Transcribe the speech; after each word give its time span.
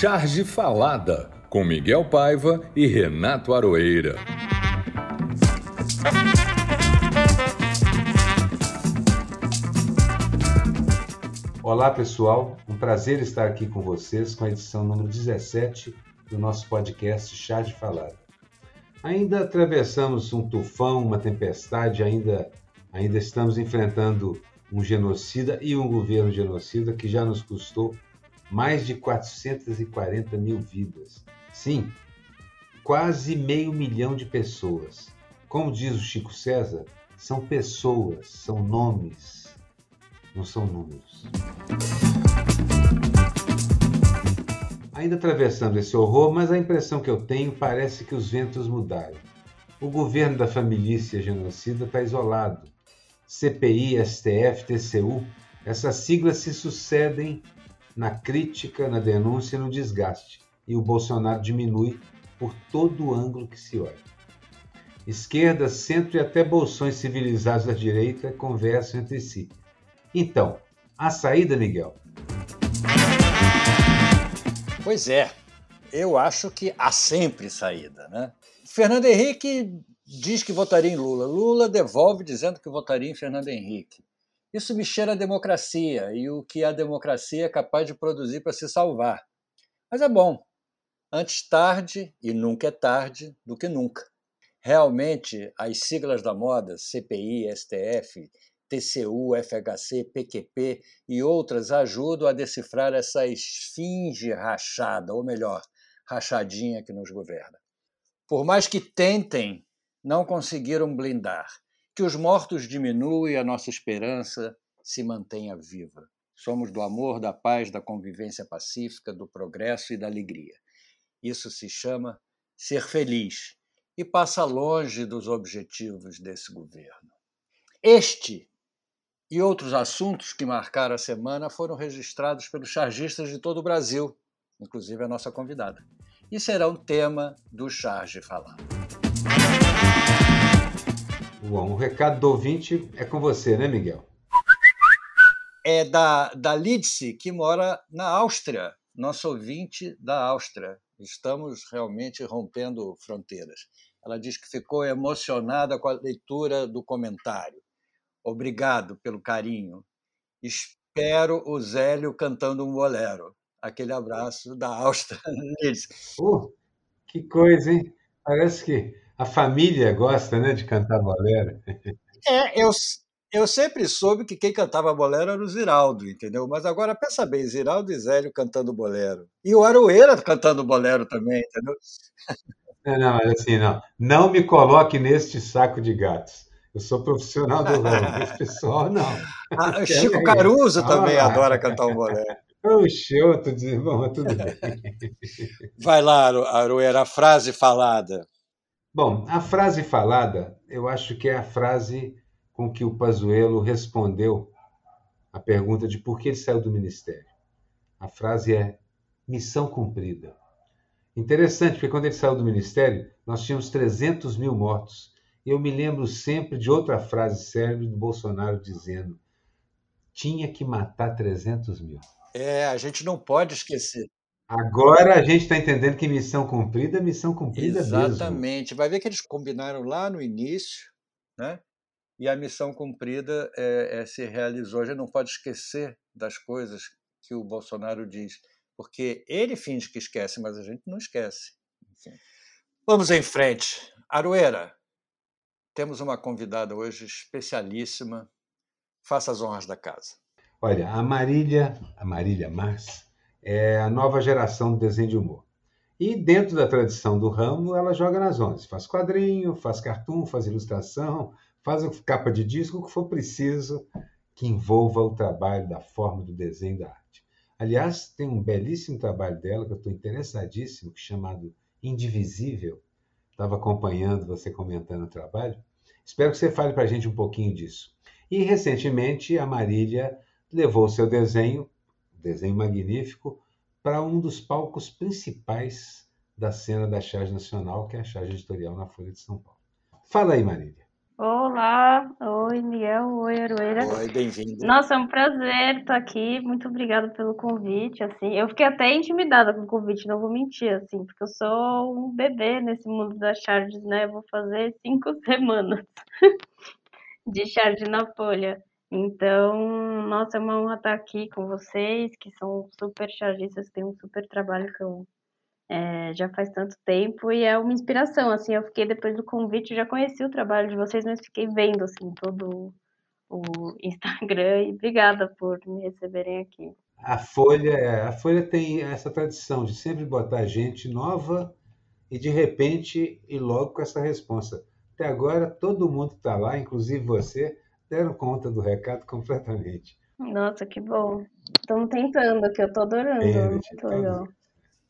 Charge 0.00 0.44
Falada, 0.44 1.28
com 1.50 1.62
Miguel 1.62 2.06
Paiva 2.06 2.62
e 2.74 2.86
Renato 2.86 3.52
Aroeira. 3.52 4.16
Olá, 11.62 11.90
pessoal. 11.90 12.56
Um 12.66 12.78
prazer 12.78 13.20
estar 13.20 13.46
aqui 13.46 13.66
com 13.66 13.82
vocês 13.82 14.34
com 14.34 14.46
a 14.46 14.48
edição 14.48 14.82
número 14.84 15.06
17 15.06 15.94
do 16.30 16.38
nosso 16.38 16.66
podcast 16.66 17.36
Charge 17.36 17.74
Falada. 17.74 18.14
Ainda 19.02 19.40
atravessamos 19.40 20.32
um 20.32 20.48
tufão, 20.48 21.04
uma 21.04 21.18
tempestade, 21.18 22.02
ainda, 22.02 22.50
ainda 22.90 23.18
estamos 23.18 23.58
enfrentando 23.58 24.40
um 24.72 24.82
genocida 24.82 25.58
e 25.60 25.76
um 25.76 25.86
governo 25.86 26.32
genocida 26.32 26.94
que 26.94 27.06
já 27.06 27.22
nos 27.22 27.42
custou 27.42 27.94
mais 28.50 28.86
de 28.86 28.94
440 28.94 30.36
mil 30.36 30.58
vidas. 30.58 31.24
Sim, 31.52 31.90
quase 32.82 33.36
meio 33.36 33.72
milhão 33.72 34.16
de 34.16 34.26
pessoas. 34.26 35.08
Como 35.48 35.72
diz 35.72 35.94
o 35.94 36.00
Chico 36.00 36.32
César, 36.32 36.84
são 37.16 37.46
pessoas, 37.46 38.28
são 38.30 38.62
nomes, 38.62 39.54
não 40.34 40.44
são 40.44 40.66
números. 40.66 41.26
Ainda 44.92 45.16
atravessando 45.16 45.78
esse 45.78 45.96
horror, 45.96 46.32
mas 46.32 46.50
a 46.50 46.58
impressão 46.58 47.00
que 47.00 47.10
eu 47.10 47.22
tenho 47.22 47.52
parece 47.52 48.04
que 48.04 48.14
os 48.14 48.30
ventos 48.30 48.68
mudaram. 48.68 49.16
O 49.80 49.88
governo 49.88 50.36
da 50.36 50.46
família 50.46 50.98
genocida 50.98 51.86
está 51.86 52.02
isolado. 52.02 52.68
CPI, 53.26 54.04
STF, 54.04 54.64
TCU, 54.66 55.24
essas 55.64 55.96
siglas 55.96 56.38
se 56.38 56.52
sucedem 56.52 57.42
na 58.00 58.10
crítica, 58.12 58.88
na 58.88 58.98
denúncia 58.98 59.56
e 59.56 59.58
no 59.58 59.68
desgaste. 59.68 60.40
E 60.66 60.74
o 60.74 60.80
Bolsonaro 60.80 61.42
diminui 61.42 62.00
por 62.38 62.54
todo 62.72 63.08
o 63.08 63.14
ângulo 63.14 63.46
que 63.46 63.60
se 63.60 63.78
olha. 63.78 63.98
Esquerda, 65.06 65.68
centro 65.68 66.16
e 66.16 66.20
até 66.20 66.42
bolsões 66.42 66.94
civilizados 66.94 67.66
da 67.66 67.74
direita 67.74 68.32
conversam 68.32 69.00
entre 69.00 69.20
si. 69.20 69.50
Então, 70.14 70.56
a 70.96 71.10
saída, 71.10 71.58
Miguel? 71.58 71.94
Pois 74.82 75.06
é, 75.06 75.30
eu 75.92 76.16
acho 76.16 76.50
que 76.50 76.72
há 76.78 76.90
sempre 76.90 77.50
saída. 77.50 78.08
Né? 78.08 78.32
Fernando 78.66 79.04
Henrique 79.04 79.78
diz 80.06 80.42
que 80.42 80.52
votaria 80.52 80.90
em 80.90 80.96
Lula. 80.96 81.26
Lula 81.26 81.68
devolve 81.68 82.24
dizendo 82.24 82.60
que 82.60 82.70
votaria 82.70 83.10
em 83.10 83.14
Fernando 83.14 83.48
Henrique. 83.48 84.02
Isso 84.52 84.74
me 84.74 84.84
cheira 84.84 85.12
a 85.12 85.16
democracia 85.16 86.12
e 86.12 86.28
o 86.28 86.42
que 86.42 86.64
a 86.64 86.72
democracia 86.72 87.44
é 87.46 87.48
capaz 87.48 87.86
de 87.86 87.94
produzir 87.94 88.40
para 88.40 88.52
se 88.52 88.68
salvar. 88.68 89.24
Mas 89.90 90.00
é 90.02 90.08
bom. 90.08 90.42
Antes 91.12 91.48
tarde, 91.48 92.12
e 92.20 92.32
nunca 92.32 92.66
é 92.66 92.70
tarde, 92.70 93.36
do 93.46 93.56
que 93.56 93.68
nunca. 93.68 94.04
Realmente, 94.60 95.52
as 95.56 95.78
siglas 95.78 96.20
da 96.20 96.34
moda, 96.34 96.76
CPI, 96.76 97.48
STF, 97.54 98.30
TCU, 98.68 99.34
FHC, 99.36 100.04
PQP 100.04 100.80
e 101.08 101.22
outras 101.22 101.70
ajudam 101.70 102.28
a 102.28 102.32
decifrar 102.32 102.92
essa 102.92 103.26
esfinge 103.26 104.32
rachada, 104.32 105.14
ou 105.14 105.24
melhor, 105.24 105.62
rachadinha 106.06 106.82
que 106.82 106.92
nos 106.92 107.10
governa. 107.10 107.58
Por 108.28 108.44
mais 108.44 108.66
que 108.66 108.80
tentem, 108.80 109.64
não 110.02 110.24
conseguiram 110.24 110.94
blindar 110.94 111.48
que 112.00 112.04
os 112.04 112.16
mortos 112.16 112.66
diminuem 112.66 113.34
e 113.34 113.36
a 113.36 113.44
nossa 113.44 113.68
esperança 113.68 114.56
se 114.82 115.02
mantenha 115.02 115.54
viva. 115.54 116.08
Somos 116.34 116.72
do 116.72 116.80
amor, 116.80 117.20
da 117.20 117.30
paz, 117.30 117.70
da 117.70 117.78
convivência 117.78 118.42
pacífica, 118.42 119.12
do 119.12 119.28
progresso 119.28 119.92
e 119.92 119.98
da 119.98 120.06
alegria. 120.06 120.54
Isso 121.22 121.50
se 121.50 121.68
chama 121.68 122.18
ser 122.56 122.88
feliz 122.88 123.54
e 123.98 124.02
passa 124.02 124.42
longe 124.44 125.04
dos 125.04 125.28
objetivos 125.28 126.18
desse 126.18 126.50
governo. 126.54 127.10
Este 127.82 128.48
e 129.30 129.42
outros 129.42 129.74
assuntos 129.74 130.32
que 130.32 130.46
marcaram 130.46 130.94
a 130.94 130.98
semana 130.98 131.50
foram 131.50 131.76
registrados 131.76 132.48
pelos 132.48 132.70
chargistas 132.70 133.28
de 133.28 133.38
todo 133.38 133.58
o 133.58 133.62
Brasil, 133.62 134.18
inclusive 134.58 135.04
a 135.04 135.08
nossa 135.08 135.30
convidada, 135.30 135.86
e 136.32 136.40
serão 136.40 136.74
tema 136.74 137.36
do 137.52 137.68
Charge 137.68 138.22
Falando. 138.22 139.09
Bom, 141.42 141.72
o 141.72 141.76
recado 141.76 142.20
do 142.20 142.28
ouvinte 142.28 142.86
é 142.96 143.04
com 143.04 143.18
você, 143.18 143.56
né, 143.56 143.66
Miguel? 143.66 144.06
É 145.64 145.86
da, 145.86 146.28
da 146.34 146.54
Lidse, 146.54 147.14
que 147.14 147.32
mora 147.32 147.80
na 147.90 148.06
Áustria, 148.06 148.74
nosso 148.94 149.26
ouvinte 149.28 149.96
da 149.98 150.22
Áustria. 150.22 150.78
Estamos 150.98 151.62
realmente 151.72 152.22
rompendo 152.24 152.94
fronteiras. 153.00 153.68
Ela 154.04 154.18
diz 154.18 154.36
que 154.36 154.50
ficou 154.50 154.84
emocionada 154.84 155.78
com 155.78 155.88
a 155.88 155.98
leitura 155.98 156.66
do 156.66 156.82
comentário. 156.82 157.60
Obrigado 158.22 158.96
pelo 158.96 159.20
carinho. 159.20 159.82
Espero 160.42 161.42
o 161.46 161.58
Zélio 161.58 162.12
cantando 162.12 162.66
um 162.66 162.72
bolero. 162.72 163.34
Aquele 163.62 163.94
abraço 163.94 164.54
da 164.54 164.68
Áustria. 164.68 165.20
Uh, 166.20 166.52
que 167.06 167.22
coisa, 167.22 167.72
hein? 167.72 167.94
Parece 168.22 168.64
que 168.64 168.94
a 169.20 169.26
família 169.26 169.92
gosta, 169.92 170.38
né, 170.38 170.54
de 170.54 170.64
cantar 170.64 170.98
bolero. 170.98 171.60
É, 172.26 172.62
eu, 172.62 172.70
eu 173.30 173.46
sempre 173.46 173.86
soube 173.86 174.24
que 174.24 174.34
quem 174.34 174.50
cantava 174.50 174.94
bolero 174.94 175.32
era 175.32 175.42
o 175.42 175.46
Ziraldo, 175.46 176.08
entendeu? 176.08 176.48
Mas 176.48 176.64
agora 176.64 176.94
pensa 176.94 177.26
bem, 177.26 177.46
Ziraldo 177.46 177.92
e 177.92 177.98
Zélio 177.98 178.32
cantando 178.32 178.72
bolero. 178.72 179.26
E 179.44 179.54
o 179.54 179.62
Aroeira 179.62 180.16
cantando 180.16 180.64
bolero 180.64 181.04
também, 181.04 181.38
entendeu? 181.38 181.74
Não, 182.86 182.98
não, 182.98 183.18
mas 183.18 183.32
assim, 183.32 183.58
não. 183.58 183.82
Não 183.98 184.30
me 184.30 184.42
coloque 184.42 184.98
neste 184.98 185.38
saco 185.38 185.82
de 185.82 185.92
gatos. 185.92 186.46
Eu 186.74 186.80
sou 186.80 187.04
profissional 187.04 187.62
do 187.62 187.78
ramo. 187.82 188.22
Esse 188.24 188.38
pessoal, 188.38 188.88
não. 188.88 189.04
Ah, 189.52 189.84
Chico 189.84 190.22
Caruso 190.24 190.82
também 190.86 191.18
ah, 191.18 191.26
adora 191.26 191.58
cantar 191.58 191.84
um 191.84 191.94
bolero. 191.94 192.24
Oxe, 192.64 193.18
eu 193.18 193.42
tô 193.42 193.50
dizendo, 193.50 193.84
bom, 193.84 194.08
tudo 194.10 194.34
bem. 194.34 194.56
Vai 195.78 196.00
lá, 196.00 196.28
Aroeira, 196.56 197.02
a 197.02 197.06
frase 197.06 197.52
falada. 197.52 198.26
Bom, 198.92 199.24
a 199.28 199.40
frase 199.40 199.84
falada, 199.84 200.58
eu 200.68 200.88
acho 200.88 201.16
que 201.16 201.28
é 201.28 201.36
a 201.36 201.44
frase 201.44 202.16
com 202.52 202.72
que 202.72 202.84
o 202.84 202.96
Pazuello 202.96 203.60
respondeu 203.60 204.52
a 205.32 205.38
pergunta 205.38 205.86
de 205.86 205.96
por 205.96 206.18
que 206.18 206.28
ele 206.28 206.36
saiu 206.36 206.60
do 206.60 206.72
ministério. 206.72 207.26
A 208.00 208.08
frase 208.08 208.54
é 208.54 208.78
missão 209.28 209.68
cumprida. 209.68 210.36
Interessante, 211.16 211.74
porque 211.74 211.88
quando 211.88 212.06
ele 212.06 212.14
saiu 212.14 212.34
do 212.34 212.44
ministério, 212.44 213.08
nós 213.24 213.42
tínhamos 213.44 213.70
300 213.70 214.36
mil 214.36 214.56
mortos. 214.56 215.14
E 215.46 215.50
eu 215.50 215.58
me 215.58 215.70
lembro 215.70 216.06
sempre 216.06 216.58
de 216.58 216.68
outra 216.68 216.98
frase 216.98 217.44
célebre 217.44 217.86
do 217.86 217.96
Bolsonaro 217.96 218.60
dizendo: 218.60 219.18
tinha 220.12 220.52
que 220.52 220.64
matar 220.64 221.14
300 221.14 221.80
mil. 221.80 222.00
É, 222.34 222.66
a 222.66 222.76
gente 222.76 223.04
não 223.04 223.18
pode 223.18 223.54
esquecer. 223.54 224.08
Agora 224.50 225.14
a 225.14 225.22
gente 225.22 225.42
está 225.44 225.56
entendendo 225.56 225.96
que 225.96 226.08
missão 226.08 226.44
cumprida 226.44 226.98
é 226.98 227.00
missão 227.00 227.32
cumprida 227.32 227.78
Exatamente. 227.78 228.70
Mesmo. 228.70 228.76
Vai 228.78 228.88
ver 228.88 228.98
que 228.98 229.06
eles 229.06 229.20
combinaram 229.20 229.84
lá 229.84 230.10
no 230.10 230.20
início, 230.20 230.90
né? 231.38 231.60
E 232.18 232.28
a 232.28 232.34
missão 232.34 232.74
cumprida 232.74 233.48
é, 233.56 234.00
é, 234.00 234.06
se 234.06 234.24
realizou. 234.24 234.80
A 234.80 234.86
gente 234.86 234.96
não 234.96 235.06
pode 235.06 235.30
esquecer 235.30 235.96
das 236.12 236.36
coisas 236.36 236.82
que 237.22 237.32
o 237.32 237.44
Bolsonaro 237.44 238.04
diz, 238.04 238.40
porque 238.76 239.24
ele 239.28 239.54
finge 239.54 239.88
que 239.88 240.00
esquece, 240.00 240.40
mas 240.40 240.58
a 240.58 240.64
gente 240.64 240.82
não 240.84 240.98
esquece. 240.98 241.52
Enfim. 241.92 242.18
Vamos 242.84 243.08
em 243.12 243.22
frente. 243.22 243.80
Aroeira, 244.08 244.74
temos 245.72 246.00
uma 246.00 246.18
convidada 246.18 246.74
hoje 246.74 247.04
especialíssima. 247.04 248.28
Faça 249.00 249.30
as 249.30 249.40
honras 249.40 249.64
da 249.64 249.76
casa. 249.76 250.16
Olha, 250.60 250.90
a 250.90 251.00
Marília, 251.04 251.80
a 251.96 252.04
Marília 252.04 252.50
Mars, 252.50 253.08
é 253.42 253.78
a 253.78 253.88
nova 253.88 254.20
geração 254.20 254.72
do 254.72 254.78
desenho 254.78 255.08
de 255.08 255.18
humor. 255.18 255.44
E 255.98 256.16
dentro 256.16 256.56
da 256.56 256.66
tradição 256.66 257.18
do 257.18 257.28
ramo, 257.28 257.76
ela 257.76 257.92
joga 257.92 258.18
nas 258.18 258.40
ondas. 258.40 258.64
Faz 258.64 258.86
quadrinho, 258.86 259.54
faz 259.54 259.80
cartoon, 259.80 260.24
faz 260.24 260.46
ilustração, 260.46 261.32
faz 261.62 261.84
capa 262.00 262.30
de 262.30 262.42
disco, 262.44 262.78
o 262.78 262.84
que 262.84 262.90
for 262.90 263.06
preciso 263.06 263.86
que 264.34 264.46
envolva 264.46 265.02
o 265.02 265.14
trabalho 265.14 265.68
da 265.68 265.80
forma 265.80 266.22
do 266.22 266.32
desenho 266.32 266.78
da 266.78 266.86
arte. 266.86 267.22
Aliás, 267.58 268.08
tem 268.08 268.26
um 268.26 268.42
belíssimo 268.42 268.98
trabalho 268.98 269.38
dela 269.38 269.66
que 269.66 269.72
eu 269.72 269.76
estou 269.76 269.92
interessadíssimo, 269.92 270.92
chamado 270.94 271.54
Indivisível. 271.82 272.80
Estava 273.30 273.56
acompanhando 273.56 274.26
você 274.26 274.50
comentando 274.50 275.02
o 275.04 275.10
trabalho. 275.10 275.62
Espero 276.02 276.30
que 276.30 276.38
você 276.38 276.50
fale 276.50 276.72
para 276.72 276.84
a 276.84 276.86
gente 276.86 277.06
um 277.06 277.14
pouquinho 277.14 277.54
disso. 277.54 277.94
E 278.30 278.42
recentemente 278.42 279.38
a 279.38 279.44
Marília 279.44 280.18
levou 280.50 280.88
seu 280.88 281.06
desenho 281.06 281.68
desenho 282.20 282.54
magnífico, 282.54 283.42
para 283.82 284.02
um 284.02 284.20
dos 284.20 284.40
palcos 284.40 284.90
principais 284.90 286.08
da 286.36 286.52
cena 286.52 286.86
da 286.86 287.00
charge 287.00 287.32
nacional, 287.32 287.88
que 287.88 287.96
é 287.96 288.00
a 288.00 288.04
charge 288.04 288.32
editorial 288.32 288.76
na 288.76 288.86
Folha 288.86 289.12
de 289.12 289.18
São 289.18 289.38
Paulo. 289.38 289.58
Fala 290.06 290.34
aí, 290.34 290.42
Marília. 290.42 290.90
Olá, 291.22 292.10
oi 292.18 292.62
Miguel, 292.62 293.06
oi 293.18 293.42
Aroeira. 293.42 293.86
Oi, 293.86 294.08
bem-vindo. 294.10 294.66
Nossa, 294.66 294.94
é 294.94 294.96
um 294.96 295.06
prazer 295.06 295.80
estar 295.80 295.96
aqui. 295.96 296.40
Muito 296.40 296.66
obrigada 296.66 297.10
pelo 297.10 297.34
convite. 297.34 298.02
Assim, 298.02 298.38
eu 298.38 298.48
fiquei 298.48 298.64
até 298.64 298.94
intimidada 298.94 299.52
com 299.52 299.60
o 299.60 299.66
convite, 299.66 300.08
não 300.08 300.18
vou 300.18 300.30
mentir, 300.30 300.72
assim, 300.72 301.04
porque 301.04 301.22
eu 301.22 301.28
sou 301.28 301.94
um 301.94 302.16
bebê 302.16 302.62
nesse 302.62 302.88
mundo 302.88 303.18
das 303.18 303.38
charges, 303.40 303.82
né? 303.82 304.06
Eu 304.06 304.12
vou 304.12 304.24
fazer 304.30 304.74
cinco 304.80 305.14
semanas 305.26 305.84
de 307.26 307.44
charge 307.44 307.84
na 307.84 308.06
folha. 308.14 308.62
Então, 308.90 310.02
nossa, 310.08 310.36
é 310.36 310.40
uma 310.40 310.60
honra 310.60 310.74
estar 310.74 310.94
aqui 310.94 311.28
com 311.28 311.46
vocês, 311.46 312.12
que 312.18 312.30
são 312.36 312.68
super 312.78 313.08
chargistas, 313.08 313.70
têm 313.70 313.84
um 313.84 313.94
super 313.94 314.26
trabalho 314.26 314.72
que 314.72 314.82
eu 314.82 315.06
é, 315.68 316.12
já 316.12 316.28
faz 316.28 316.50
tanto 316.50 316.74
tempo 316.84 317.30
e 317.30 317.44
é 317.44 317.56
uma 317.56 317.72
inspiração, 317.72 318.30
assim, 318.32 318.54
eu 318.54 318.64
fiquei 318.64 318.84
depois 318.84 319.16
do 319.16 319.22
convite, 319.22 319.76
já 319.76 319.86
conheci 319.86 320.24
o 320.24 320.30
trabalho 320.30 320.68
de 320.68 320.74
vocês, 320.74 321.04
mas 321.04 321.20
fiquei 321.20 321.46
vendo, 321.46 321.84
assim, 321.84 322.12
todo 322.12 322.74
o 323.28 323.42
Instagram 323.80 324.64
e 324.64 324.72
obrigada 324.72 325.28
por 325.38 325.60
me 325.64 325.82
receberem 325.82 326.40
aqui. 326.40 326.74
A 326.98 327.16
Folha, 327.16 327.70
é, 327.70 328.02
a 328.02 328.12
Folha 328.12 328.42
tem 328.42 328.82
essa 328.82 329.10
tradição 329.10 329.64
de 329.64 329.74
sempre 329.74 330.04
botar 330.04 330.44
gente 330.46 330.88
nova 330.88 331.54
e 332.10 332.18
de 332.18 332.28
repente 332.28 333.22
e 333.28 333.38
logo 333.38 333.70
com 333.70 333.82
essa 333.82 334.00
resposta. 334.00 334.64
Até 334.94 335.06
agora 335.06 335.48
todo 335.48 335.88
mundo 335.88 336.14
está 336.14 336.36
lá, 336.36 336.58
inclusive 336.58 337.04
você, 337.04 337.56
deram 337.90 338.14
conta 338.14 338.50
do 338.50 338.60
recado 338.60 339.04
completamente. 339.04 339.98
Nossa, 340.18 340.64
que 340.64 340.80
bom. 340.80 341.24
Estamos 341.60 341.88
tentando, 341.88 342.52
que 342.52 342.62
eu 342.62 342.68
estou 342.68 342.84
adorando. 342.84 343.24
É, 343.24 343.50
muito 343.50 343.86
legal. 343.88 344.28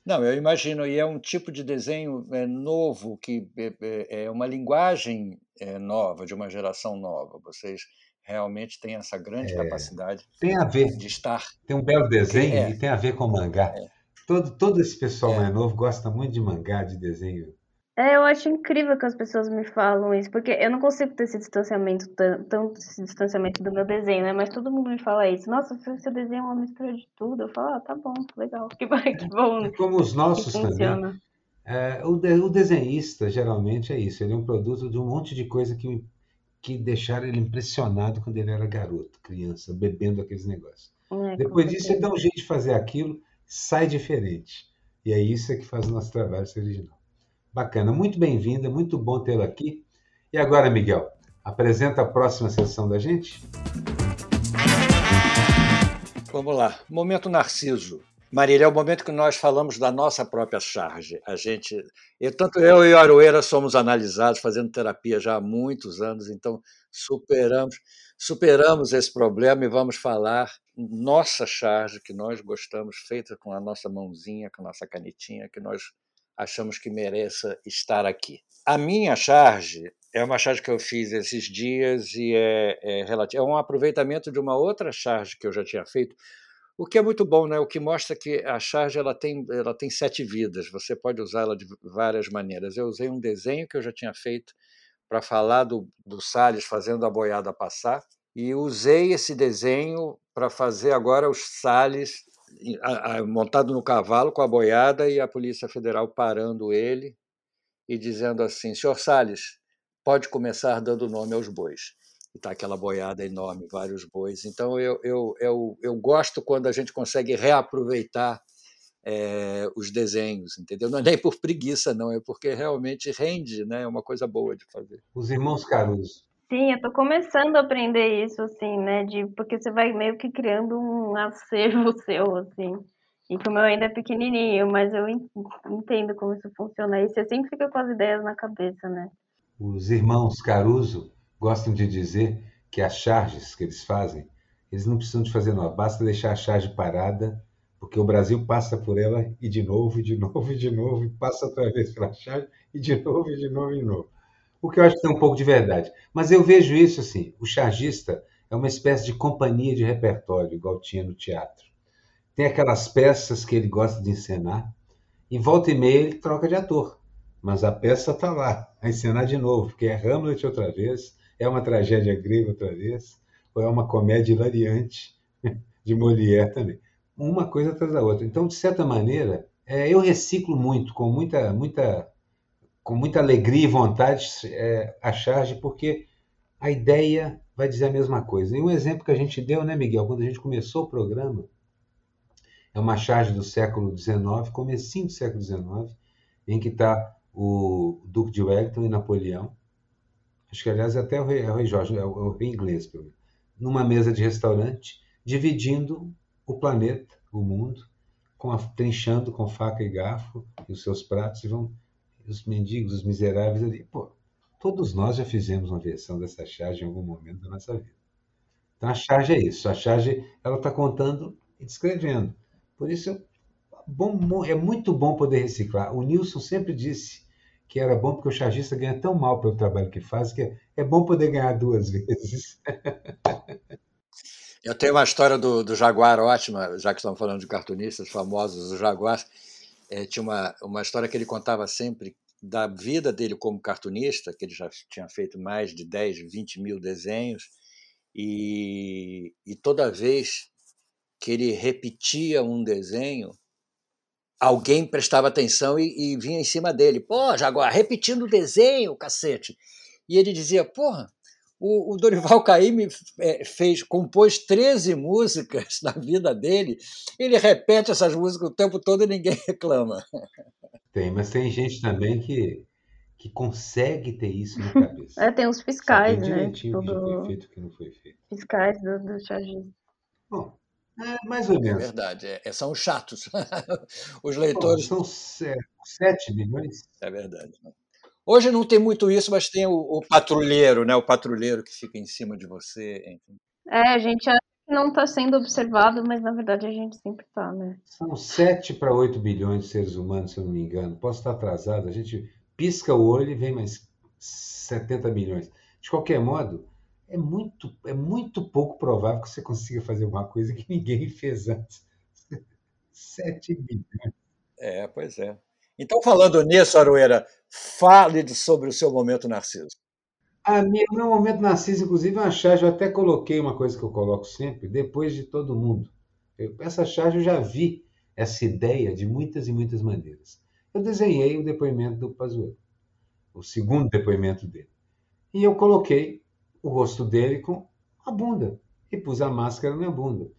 Não, 0.05 0.25
eu 0.25 0.35
imagino, 0.35 0.87
e 0.87 0.99
é 0.99 1.05
um 1.05 1.19
tipo 1.19 1.53
de 1.53 1.63
desenho 1.63 2.27
é, 2.33 2.47
novo, 2.47 3.17
que 3.19 3.49
é, 3.57 3.75
é, 3.81 4.25
é 4.25 4.31
uma 4.31 4.47
linguagem 4.47 5.39
é, 5.61 5.79
nova, 5.79 6.27
de 6.27 6.35
uma 6.35 6.51
geração 6.51 6.97
nova. 6.97 7.39
Vocês 7.45 7.83
realmente 8.23 8.79
têm 8.81 8.97
essa 8.97 9.17
grande 9.17 9.53
é, 9.53 9.57
capacidade 9.57 10.25
tem 10.39 10.57
a 10.57 10.65
ver, 10.65 10.97
de 10.97 11.07
estar. 11.07 11.43
Tem 11.67 11.77
um 11.77 11.83
belo 11.83 12.09
desenho 12.09 12.57
é. 12.57 12.71
e 12.71 12.79
tem 12.79 12.89
a 12.89 12.97
ver 12.97 13.15
com 13.15 13.27
mangá. 13.27 13.73
Todo, 14.27 14.57
todo 14.57 14.81
esse 14.81 14.99
pessoal 14.99 15.35
mais 15.35 15.53
novo 15.53 15.75
gosta 15.75 16.11
muito 16.11 16.33
de 16.33 16.41
mangá, 16.41 16.83
de 16.83 16.99
desenho 16.99 17.53
é, 17.97 18.17
eu 18.17 18.23
acho 18.23 18.49
incrível 18.49 18.97
que 18.97 19.05
as 19.05 19.15
pessoas 19.15 19.49
me 19.49 19.65
falam 19.65 20.15
isso, 20.15 20.31
porque 20.31 20.53
eu 20.53 20.71
não 20.71 20.81
consigo 20.81 21.15
ter 21.15 21.25
esse 21.25 21.39
distanciamento, 21.39 22.09
tanto 22.49 22.79
esse 22.79 23.05
distanciamento 23.05 23.63
do 23.63 23.73
meu 23.73 23.85
desenho, 23.85 24.23
né? 24.23 24.33
Mas 24.33 24.49
todo 24.49 24.71
mundo 24.71 24.91
me 24.91 24.99
fala 24.99 25.29
isso. 25.29 25.51
Nossa, 25.51 25.77
seu 25.99 26.13
desenho 26.13 26.41
é 26.41 26.43
uma 26.43 26.55
mistura 26.55 26.95
de 26.95 27.09
tudo. 27.17 27.43
Eu 27.43 27.49
falo, 27.49 27.75
ah, 27.75 27.81
tá 27.81 27.95
bom, 27.95 28.15
legal, 28.37 28.69
que, 28.69 28.77
que 28.77 29.29
bom. 29.29 29.67
É 29.67 29.71
como 29.71 30.01
os 30.01 30.15
nossos 30.15 30.53
também. 30.53 31.21
É, 31.65 32.05
o, 32.05 32.17
de, 32.17 32.33
o 32.35 32.49
desenhista, 32.49 33.29
geralmente, 33.29 33.93
é 33.93 33.99
isso. 33.99 34.25
Ele 34.25 34.33
é 34.33 34.37
um 34.37 34.45
produto 34.45 34.91
de 34.91 34.99
um 34.99 35.07
monte 35.07 35.35
de 35.35 35.45
coisa 35.45 35.77
que, 35.77 36.03
que 36.63 36.79
deixaram 36.79 37.27
ele 37.27 37.39
impressionado 37.39 38.21
quando 38.21 38.37
ele 38.39 38.51
era 38.51 38.67
garoto, 38.67 39.21
criança, 39.23 39.75
bebendo 39.75 40.23
aqueles 40.23 40.47
negócios. 40.47 40.93
É, 41.11 41.37
Depois 41.37 41.69
disso, 41.69 41.93
ele 41.93 42.01
dá 42.01 42.11
um 42.11 42.17
jeito 42.17 42.37
de 42.37 42.47
fazer 42.47 42.73
aquilo, 42.73 43.21
sai 43.47 43.87
diferente. 43.87 44.71
E 45.05 45.13
é 45.13 45.21
isso 45.21 45.55
que 45.57 45.65
faz 45.65 45.87
o 45.89 45.93
nosso 45.93 46.11
trabalho 46.11 46.47
ser 46.47 46.61
original. 46.61 47.00
Bacana, 47.53 47.91
muito 47.91 48.17
bem-vinda, 48.17 48.71
muito 48.71 48.97
bom 48.97 49.19
tê-la 49.25 49.45
aqui. 49.45 49.85
E 50.33 50.39
agora, 50.39 50.71
Miguel, 50.71 51.11
apresenta 51.43 52.03
a 52.03 52.05
próxima 52.05 52.49
sessão 52.49 52.89
da 52.89 52.97
gente? 52.97 53.43
Vamos 56.31 56.57
lá. 56.57 56.79
Momento 56.89 57.29
Narciso. 57.29 58.05
Marília, 58.31 58.67
é 58.67 58.69
o 58.69 58.73
momento 58.73 59.05
que 59.05 59.11
nós 59.11 59.35
falamos 59.35 59.79
da 59.79 59.91
nossa 59.91 60.25
própria 60.25 60.61
charge. 60.61 61.21
A 61.27 61.35
gente, 61.35 61.77
eu, 62.21 62.33
tanto 62.37 62.61
eu 62.61 62.85
e 62.85 62.95
o 62.95 62.99
Aroeira 62.99 63.43
somos 63.43 63.75
analisados, 63.75 64.41
fazendo 64.41 64.71
terapia 64.71 65.19
já 65.19 65.35
há 65.35 65.41
muitos 65.41 66.01
anos, 66.01 66.31
então 66.31 66.63
superamos, 66.93 67.81
superamos 68.17 68.93
esse 68.93 69.13
problema 69.13 69.65
e 69.65 69.69
vamos 69.69 69.97
falar 69.97 70.49
nossa 70.77 71.45
charge 71.45 72.01
que 72.01 72.13
nós 72.13 72.41
gostamos, 72.41 72.99
feita 73.09 73.37
com 73.37 73.53
a 73.53 73.61
nossa 73.61 73.89
mãozinha, 73.89 74.49
com 74.55 74.63
a 74.63 74.67
nossa 74.67 74.87
canetinha, 74.87 75.49
que 75.53 75.59
nós 75.59 75.83
achamos 76.41 76.79
que 76.79 76.89
mereça 76.89 77.59
estar 77.67 78.07
aqui. 78.07 78.41
A 78.65 78.79
minha 78.79 79.15
charge 79.15 79.93
é 80.15 80.25
uma 80.25 80.39
charge 80.39 80.63
que 80.63 80.71
eu 80.71 80.79
fiz 80.79 81.13
esses 81.13 81.45
dias 81.45 82.15
e 82.15 82.35
é, 82.35 82.79
é, 82.83 83.05
relativo, 83.05 83.43
é 83.43 83.47
um 83.47 83.57
aproveitamento 83.57 84.33
de 84.33 84.39
uma 84.39 84.57
outra 84.57 84.91
charge 84.91 85.37
que 85.39 85.47
eu 85.47 85.53
já 85.53 85.63
tinha 85.63 85.85
feito, 85.85 86.17
o 86.79 86.87
que 86.87 86.97
é 86.97 87.03
muito 87.03 87.27
bom, 87.27 87.47
né? 87.47 87.59
O 87.59 87.67
que 87.67 87.79
mostra 87.79 88.17
que 88.17 88.43
a 88.47 88.59
charge 88.59 88.99
ela 88.99 89.15
tem, 89.15 89.47
ela 89.51 89.75
tem 89.75 89.91
sete 89.91 90.25
vidas. 90.25 90.71
Você 90.71 90.97
pode 90.97 91.21
usá-la 91.21 91.55
de 91.55 91.67
várias 91.83 92.27
maneiras. 92.31 92.75
Eu 92.75 92.87
usei 92.87 93.11
um 93.11 93.21
desenho 93.21 93.69
que 93.69 93.77
eu 93.77 93.83
já 93.83 93.93
tinha 93.93 94.15
feito 94.15 94.55
para 95.07 95.21
falar 95.21 95.65
do, 95.65 95.87
do 96.07 96.23
Salles 96.23 96.65
fazendo 96.65 97.05
a 97.05 97.11
boiada 97.11 97.53
passar 97.53 98.03
e 98.35 98.55
usei 98.55 99.13
esse 99.13 99.35
desenho 99.35 100.17
para 100.33 100.49
fazer 100.49 100.93
agora 100.93 101.29
os 101.29 101.61
Salles 101.61 102.25
montado 103.27 103.73
no 103.73 103.83
cavalo 103.83 104.33
com 104.33 104.43
a 104.43 104.49
boiada 104.49 105.09
e 105.09 105.21
a 105.21 105.29
Polícia 105.29 105.69
Federal 105.69 106.09
parando 106.09 106.73
ele 106.73 107.17
e 107.89 107.99
dizendo 107.99 108.43
assim: 108.43 108.75
Senhor 108.75 108.99
Salles, 108.99 109.59
pode 110.05 110.29
começar 110.29 110.81
dando 110.81 111.09
nome 111.09 111.35
aos 111.35 111.49
bois. 111.49 111.95
E 112.35 112.39
está 112.39 112.53
aquela 112.53 112.77
boiada 112.77 113.25
enorme, 113.25 113.67
vários 113.71 114.05
bois. 114.05 114.45
Então, 114.45 114.79
eu, 114.79 115.01
eu, 115.03 115.35
eu, 115.41 115.79
eu 115.83 115.97
gosto 115.97 116.41
quando 116.41 116.69
a 116.69 116.73
gente 116.73 116.93
consegue 116.93 117.35
reaproveitar 117.35 118.41
é, 119.05 119.67
os 119.77 119.91
desenhos, 119.91 120.59
entendeu? 120.59 120.89
Não 120.89 120.99
é 120.99 121.03
nem 121.03 121.19
por 121.19 121.41
preguiça, 121.41 121.93
não, 121.93 122.13
é 122.13 122.21
porque 122.21 122.55
realmente 122.55 123.11
rende, 123.11 123.65
né? 123.65 123.83
é 123.83 123.87
uma 123.87 124.03
coisa 124.03 124.27
boa 124.27 124.57
de 124.57 124.65
fazer. 124.71 125.03
Os 125.15 125.31
irmãos 125.31 125.65
Caruso. 125.65 126.25
Sim, 126.51 126.73
eu 126.73 126.81
tô 126.81 126.91
começando 126.91 127.55
a 127.55 127.61
aprender 127.61 128.25
isso, 128.25 128.43
assim, 128.43 128.77
né? 128.77 129.05
De, 129.05 129.25
porque 129.37 129.57
você 129.57 129.71
vai 129.71 129.93
meio 129.93 130.19
que 130.19 130.29
criando 130.33 130.77
um 130.77 131.15
acervo 131.17 131.97
seu, 132.03 132.37
assim. 132.37 132.77
E 133.31 133.39
como 133.39 133.57
eu 133.57 133.63
ainda 133.63 133.85
é 133.85 133.89
pequenininho, 133.89 134.69
mas 134.69 134.93
eu 134.93 135.09
entendo 135.09 136.13
como 136.17 136.35
isso 136.35 136.51
funciona. 136.57 137.01
E 137.01 137.09
você 137.09 137.25
sempre 137.27 137.51
fica 137.51 137.71
com 137.71 137.79
as 137.79 137.91
ideias 137.91 138.25
na 138.25 138.35
cabeça, 138.35 138.89
né? 138.89 139.09
Os 139.61 139.93
irmãos 139.93 140.43
Caruso 140.43 141.13
gostam 141.39 141.73
de 141.73 141.87
dizer 141.87 142.43
que 142.69 142.83
as 142.83 142.97
charges 142.97 143.55
que 143.55 143.63
eles 143.63 143.85
fazem, 143.85 144.27
eles 144.73 144.87
não 144.87 144.97
precisam 144.97 145.23
de 145.23 145.31
fazer 145.33 145.55
nada, 145.55 145.69
basta 145.69 146.05
deixar 146.05 146.33
a 146.33 146.37
charge 146.37 146.75
parada, 146.75 147.41
porque 147.79 147.99
o 148.01 148.05
Brasil 148.05 148.45
passa 148.45 148.77
por 148.77 148.99
ela 148.99 149.33
e 149.41 149.49
de 149.49 149.63
novo, 149.63 150.01
e 150.01 150.03
de 150.03 150.17
novo, 150.19 150.51
e 150.51 150.57
de 150.57 150.71
novo, 150.71 151.05
e 151.05 151.11
passa 151.11 151.47
outra 151.47 151.73
vez 151.73 151.95
pela 151.95 152.13
charge, 152.13 152.49
e 152.75 152.81
de 152.81 152.97
novo, 152.97 153.31
e 153.31 153.37
de 153.37 153.49
novo, 153.49 153.73
e 153.73 153.79
de 153.79 153.85
novo 153.85 154.20
o 154.63 154.71
que 154.71 154.79
eu 154.79 154.85
acho 154.85 154.97
que 154.97 155.03
tem 155.03 155.11
um 155.11 155.19
pouco 155.19 155.37
de 155.37 155.45
verdade. 155.45 155.91
Mas 156.13 156.31
eu 156.31 156.43
vejo 156.43 156.75
isso 156.75 157.01
assim: 157.01 157.35
o 157.41 157.47
chargista 157.47 158.23
é 158.51 158.57
uma 158.57 158.67
espécie 158.67 159.07
de 159.07 159.15
companhia 159.15 159.75
de 159.75 159.85
repertório, 159.85 160.55
igual 160.55 160.81
tinha 160.81 161.05
no 161.05 161.15
teatro. 161.15 161.65
Tem 162.35 162.47
aquelas 162.47 162.89
peças 162.89 163.45
que 163.45 163.57
ele 163.57 163.69
gosta 163.69 164.03
de 164.03 164.11
encenar, 164.11 164.73
e 165.31 165.39
volta 165.39 165.71
e 165.71 165.75
meia 165.75 166.01
ele 166.01 166.15
troca 166.15 166.49
de 166.49 166.55
ator. 166.55 166.99
Mas 167.41 167.65
a 167.65 167.73
peça 167.73 168.11
está 168.11 168.31
lá, 168.33 168.71
a 168.83 168.89
encenar 168.89 169.25
de 169.25 169.39
novo, 169.39 169.69
porque 169.69 169.87
é 169.87 169.95
Hamlet 169.95 170.45
outra 170.45 170.71
vez, 170.73 171.17
é 171.39 171.49
uma 171.49 171.63
tragédia 171.63 172.15
grega 172.21 172.51
outra 172.51 172.75
vez, 172.75 173.21
ou 173.55 173.63
é 173.63 173.69
uma 173.69 173.87
comédia 173.87 174.35
hilariante 174.35 175.17
de 175.85 175.95
Molière 175.95 176.53
também. 176.53 176.79
Uma 177.17 177.47
coisa 177.47 177.71
atrás 177.71 177.93
da 177.93 178.03
outra. 178.03 178.27
Então, 178.27 178.47
de 178.47 178.55
certa 178.55 178.85
maneira, 178.85 179.47
é, 179.67 179.89
eu 179.89 180.01
reciclo 180.01 180.57
muito, 180.57 180.93
com 180.93 181.11
muita, 181.11 181.53
muita 181.53 182.10
com 182.83 182.95
muita 182.95 183.19
alegria 183.19 183.65
e 183.65 183.67
vontade 183.67 184.27
é, 184.45 184.97
a 185.03 185.13
charge, 185.13 185.57
porque 185.57 186.07
a 186.59 186.71
ideia 186.71 187.41
vai 187.57 187.69
dizer 187.69 187.87
a 187.87 187.93
mesma 187.93 188.23
coisa. 188.23 188.57
E 188.57 188.61
um 188.61 188.71
exemplo 188.71 189.05
que 189.05 189.11
a 189.11 189.17
gente 189.17 189.41
deu, 189.41 189.65
né, 189.65 189.77
Miguel, 189.77 190.07
quando 190.07 190.23
a 190.23 190.25
gente 190.25 190.41
começou 190.41 190.85
o 190.85 190.89
programa, 190.89 191.45
é 192.73 192.81
uma 192.81 192.97
charge 192.97 193.33
do 193.33 193.43
século 193.43 193.97
XIX, 193.97 194.49
comecinho 194.53 195.07
do 195.07 195.13
século 195.13 195.43
XIX, 195.43 195.97
em 196.47 196.59
que 196.59 196.69
está 196.69 197.17
o 197.33 198.01
Duque 198.05 198.31
de 198.31 198.43
Wellington 198.43 198.85
e 198.85 198.89
Napoleão, 198.89 199.57
acho 200.51 200.63
que 200.63 200.71
aliás 200.71 200.97
até 200.97 201.21
o 201.21 201.27
rei, 201.27 201.43
é 201.43 201.51
o 201.51 201.55
rei 201.55 201.67
Jorge, 201.67 201.97
é 201.97 202.05
o, 202.05 202.19
é 202.19 202.23
o 202.23 202.37
rei 202.37 202.49
inglês, 202.49 202.87
pelo 202.87 203.05
menos, 203.05 203.19
numa 203.59 203.85
mesa 203.85 204.13
de 204.13 204.23
restaurante, 204.23 205.01
dividindo 205.25 206.13
o 206.47 206.59
planeta, 206.59 207.15
o 207.33 207.41
mundo, 207.41 207.87
com 208.37 208.51
a, 208.51 208.59
trinchando 208.59 209.31
com 209.31 209.47
faca 209.47 209.83
e 209.83 209.89
garfo 209.89 210.47
e 210.69 210.73
os 210.73 210.83
seus 210.83 211.03
pratos, 211.03 211.45
e 211.45 211.49
vão 211.49 211.73
os 212.31 212.45
mendigos, 212.45 212.93
os 212.93 213.05
miseráveis 213.05 213.63
ali. 213.63 213.85
Pô, 213.85 214.13
todos 214.61 214.95
nós 214.95 215.17
já 215.17 215.25
fizemos 215.25 215.71
uma 215.71 215.81
versão 215.81 216.19
dessa 216.19 216.47
charge 216.47 216.83
em 216.83 216.87
algum 216.87 217.03
momento 217.03 217.43
da 217.43 217.51
nossa 217.51 217.75
vida. 217.75 217.91
Então 218.77 218.89
a 218.89 218.95
charge 218.95 219.33
é 219.33 219.39
isso. 219.39 219.69
A 219.69 219.75
charge 219.75 220.25
ela 220.43 220.57
está 220.57 220.71
contando 220.71 221.37
e 221.59 221.65
descrevendo. 221.65 222.35
Por 222.77 222.91
isso 222.91 223.21
bom, 223.87 224.45
é 224.45 224.55
muito 224.55 224.93
bom 224.93 225.17
poder 225.17 225.41
reciclar. 225.41 225.95
O 225.95 226.03
Nilson 226.03 226.41
sempre 226.41 226.73
disse 226.73 227.23
que 227.69 227.79
era 227.79 227.95
bom 227.95 228.15
porque 228.15 228.29
o 228.29 228.33
chargista 228.33 228.77
ganha 228.77 228.99
tão 228.99 229.15
mal 229.15 229.41
pelo 229.41 229.57
trabalho 229.57 229.91
que 229.91 230.01
faz 230.01 230.33
que 230.33 230.57
é 230.77 230.85
bom 230.85 231.05
poder 231.05 231.31
ganhar 231.31 231.53
duas 231.53 231.91
vezes. 231.91 232.61
Eu 234.63 234.75
tenho 234.75 234.93
uma 234.93 235.05
história 235.05 235.39
do, 235.39 235.65
do 235.65 235.75
Jaguar 235.75 236.19
ótima, 236.19 236.79
já 236.79 236.93
que 236.93 237.01
estamos 237.01 237.19
falando 237.19 237.41
de 237.41 237.47
cartunistas 237.47 238.09
famosos, 238.09 238.73
o 238.73 238.77
Jaguar 238.77 239.25
é, 239.91 240.07
tinha 240.07 240.23
uma, 240.23 240.55
uma 240.63 240.83
história 240.83 241.09
que 241.09 241.17
ele 241.17 241.27
contava 241.27 241.67
sempre 241.67 242.17
da 242.43 242.67
vida 242.67 243.13
dele 243.13 243.37
como 243.37 243.61
cartunista, 243.61 244.33
que 244.33 244.45
ele 244.45 244.55
já 244.55 244.71
tinha 244.89 245.09
feito 245.09 245.39
mais 245.39 245.75
de 245.75 245.85
10, 245.85 246.31
20 246.33 246.61
mil 246.61 246.81
desenhos, 246.81 247.51
e, 248.15 249.35
e 249.47 249.55
toda 249.57 249.91
vez 249.91 250.49
que 251.21 251.33
ele 251.33 251.53
repetia 251.53 252.43
um 252.43 252.65
desenho, 252.65 253.31
alguém 254.41 254.87
prestava 254.87 255.29
atenção 255.29 255.79
e, 255.79 256.15
e 256.15 256.17
vinha 256.17 256.41
em 256.41 256.45
cima 256.45 256.73
dele. 256.73 256.99
Pô, 256.99 257.37
Jaguar, 257.37 257.73
repetindo 257.73 258.25
o 258.25 258.31
desenho, 258.31 258.97
cacete. 258.97 259.57
E 260.09 260.17
ele 260.17 260.33
dizia, 260.33 260.65
porra, 260.65 261.13
o, 261.61 261.93
o 261.95 261.97
Dorival 261.97 262.43
Caymmi 262.45 262.89
é, 263.21 263.45
fez, 263.45 263.83
compôs 263.83 264.39
13 264.39 264.95
músicas 264.95 265.79
na 265.83 265.93
vida 265.93 266.35
dele, 266.35 266.79
ele 267.19 267.37
repete 267.39 267.91
essas 267.91 268.15
músicas 268.15 268.49
o 268.49 268.55
tempo 268.55 268.81
todo 268.81 269.05
e 269.05 269.07
ninguém 269.07 269.39
reclama. 269.47 270.03
Tem, 270.93 271.11
mas 271.11 271.31
tem 271.31 271.51
gente 271.51 271.81
também 271.81 272.19
que, 272.21 272.65
que 273.19 273.29
consegue 273.31 274.15
ter 274.19 274.29
isso 274.31 274.59
na 274.59 274.73
cabeça. 274.73 275.23
É, 275.25 275.31
tem 275.31 275.47
os 275.47 275.61
fiscais, 275.61 276.15
Sabe 276.19 276.31
né? 276.31 276.37
direitinho 276.37 276.79
o 276.79 276.83
que 276.83 276.89
foi 276.89 277.27
feito 277.27 277.45
o 277.45 277.49
que 277.51 277.61
não 277.61 277.71
foi 277.71 277.91
feito. 277.93 278.19
Fiscais 278.29 278.81
do, 278.83 278.99
do 278.99 279.25
chargista. 279.25 279.69
Bom, 280.31 280.57
é 281.01 281.29
mais 281.29 281.49
ou 281.51 281.57
É 281.57 281.61
menos. 281.61 281.83
verdade, 281.83 282.27
é, 282.27 282.41
é- 282.45 282.53
são 282.53 282.73
os 282.73 282.79
chatos. 282.79 283.29
Os 284.23 284.35
Bom, 284.37 284.41
leitores. 284.43 284.87
são 284.87 285.05
se- 285.05 285.55
7 285.85 286.35
milhões. 286.35 286.83
É 287.03 287.11
verdade. 287.11 287.53
né? 287.63 287.71
Hoje 288.33 288.53
não 288.53 288.65
tem 288.65 288.79
muito 288.79 289.11
isso, 289.11 289.29
mas 289.29 289.49
tem 289.49 289.67
o, 289.67 289.73
o 289.73 290.01
patrulheiro, 290.09 290.85
né? 290.85 290.95
O 290.95 291.03
patrulheiro 291.03 291.65
que 291.65 291.73
fica 291.73 291.99
em 291.99 292.07
cima 292.07 292.37
de 292.37 292.47
você. 292.47 292.99
enfim. 292.99 293.37
É, 293.69 293.89
a 293.89 293.99
gente 293.99 294.31
acha 294.31 294.39
que 294.69 294.73
não 294.73 294.91
está 294.91 295.05
sendo 295.05 295.37
observado, 295.37 296.05
mas 296.07 296.23
na 296.23 296.31
verdade 296.31 296.65
a 296.65 296.71
gente 296.71 296.97
sempre 296.99 297.27
está, 297.27 297.51
né? 297.51 297.77
São 297.85 298.15
7 298.15 298.75
para 298.75 298.95
8 298.95 299.19
bilhões 299.19 299.65
de 299.65 299.71
seres 299.71 299.97
humanos, 299.97 300.31
se 300.31 300.39
eu 300.39 300.45
não 300.45 300.53
me 300.53 300.61
engano. 300.61 300.95
Posso 300.95 301.19
estar 301.19 301.33
atrasado, 301.33 301.89
a 301.89 301.91
gente 301.91 302.33
pisca 302.57 302.95
o 302.95 303.05
olho 303.05 303.33
e 303.33 303.35
vem 303.35 303.53
mais 303.53 303.89
70 304.17 305.11
milhões. 305.11 305.51
De 305.81 305.91
qualquer 305.91 306.21
modo, 306.21 306.65
é 307.09 307.19
muito, 307.19 307.77
é 307.85 307.93
muito 307.93 308.49
pouco 308.49 308.79
provável 308.79 309.23
que 309.23 309.29
você 309.29 309.43
consiga 309.43 309.83
fazer 309.83 310.05
alguma 310.05 310.29
coisa 310.29 310.55
que 310.55 310.67
ninguém 310.69 311.09
fez 311.11 311.49
antes. 311.49 311.85
7 312.93 313.57
bilhões. 313.57 314.15
É, 314.57 314.87
pois 314.87 315.19
é. 315.19 315.37
Então, 315.83 316.03
falando 316.03 316.43
nisso, 316.45 316.77
Aroeira, 316.79 317.27
fale 317.49 318.29
sobre 318.35 318.69
o 318.69 318.73
seu 318.73 318.93
momento 318.93 319.27
Narciso. 319.27 319.71
A 320.45 320.63
minha, 320.63 320.85
o 320.91 320.95
meu 320.95 321.07
momento 321.09 321.41
Narciso, 321.41 321.85
inclusive, 321.85 322.17
é 322.17 322.21
uma 322.21 322.31
charge. 322.31 322.65
Eu 322.65 322.69
até 322.69 322.91
coloquei 322.91 323.41
uma 323.41 323.57
coisa 323.57 323.79
que 323.79 323.83
eu 323.85 323.91
coloco 323.91 324.25
sempre, 324.27 324.69
depois 324.69 325.15
de 325.15 325.25
todo 325.25 325.57
mundo. 325.57 325.89
Eu- 326.37 326.55
essa 326.61 326.85
charge 326.85 327.17
eu 327.19 327.23
já 327.23 327.41
vi 327.41 327.83
essa 328.15 328.45
ideia 328.45 328.95
de 328.95 329.07
muitas 329.07 329.49
e 329.49 329.53
muitas 329.53 329.81
maneiras. 329.81 330.39
Eu 330.75 330.83
desenhei 330.83 331.39
o 331.39 331.45
depoimento 331.45 331.99
do 331.99 332.11
Pazuello, 332.11 332.59
o 333.35 333.43
segundo 333.43 333.89
depoimento 333.91 334.47
dele. 334.47 334.69
E 335.35 335.45
eu 335.45 335.55
coloquei 335.57 336.23
o 336.63 336.69
rosto 336.71 337.05
dele 337.05 337.41
com 337.41 337.69
a 338.07 338.11
bunda 338.13 338.61
e 338.93 338.97
pus 338.99 339.23
a 339.23 339.31
máscara 339.31 339.77
na 339.77 339.91
bunda. 339.91 340.31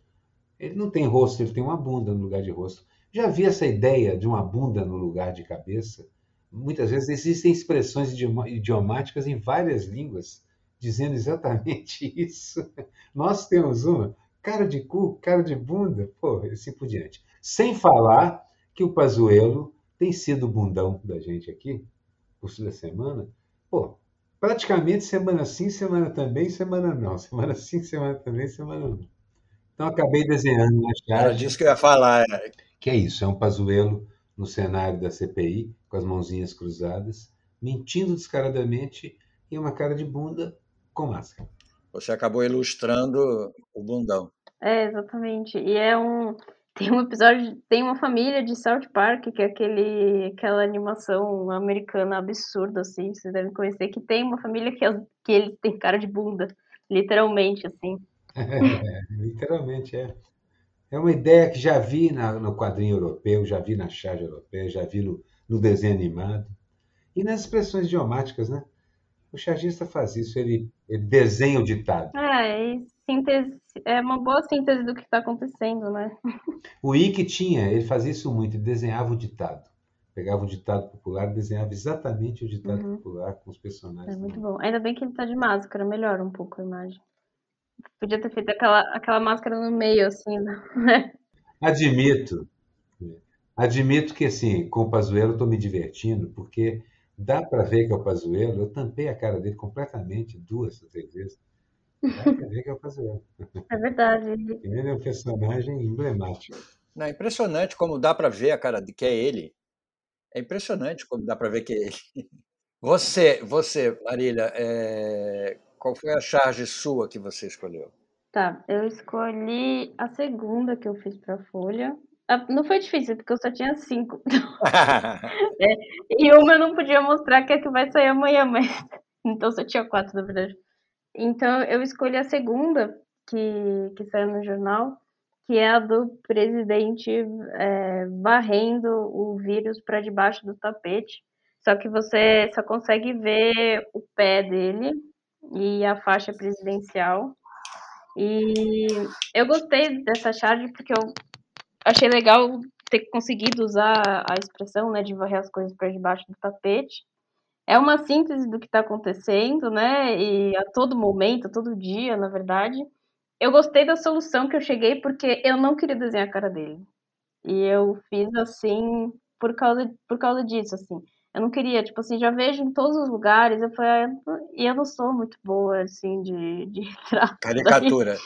Ele 0.60 0.76
não 0.76 0.90
tem 0.90 1.06
rosto, 1.08 1.42
ele 1.44 1.54
tem 1.54 1.64
uma 1.64 1.78
bunda 1.78 2.14
no 2.14 2.24
lugar 2.24 2.42
de 2.42 2.52
rosto. 2.52 2.86
Já 3.12 3.28
vi 3.28 3.46
essa 3.46 3.66
ideia 3.66 4.18
de 4.18 4.26
uma 4.26 4.42
bunda 4.42 4.86
no 4.86 4.96
lugar 4.96 5.34
de 5.34 5.44
cabeça? 5.44 6.08
Muitas 6.52 6.92
vezes 6.92 7.10
existem 7.10 7.52
expressões 7.52 8.14
idiomáticas 8.14 9.28
em 9.28 9.38
várias 9.38 9.86
línguas 9.86 10.44
dizendo 10.80 11.14
exatamente 11.14 12.12
isso. 12.18 12.66
Nós 13.14 13.48
temos 13.48 13.86
uma, 13.86 14.16
cara 14.42 14.66
de 14.66 14.82
cu, 14.82 15.16
cara 15.22 15.44
de 15.44 15.56
bunda, 15.56 16.12
pô, 16.20 16.44
e 16.46 16.50
assim 16.50 16.72
por 16.74 16.88
diante. 16.88 17.24
Sem 17.42 17.76
falar 17.76 18.44
que 18.74 18.84
o 18.84 18.94
Pazuello 18.94 19.74
tem 19.98 20.12
sido 20.12 20.48
o 20.48 20.52
bundão 20.52 21.00
da 21.04 21.20
gente 21.20 21.52
aqui, 21.52 21.86
por 22.40 22.54
toda 22.54 22.72
semana, 22.72 23.28
pô, 23.70 23.98
praticamente 24.40 25.04
semana 25.04 25.46
sim, 25.46 25.70
semana 25.70 26.10
também, 26.10 26.50
semana 26.50 26.94
não. 26.96 27.18
Semana 27.20 27.54
sim, 27.54 27.84
semana 27.84 28.16
também, 28.16 28.48
semana 28.48 28.88
não. 28.88 29.08
Então 29.76 29.88
acabei 29.88 30.26
desenhando 30.26 30.80
uma 30.80 30.92
Era 31.08 31.22
charge 31.24 31.40
disso 31.40 31.58
que 31.58 31.64
eu 31.64 31.68
ia 31.68 31.76
falar. 31.76 32.26
É. 32.82 32.84
que 32.84 32.90
é 32.90 32.96
isso, 32.96 33.24
é 33.24 33.28
um 33.28 33.38
Pazuello 33.38 34.08
no 34.38 34.46
cenário 34.46 35.00
da 35.00 35.10
CPI, 35.10 35.74
com 35.88 35.98
as 35.98 36.04
mãozinhas 36.04 36.54
cruzadas, 36.54 37.32
mentindo 37.62 38.14
descaradamente 38.14 39.18
e 39.52 39.58
uma 39.58 39.72
cara 39.72 39.94
de 39.94 40.04
bunda 40.04 40.58
com 40.94 41.08
máscara. 41.08 41.50
Você 41.94 42.12
acabou 42.12 42.44
ilustrando 42.44 43.54
o 43.74 43.84
bundão. 43.84 44.32
É, 44.62 44.86
exatamente. 44.86 45.58
E 45.58 45.76
é 45.76 45.98
um. 45.98 46.36
Tem 46.74 46.92
um 46.92 47.02
episódio. 47.02 47.62
Tem 47.68 47.84
uma 47.84 47.96
família 47.98 48.44
de 48.44 48.56
South 48.56 48.88
Park, 48.94 49.26
que 49.36 49.42
é 49.42 49.46
aquele, 49.46 50.28
aquela 50.28 50.64
animação 50.64 51.52
americana 51.52 52.18
absurda, 52.18 52.82
assim, 52.82 53.14
vocês 53.14 53.34
devem 53.34 53.54
conhecer, 53.54 53.90
que 53.90 54.00
tem 54.00 54.24
uma 54.24 54.42
família 54.42 54.72
que, 54.74 54.86
é- 54.86 55.02
que 55.26 55.32
ele 55.32 55.58
tem 55.62 55.78
cara 55.78 55.98
de 55.98 56.08
bunda, 56.08 56.48
literalmente, 56.90 57.68
assim. 57.68 57.98
Literalmente 59.10 59.98
é. 59.98 60.16
É 60.92 61.00
uma 61.00 61.12
ideia 61.12 61.50
que 61.50 61.58
já 61.60 61.80
vi 61.80 62.12
na- 62.12 62.34
no 62.34 62.56
quadrinho 62.56 62.98
europeu, 62.98 63.46
já 63.46 63.60
vi 63.60 63.76
na 63.76 63.88
charge 63.90 64.24
europeia, 64.24 64.70
já 64.70 64.84
vi 64.84 65.02
no, 65.02 65.24
no 65.48 65.60
desenho 65.60 65.96
animado. 65.96 66.46
E 67.16 67.24
nas 67.24 67.42
expressões 67.42 67.88
idiomáticas, 67.88 68.50
né? 68.50 68.64
O 69.32 69.38
chargista 69.38 69.86
faz 69.86 70.16
isso, 70.18 70.38
ele, 70.38 70.70
ele 70.90 71.04
desenha 71.04 71.60
o 71.60 71.64
ditado. 71.64 72.12
É, 72.18 72.74
e 72.76 72.86
síntese, 73.10 73.58
é 73.86 74.02
uma 74.02 74.22
boa 74.22 74.42
síntese 74.44 74.84
do 74.84 74.94
que 74.94 75.02
está 75.02 75.20
acontecendo, 75.20 75.90
né? 75.90 76.12
O 76.84 76.94
Ike 76.94 77.24
tinha, 77.24 77.72
ele 77.72 77.86
fazia 77.86 78.12
isso 78.12 78.34
muito, 78.34 78.58
ele 78.58 78.64
desenhava 78.64 79.14
o 79.14 79.18
ditado. 79.18 79.70
Pegava 80.14 80.44
o 80.44 80.48
ditado 80.48 80.90
popular 80.90 81.32
e 81.32 81.36
desenhava 81.36 81.72
exatamente 81.72 82.44
o 82.44 82.50
ditado 82.50 82.86
Uhum. 82.86 82.98
popular 82.98 83.34
com 83.36 83.50
os 83.52 83.58
personagens. 83.58 84.14
É 84.18 84.20
muito 84.20 84.40
bom. 84.42 84.58
Ainda 84.60 84.80
bem 84.80 84.94
que 84.94 85.04
ele 85.06 85.14
tá 85.14 85.24
de 85.24 85.36
máscara, 85.36 85.86
melhora 85.86 86.22
um 86.22 86.30
pouco 86.32 86.60
a 86.60 86.64
imagem. 86.66 87.00
Podia 88.00 88.20
ter 88.20 88.30
feito 88.32 88.50
aquela, 88.50 88.82
aquela 88.96 89.20
máscara 89.20 89.60
no 89.60 89.76
meio, 89.76 90.08
assim, 90.08 90.40
né? 90.40 90.64
Admito, 91.62 92.48
admito 93.56 94.16
que 94.16 94.26
assim, 94.26 94.68
com 94.68 94.82
o 94.82 94.90
Pazuello 94.90 95.30
eu 95.30 95.34
estou 95.34 95.48
me 95.48 95.58
divertindo, 95.58 96.32
porque 96.32 96.82
dá 97.16 97.44
para 97.44 97.62
ver 97.62 97.86
que 97.86 97.94
é 97.94 97.96
o 97.96 98.04
Pazuello. 98.04 98.64
Eu 98.64 98.70
tampei 98.72 99.08
a 99.08 99.16
cara 99.16 99.40
dele 99.40 99.56
completamente 99.56 100.40
duas 100.40 100.82
ou 100.82 100.90
três 100.90 101.14
vezes. 101.14 101.40
Dá 102.02 102.24
para 102.24 102.48
ver 102.48 102.64
que 102.64 102.70
é 102.70 102.74
o 102.74 102.80
Pazuello. 102.80 103.24
É 103.70 103.78
verdade. 103.78 104.60
Ele 104.64 104.90
é 104.90 104.94
um 104.94 105.00
personagem 105.00 105.80
emblemático. 105.84 106.58
Não, 106.96 107.06
é 107.06 107.12
impressionante 107.12 107.76
como 107.76 108.00
dá 108.00 108.16
para 108.16 108.28
ver 108.28 108.52
a 108.52 108.58
cara 108.58 108.80
de 108.82 108.92
que 108.92 109.06
é 109.06 109.14
ele. 109.14 109.54
É 110.34 110.40
impressionante 110.40 111.08
como 111.08 111.24
dá 111.24 111.36
para 111.36 111.50
ver 111.50 111.62
que 111.62 111.74
é 111.74 111.78
ele. 111.78 112.30
Você, 112.82 113.40
você, 113.44 113.96
Marília, 114.04 114.52
é, 114.56 115.60
qual 115.82 115.96
foi 115.96 116.14
a 116.14 116.22
charge 116.22 116.68
sua 116.68 117.10
que 117.10 117.18
você 117.18 117.48
escolheu? 117.48 117.92
Tá, 118.32 118.64
eu 118.68 118.86
escolhi 118.86 119.92
a 119.98 120.08
segunda 120.10 120.78
que 120.78 120.88
eu 120.88 120.94
fiz 120.94 121.18
pra 121.18 121.40
Folha. 121.46 121.98
Ah, 122.28 122.46
Não 122.48 122.64
foi 122.64 122.78
difícil, 122.78 123.18
porque 123.18 123.34
eu 123.34 123.38
só 123.38 123.52
tinha 123.52 123.76
cinco. 123.76 124.22
E 126.12 126.32
uma 126.36 126.54
eu 126.54 126.60
não 126.60 126.76
podia 126.76 127.02
mostrar 127.02 127.44
que 127.44 127.54
é 127.54 127.58
que 127.60 127.70
vai 127.70 127.92
sair 127.92 128.08
amanhã, 128.08 128.46
mas. 128.46 128.68
Então 129.26 129.52
só 129.52 129.64
tinha 129.64 129.84
quatro, 129.84 130.16
na 130.16 130.22
verdade. 130.22 130.56
Então 131.16 131.64
eu 131.64 131.82
escolhi 131.82 132.18
a 132.18 132.24
segunda, 132.24 132.96
que, 133.28 133.38
que 133.96 134.06
saiu 134.06 134.28
no 134.30 134.44
jornal, 134.44 134.98
que 135.48 135.58
é 135.58 135.70
a 135.70 135.80
do 135.80 136.20
presidente 136.28 137.12
é, 137.54 138.06
varrendo 138.22 138.88
o 138.88 139.38
vírus 139.38 139.80
para 139.82 140.02
debaixo 140.02 140.46
do 140.46 140.56
tapete. 140.56 141.24
Só 141.64 141.76
que 141.76 141.88
você 141.90 142.50
só 142.54 142.64
consegue 142.64 143.14
ver 143.14 143.88
o 143.94 144.02
pé 144.16 144.42
dele 144.42 144.92
e 145.54 145.86
a 145.86 145.96
faixa 146.02 146.34
presidencial. 146.34 147.36
E 148.18 148.88
eu 149.34 149.46
gostei 149.48 150.04
dessa 150.04 150.34
charge 150.34 150.72
porque 150.74 150.94
eu 150.94 151.14
achei 151.86 152.08
legal 152.10 152.60
ter 152.90 153.10
conseguido 153.10 153.64
usar 153.64 154.26
a 154.30 154.38
expressão, 154.38 154.92
né, 154.92 155.02
de 155.02 155.14
varrer 155.14 155.40
as 155.40 155.50
coisas 155.50 155.74
para 155.76 155.92
debaixo 155.92 156.26
do 156.28 156.36
tapete. 156.40 157.04
É 157.68 157.78
uma 157.80 157.98
síntese 158.00 158.50
do 158.50 158.60
que 158.60 158.66
está 158.66 158.80
acontecendo, 158.80 159.72
né, 159.72 160.18
e 160.22 160.56
a 160.58 160.66
todo 160.74 160.98
momento, 160.98 161.48
a 161.48 161.52
todo 161.52 161.76
dia, 161.76 162.18
na 162.18 162.28
verdade. 162.28 162.78
Eu 163.40 163.52
gostei 163.52 163.86
da 163.86 163.96
solução 163.96 164.50
que 164.50 164.56
eu 164.56 164.62
cheguei 164.62 165.02
porque 165.02 165.42
eu 165.46 165.58
não 165.58 165.76
queria 165.76 165.96
desenhar 165.96 166.28
a 166.28 166.32
cara 166.32 166.50
dele. 166.50 166.86
E 167.46 167.64
eu 167.64 168.00
fiz 168.10 168.34
assim 168.36 169.12
por 169.40 169.56
causa, 169.56 169.92
por 170.08 170.20
causa 170.20 170.44
disso, 170.44 170.76
assim. 170.76 171.02
Eu 171.34 171.42
não 171.42 171.50
queria, 171.50 171.84
tipo 171.84 172.00
assim, 172.02 172.20
já 172.20 172.30
vejo 172.30 172.62
em 172.62 172.74
todos 172.74 172.98
os 172.98 173.10
lugares, 173.10 173.62
eu 173.62 173.72
falei, 173.72 173.92
ah, 173.92 174.40
e 174.54 174.66
eu 174.66 174.76
não 174.76 174.84
sou 174.84 175.14
muito 175.14 175.38
boa, 175.44 175.82
assim, 175.82 176.22
de, 176.22 176.66
de 176.66 176.82
retrato. 177.10 177.38
Caricatura. 177.40 178.18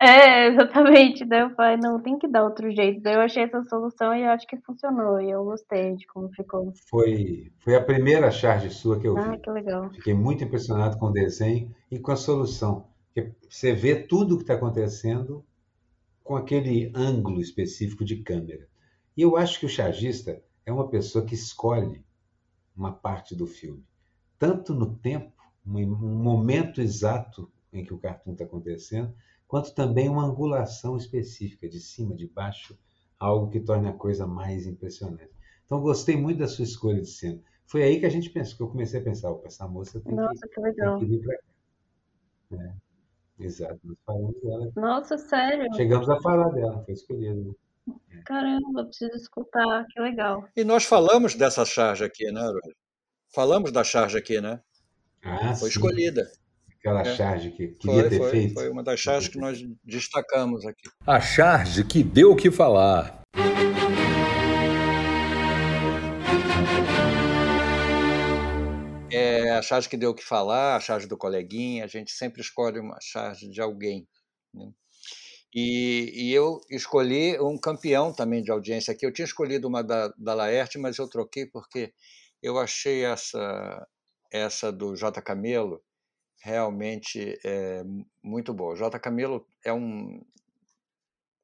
É, 0.00 0.48
exatamente. 0.48 1.24
Daí 1.24 1.40
eu 1.40 1.50
falei, 1.54 1.76
não, 1.76 2.00
tem 2.00 2.18
que 2.18 2.28
dar 2.28 2.44
outro 2.44 2.70
jeito. 2.70 3.00
Daí 3.00 3.14
eu 3.14 3.20
achei 3.20 3.44
essa 3.44 3.62
solução 3.64 4.14
e 4.14 4.22
eu 4.22 4.30
acho 4.30 4.46
que 4.46 4.56
funcionou. 4.58 5.20
E 5.20 5.30
eu 5.30 5.44
gostei 5.44 5.94
de 5.96 6.06
como 6.06 6.28
ficou. 6.30 6.72
Foi, 6.90 7.52
foi 7.58 7.74
a 7.76 7.82
primeira 7.82 8.30
charge 8.30 8.70
sua 8.70 8.98
que 8.98 9.06
eu 9.06 9.16
Ah, 9.16 9.30
vi. 9.30 9.38
que 9.38 9.50
legal. 9.50 9.90
Fiquei 9.92 10.14
muito 10.14 10.44
impressionado 10.44 10.98
com 10.98 11.06
o 11.06 11.12
desenho 11.12 11.74
e 11.90 11.98
com 11.98 12.10
a 12.12 12.16
solução. 12.16 12.86
Porque 13.14 13.32
você 13.48 13.72
vê 13.72 13.94
tudo 13.94 14.34
o 14.34 14.36
que 14.38 14.44
está 14.44 14.54
acontecendo 14.54 15.44
com 16.22 16.36
aquele 16.36 16.90
ângulo 16.94 17.40
específico 17.40 18.04
de 18.04 18.16
câmera. 18.16 18.66
E 19.16 19.22
eu 19.22 19.36
acho 19.36 19.60
que 19.60 19.66
o 19.66 19.68
chargista 19.70 20.42
é 20.66 20.72
uma 20.72 20.88
pessoa 20.88 21.24
que 21.24 21.34
escolhe 21.34 22.04
uma 22.76 22.92
parte 22.92 23.34
do 23.34 23.46
filme, 23.46 23.84
tanto 24.38 24.74
no 24.74 24.94
tempo, 24.96 25.32
um 25.66 25.86
momento 25.86 26.80
exato 26.80 27.50
em 27.72 27.84
que 27.84 27.94
o 27.94 27.98
cartoon 27.98 28.32
está 28.32 28.44
acontecendo, 28.44 29.14
quanto 29.46 29.74
também 29.74 30.08
uma 30.08 30.24
angulação 30.24 30.96
específica, 30.96 31.68
de 31.68 31.80
cima, 31.80 32.14
de 32.14 32.26
baixo, 32.26 32.78
algo 33.18 33.50
que 33.50 33.60
torne 33.60 33.88
a 33.88 33.92
coisa 33.92 34.26
mais 34.26 34.66
impressionante. 34.66 35.30
Então, 35.64 35.80
gostei 35.80 36.16
muito 36.16 36.38
da 36.38 36.48
sua 36.48 36.64
escolha 36.64 37.00
de 37.00 37.08
cena. 37.08 37.40
Foi 37.66 37.82
aí 37.82 37.98
que 37.98 38.06
a 38.06 38.10
gente 38.10 38.30
pensou, 38.30 38.56
que 38.56 38.62
eu 38.62 38.68
comecei 38.68 39.00
a 39.00 39.02
pensar, 39.04 39.30
opa, 39.30 39.46
essa 39.46 39.66
moça 39.66 40.00
tem 40.00 40.14
Nossa, 40.14 40.46
que, 40.46 40.54
que 40.54 40.60
legal. 40.60 40.98
tem 40.98 41.08
que 41.08 41.16
vir 41.16 41.24
para 41.24 41.36
cá. 41.36 41.44
É, 42.52 43.44
exato, 43.44 43.80
nós 43.82 43.96
falamos 44.04 44.40
dela. 44.42 44.72
Nossa, 44.76 45.16
sério? 45.16 45.74
Chegamos 45.74 46.08
a 46.08 46.20
falar 46.20 46.50
dela, 46.50 46.84
foi 46.84 46.94
escolhido. 46.94 47.56
Caramba, 48.24 48.84
preciso 48.86 49.16
escutar, 49.16 49.84
que 49.90 50.00
legal. 50.00 50.48
E 50.56 50.64
nós 50.64 50.84
falamos 50.84 51.34
dessa 51.34 51.64
charge 51.64 52.04
aqui, 52.04 52.30
né, 52.32 52.40
Aurélio? 52.40 52.76
Falamos 53.34 53.70
da 53.72 53.84
charge 53.84 54.16
aqui, 54.16 54.40
né? 54.40 54.60
Ah, 55.22 55.54
Foi 55.54 55.68
sim. 55.70 55.76
escolhida. 55.76 56.30
Aquela 56.78 57.00
É. 57.02 57.14
charge 57.16 57.50
que 57.50 57.68
queria 57.68 58.00
Foi, 58.02 58.08
ter 58.10 58.18
foi, 58.18 58.30
feito. 58.30 58.54
foi 58.54 58.68
uma 58.70 58.82
das 58.82 59.00
charges 59.00 59.28
que 59.28 59.38
nós 59.38 59.58
destacamos 59.82 60.64
aqui. 60.66 60.88
A 61.06 61.20
charge 61.20 61.82
que 61.84 62.02
deu 62.02 62.32
o 62.32 62.36
que 62.36 62.50
falar. 62.50 63.22
É 69.10 69.50
a 69.52 69.62
charge 69.62 69.88
que 69.88 69.96
deu 69.96 70.10
o 70.10 70.14
que 70.14 70.24
falar, 70.24 70.76
a 70.76 70.80
charge 70.80 71.06
do 71.06 71.16
coleguinha, 71.16 71.84
a 71.84 71.86
gente 71.86 72.10
sempre 72.10 72.40
escolhe 72.40 72.80
uma 72.80 72.98
charge 73.00 73.48
de 73.48 73.60
alguém. 73.60 74.06
né? 74.52 74.70
E, 75.54 76.10
e 76.14 76.32
eu 76.32 76.60
escolhi 76.68 77.38
um 77.40 77.56
campeão 77.56 78.12
também 78.12 78.42
de 78.42 78.50
audiência 78.50 78.92
aqui. 78.92 79.06
Eu 79.06 79.12
tinha 79.12 79.24
escolhido 79.24 79.68
uma 79.68 79.82
da, 79.82 80.08
da 80.18 80.34
Laerte, 80.34 80.78
mas 80.78 80.98
eu 80.98 81.08
troquei 81.08 81.46
porque 81.46 81.92
eu 82.42 82.58
achei 82.58 83.04
essa, 83.04 83.86
essa 84.32 84.72
do 84.72 84.96
J. 84.96 85.22
Camelo 85.22 85.80
realmente 86.42 87.38
é, 87.44 87.82
muito 88.22 88.52
boa. 88.52 88.72
O 88.72 88.76
J. 88.76 88.98
Camelo 88.98 89.46
é 89.64 89.72
um. 89.72 90.20